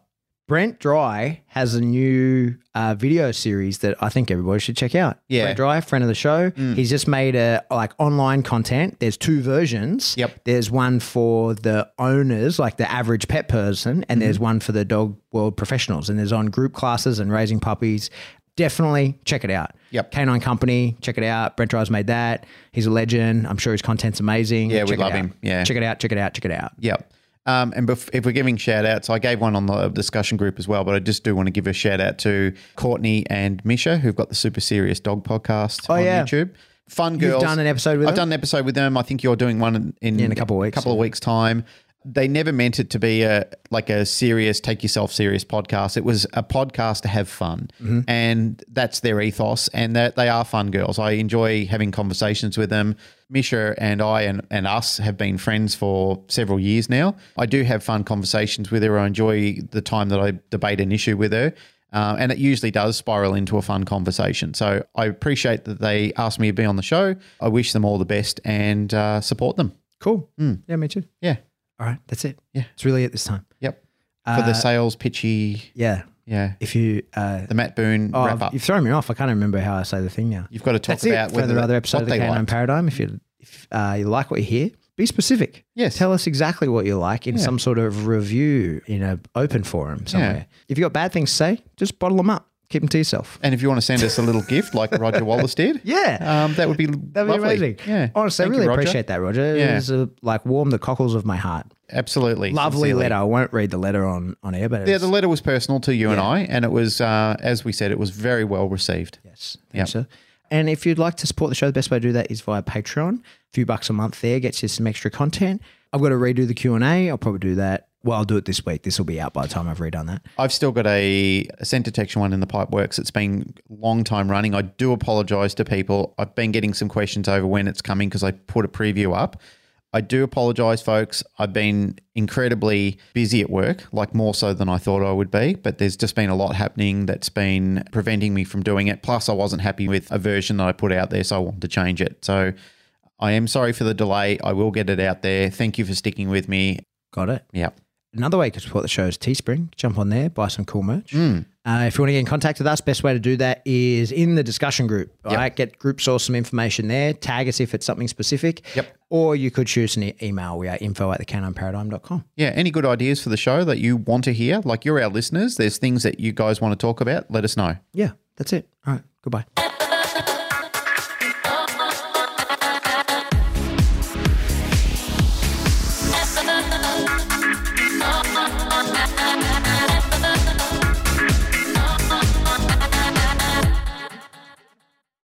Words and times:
Brent 0.49 0.79
Dry 0.79 1.41
has 1.47 1.75
a 1.75 1.79
new 1.81 2.55
uh, 2.73 2.95
video 2.95 3.31
series 3.31 3.77
that 3.77 3.95
I 4.03 4.09
think 4.09 4.31
everybody 4.31 4.59
should 4.59 4.75
check 4.75 4.95
out. 4.95 5.19
Yeah. 5.27 5.41
Mm. 5.41 5.45
Brent 5.45 5.57
Dry, 5.57 5.81
friend 5.81 6.03
of 6.03 6.07
the 6.07 6.15
show. 6.15 6.49
He's 6.57 6.89
just 6.89 7.07
made 7.07 7.35
a 7.35 7.63
like 7.71 7.93
online 7.99 8.41
content. 8.43 8.99
There's 8.99 9.15
two 9.15 9.41
versions. 9.41 10.15
Yep. 10.17 10.41
There's 10.45 10.71
one 10.71 10.99
for 10.99 11.53
the 11.53 11.87
owners, 11.99 12.57
like 12.57 12.77
the 12.77 12.91
average 12.91 13.27
pet 13.27 13.47
person, 13.47 14.03
and 14.09 14.19
Mm-hmm. 14.19 14.19
there's 14.25 14.39
one 14.39 14.59
for 14.59 14.71
the 14.73 14.83
dog 14.83 15.15
world 15.31 15.55
professionals. 15.55 16.09
And 16.09 16.17
there's 16.17 16.33
on 16.33 16.47
group 16.47 16.73
classes 16.73 17.19
and 17.19 17.31
raising 17.31 17.59
puppies. 17.59 18.09
Definitely 18.55 19.19
check 19.25 19.43
it 19.45 19.51
out. 19.51 19.71
Yep. 19.91 20.11
Canine 20.11 20.41
Company, 20.41 20.97
check 20.99 21.17
it 21.19 21.23
out. 21.23 21.55
Brent 21.57 21.69
Dry's 21.71 21.89
made 21.91 22.07
that. 22.07 22.45
He's 22.71 22.87
a 22.87 22.91
legend. 22.91 23.45
I'm 23.47 23.57
sure 23.57 23.71
his 23.71 23.81
content's 23.83 24.19
amazing. 24.19 24.71
Yeah, 24.71 24.81
we 24.83 24.89
Check 24.89 24.99
it 24.99 25.01
love 25.01 25.11
out. 25.13 25.15
him. 25.17 25.33
Yeah. 25.43 25.63
Check 25.63 25.77
it 25.77 25.83
out. 25.83 25.99
Check 25.99 26.11
it 26.11 26.17
out. 26.17 26.33
Check 26.33 26.45
it 26.45 26.51
out. 26.51 26.71
Yep. 26.79 27.13
Um, 27.45 27.73
and 27.75 27.87
bef- 27.87 28.09
if 28.13 28.25
we're 28.25 28.31
giving 28.31 28.57
shout 28.57 28.85
outs, 28.85 29.09
I 29.09 29.17
gave 29.17 29.39
one 29.41 29.55
on 29.55 29.65
the 29.65 29.89
discussion 29.89 30.37
group 30.37 30.59
as 30.59 30.67
well, 30.67 30.83
but 30.83 30.93
I 30.93 30.99
just 30.99 31.23
do 31.23 31.35
want 31.35 31.47
to 31.47 31.51
give 31.51 31.65
a 31.67 31.73
shout 31.73 31.99
out 31.99 32.19
to 32.19 32.53
Courtney 32.75 33.25
and 33.29 33.63
Misha, 33.65 33.97
who've 33.97 34.15
got 34.15 34.29
the 34.29 34.35
Super 34.35 34.59
Serious 34.59 34.99
Dog 34.99 35.23
podcast 35.23 35.89
on 35.89 35.99
Oh, 35.99 36.01
yeah. 36.03 36.23
YouTube. 36.23 36.53
Fun 36.89 37.13
You've 37.13 37.21
girls. 37.31 37.43
done 37.43 37.59
an 37.59 37.67
episode 37.67 37.99
with 37.99 38.07
I've 38.07 38.15
them? 38.15 38.21
done 38.23 38.29
an 38.29 38.33
episode 38.33 38.65
with 38.65 38.75
them. 38.75 38.97
I 38.97 39.01
think 39.03 39.23
you're 39.23 39.35
doing 39.35 39.59
one 39.59 39.75
in, 39.75 39.93
in, 40.01 40.19
In 40.19 40.31
a 40.31 40.35
couple 40.35 40.57
of 40.57 40.61
weeks, 40.61 40.75
couple 40.75 40.91
of 40.91 40.97
weeks 40.97 41.19
time. 41.19 41.63
They 42.05 42.27
never 42.27 42.51
meant 42.51 42.79
it 42.79 42.89
to 42.91 42.99
be 42.99 43.23
a 43.23 43.45
like 43.71 43.89
a 43.89 44.05
serious, 44.05 44.59
take 44.59 44.81
yourself 44.83 45.11
serious 45.11 45.43
podcast. 45.43 45.97
It 45.97 46.03
was 46.05 46.25
a 46.33 46.41
podcast 46.43 47.01
to 47.01 47.07
have 47.09 47.27
fun, 47.29 47.69
Mm-hmm. 47.81 47.99
and 48.07 48.63
that's 48.71 49.01
their 49.01 49.19
ethos. 49.21 49.67
And 49.69 49.95
that 49.95 50.15
they 50.15 50.29
are 50.29 50.45
fun 50.45 50.71
girls. 50.71 50.97
I 50.97 51.11
enjoy 51.11 51.65
having 51.67 51.91
conversations 51.91 52.57
with 52.57 52.69
them. 52.69 52.95
Misha 53.29 53.75
and 53.77 54.01
I 54.01 54.23
and, 54.23 54.45
and 54.49 54.65
us 54.67 54.97
have 54.97 55.17
been 55.17 55.37
friends 55.37 55.75
for 55.75 56.23
several 56.27 56.59
years 56.59 56.89
now. 56.89 57.15
I 57.37 57.45
do 57.45 57.63
have 57.63 57.83
fun 57.83 58.03
conversations 58.03 58.71
with 58.71 58.83
her. 58.83 58.97
I 58.97 59.07
enjoy 59.07 59.59
the 59.71 59.81
time 59.81 60.09
that 60.09 60.19
I 60.19 60.39
debate 60.49 60.81
an 60.81 60.91
issue 60.91 61.15
with 61.17 61.31
her. 61.33 61.53
Uh, 61.91 62.15
and 62.19 62.31
it 62.31 62.37
usually 62.37 62.69
does 62.69 62.97
spiral 62.97 63.33
into 63.33 63.57
a 63.57 63.61
fun 63.63 63.83
conversation. 63.83 64.53
So 64.53 64.85
I 64.95 65.05
appreciate 65.05 65.65
that 65.65 65.79
they 65.79 66.13
asked 66.17 66.39
me 66.39 66.47
to 66.47 66.53
be 66.53 66.63
on 66.65 66.75
the 66.75 66.83
show. 66.83 67.15
I 67.41 67.47
wish 67.47 67.73
them 67.73 67.83
all 67.83 67.97
the 67.97 68.05
best 68.05 68.39
and 68.45 68.93
uh, 68.93 69.21
support 69.21 69.57
them. 69.57 69.73
Cool. 69.99 70.29
Yeah, 70.37 70.75
me 70.75 70.87
too. 70.87 71.03
Yeah. 71.21 71.37
All 71.79 71.87
right. 71.87 71.97
That's 72.07 72.25
it. 72.25 72.37
Yeah. 72.53 72.65
It's 72.73 72.85
really 72.85 73.05
it 73.05 73.11
this 73.11 73.23
time. 73.23 73.45
Yep. 73.59 73.83
For 74.25 74.41
the 74.43 74.51
Uh, 74.51 74.53
sales 74.53 74.95
pitchy, 74.95 75.71
Yeah. 75.73 76.03
Yeah, 76.29 76.53
If 76.59 76.75
you, 76.75 77.03
uh, 77.15 77.45
the 77.47 77.55
Matt 77.55 77.75
Boone 77.75 78.11
oh, 78.13 78.25
wrap 78.25 78.41
up. 78.41 78.53
you've 78.53 78.61
thrown 78.63 78.83
me 78.83 78.91
off. 78.91 79.09
I 79.09 79.15
can't 79.15 79.29
remember 79.29 79.59
how 79.59 79.75
I 79.75 79.83
say 79.83 79.99
the 80.01 80.09
thing 80.09 80.29
now. 80.29 80.47
You've 80.51 80.63
got 80.63 80.73
to 80.73 80.79
talk 80.79 80.99
That's 80.99 81.05
about 81.05 81.31
it 81.31 81.35
whether 81.35 81.57
another 81.57 81.75
episode 81.75 81.97
what 81.97 82.03
of 82.03 82.09
the 82.09 82.17
Canine 82.17 82.35
liked. 82.35 82.49
Paradigm. 82.49 82.87
If 82.87 82.99
you 82.99 83.19
if 83.39 83.67
uh, 83.71 83.95
you 83.97 84.05
like 84.05 84.29
what 84.29 84.39
you 84.41 84.45
hear, 84.45 84.69
be 84.95 85.05
specific. 85.05 85.65
Yes. 85.75 85.97
Tell 85.97 86.11
us 86.13 86.27
exactly 86.27 86.67
what 86.67 86.85
you 86.85 86.97
like 86.97 87.25
in 87.25 87.37
Yeah. 87.37 87.43
some 87.43 87.57
sort 87.57 87.79
of 87.79 88.05
review 88.05 88.81
in 88.85 89.01
an 89.01 89.21
open 89.33 89.63
forum 89.63 90.05
somewhere. 90.07 90.45
If 90.67 90.77
you 90.77 90.83
got 90.83 90.93
bad 90.93 91.11
things 91.13 91.29
to 91.31 91.35
say, 91.35 91.63
just 91.77 91.97
bottle 91.99 92.17
them 92.17 92.29
up. 92.29 92.48
Keep 92.69 92.83
them 92.83 92.89
to 92.89 92.97
yourself. 92.99 93.39
And 93.41 93.53
if 93.55 93.61
you 93.63 93.67
want 93.67 93.79
to 93.79 93.85
send 93.85 94.03
us 94.03 94.17
a 94.19 94.21
little 94.21 94.43
gift 94.43 94.75
like 94.75 94.91
Roger 94.99 95.25
Wallace 95.25 95.55
did, 95.55 95.81
Yeah. 95.83 96.43
um, 96.45 96.53
that 96.53 96.67
would 96.67 96.77
be 96.77 96.85
That'd 96.85 97.13
be 97.13 97.21
lovely. 97.23 97.35
amazing. 97.35 97.77
Yeah, 97.87 98.09
Honestly, 98.13 98.43
Thank 98.43 98.53
I 98.53 98.57
really 98.57 98.67
Roger. 98.67 98.81
appreciate 98.81 99.07
that, 99.07 99.15
Roger. 99.21 99.55
Yeah. 99.57 99.71
It 99.71 99.75
was 99.75 99.91
uh, 99.91 100.05
like 100.21 100.45
warmed 100.45 100.71
the 100.71 100.77
cockles 100.79 101.15
of 101.15 101.25
my 101.25 101.35
heart. 101.35 101.65
Absolutely, 101.91 102.51
Lovely 102.51 102.89
sincerely. 102.89 102.99
letter. 103.01 103.15
I 103.15 103.23
won't 103.23 103.51
read 103.51 103.71
the 103.71 103.79
letter 103.79 104.05
on, 104.05 104.35
on 104.43 104.53
air, 104.53 104.69
but 104.69 104.87
Yeah, 104.87 104.95
it's, 104.95 105.03
the 105.03 105.09
letter 105.09 105.27
was 105.27 105.41
personal 105.41 105.79
to 105.81 105.95
you 105.95 106.11
and 106.11 106.21
I, 106.21 106.41
and 106.41 106.63
it 106.63 106.69
was, 106.71 107.01
uh, 107.01 107.35
as 107.39 107.65
we 107.65 107.71
said, 107.71 107.89
it 107.91 107.97
was 107.97 108.11
very 108.11 108.43
well 108.43 108.69
received. 108.69 109.17
Yes. 109.25 109.57
Yep. 109.73 109.87
Sir. 109.87 110.07
And 110.51 110.69
if 110.69 110.85
you'd 110.85 110.99
like 110.99 111.15
to 111.17 111.27
support 111.27 111.49
the 111.49 111.55
show, 111.55 111.65
the 111.67 111.73
best 111.73 111.89
way 111.91 111.97
to 111.97 112.01
do 112.07 112.11
that 112.13 112.29
is 112.31 112.41
via 112.41 112.61
Patreon. 112.61 113.19
A 113.19 113.23
few 113.53 113.65
bucks 113.65 113.89
a 113.89 113.93
month 113.93 114.21
there 114.21 114.39
gets 114.39 114.61
you 114.61 114.67
some 114.67 114.85
extra 114.85 115.09
content. 115.11 115.61
I've 115.91 116.01
got 116.01 116.09
to 116.09 116.15
redo 116.15 116.47
the 116.47 116.53
Q&A. 116.53 117.09
I'll 117.09 117.17
probably 117.17 117.39
do 117.39 117.55
that. 117.55 117.87
Well, 118.03 118.17
I'll 118.17 118.25
do 118.25 118.37
it 118.37 118.45
this 118.45 118.65
week. 118.65 118.83
This 118.83 118.97
will 118.97 119.05
be 119.05 119.19
out 119.19 119.33
by 119.33 119.41
the 119.43 119.49
time 119.49 119.67
I've 119.67 119.79
redone 119.79 120.07
that. 120.07 120.21
I've 120.37 120.53
still 120.53 120.71
got 120.71 120.87
a, 120.87 121.45
a 121.57 121.65
scent 121.65 121.85
detection 121.85 122.21
one 122.21 122.31
in 122.31 122.39
the 122.39 122.47
pipe 122.47 122.69
works. 122.69 122.97
It's 122.97 123.11
been 123.11 123.53
a 123.69 123.73
long 123.73 124.03
time 124.05 124.31
running. 124.31 124.55
I 124.55 124.61
do 124.61 124.93
apologise 124.93 125.53
to 125.55 125.65
people. 125.65 126.15
I've 126.17 126.33
been 126.33 126.51
getting 126.51 126.73
some 126.73 126.87
questions 126.87 127.27
over 127.27 127.45
when 127.45 127.67
it's 127.67 127.81
coming 127.81 128.07
because 128.07 128.23
I 128.23 128.31
put 128.31 128.63
a 128.63 128.69
preview 128.69 129.15
up. 129.15 129.41
I 129.91 130.01
do 130.01 130.23
apologise, 130.23 130.81
folks. 130.81 131.23
I've 131.39 131.51
been 131.51 131.97
incredibly 132.13 132.99
busy 133.13 133.41
at 133.41 133.49
work, 133.49 133.91
like 133.91 134.13
more 134.13 134.35
so 134.35 134.53
than 134.53 134.69
I 134.69 134.77
thought 134.77 135.03
I 135.03 135.11
would 135.11 135.31
be. 135.31 135.55
But 135.55 135.79
there's 135.79 135.97
just 135.97 136.15
been 136.15 136.29
a 136.29 136.35
lot 136.35 136.55
happening 136.55 137.07
that's 137.07 137.29
been 137.29 137.83
preventing 137.91 138.33
me 138.35 138.43
from 138.43 138.61
doing 138.61 138.87
it. 138.87 139.01
Plus, 139.01 139.27
I 139.27 139.33
wasn't 139.33 139.63
happy 139.63 139.87
with 139.87 140.11
a 140.11 140.19
version 140.19 140.57
that 140.57 140.67
I 140.67 140.71
put 140.73 140.91
out 140.91 141.09
there, 141.09 141.23
so 141.23 141.37
I 141.37 141.39
wanted 141.39 141.61
to 141.63 141.67
change 141.67 142.01
it. 142.01 142.23
So 142.23 142.53
I 143.19 143.31
am 143.31 143.47
sorry 143.47 143.73
for 143.73 143.83
the 143.83 143.95
delay. 143.95 144.37
I 144.43 144.53
will 144.53 144.71
get 144.71 144.91
it 144.91 144.99
out 144.99 145.23
there. 145.23 145.49
Thank 145.49 145.79
you 145.79 145.85
for 145.85 145.95
sticking 145.95 146.29
with 146.29 146.47
me. 146.47 146.79
Got 147.11 147.29
it. 147.29 147.43
Yeah. 147.51 147.71
Another 148.13 148.37
way 148.37 148.49
to 148.49 148.59
support 148.59 148.81
the 148.81 148.87
show 148.87 149.05
is 149.05 149.17
Teespring. 149.17 149.73
Jump 149.75 149.99
on 149.99 150.09
there, 150.09 150.29
buy 150.29 150.47
some 150.47 150.65
cool 150.65 150.81
merch. 150.81 151.11
Mm. 151.11 151.45
Uh, 151.63 151.83
if 151.85 151.97
you 151.97 152.01
want 152.01 152.09
to 152.09 152.13
get 152.13 152.19
in 152.19 152.25
contact 152.25 152.57
with 152.57 152.65
us, 152.65 152.81
best 152.81 153.03
way 153.03 153.13
to 153.13 153.19
do 153.19 153.37
that 153.37 153.61
is 153.65 154.11
in 154.11 154.33
the 154.33 154.43
discussion 154.43 154.87
group. 154.87 155.13
Right, 155.23 155.55
get 155.55 155.77
group 155.77 156.01
source 156.01 156.23
some 156.23 156.33
information 156.33 156.87
there. 156.87 157.13
Tag 157.13 157.47
us 157.47 157.59
if 157.59 157.75
it's 157.75 157.85
something 157.85 158.07
specific. 158.07 158.63
Yep. 158.75 158.87
Or 159.11 159.35
you 159.35 159.51
could 159.51 159.69
shoot 159.69 159.83
us 159.83 159.97
an 159.97 160.03
e- 160.03 160.15
email. 160.23 160.57
We 160.57 160.67
are 160.67 160.77
info 160.81 161.11
at 161.11 161.19
thecanineparadigm.com. 161.21 162.25
Yeah, 162.35 162.47
any 162.55 162.71
good 162.71 162.85
ideas 162.85 163.21
for 163.21 163.29
the 163.29 163.37
show 163.37 163.63
that 163.63 163.77
you 163.77 163.97
want 163.97 164.23
to 164.23 164.33
hear? 164.33 164.61
Like 164.65 164.85
you're 164.85 164.99
our 164.99 165.09
listeners, 165.09 165.57
there's 165.57 165.77
things 165.77 166.01
that 166.01 166.19
you 166.19 166.31
guys 166.31 166.59
want 166.59 166.71
to 166.71 166.83
talk 166.83 167.01
about, 167.01 167.29
let 167.29 167.43
us 167.43 167.55
know. 167.55 167.75
Yeah, 167.93 168.11
that's 168.37 168.53
it. 168.53 168.67
All 168.87 168.93
right, 168.93 169.03
goodbye. 169.21 169.45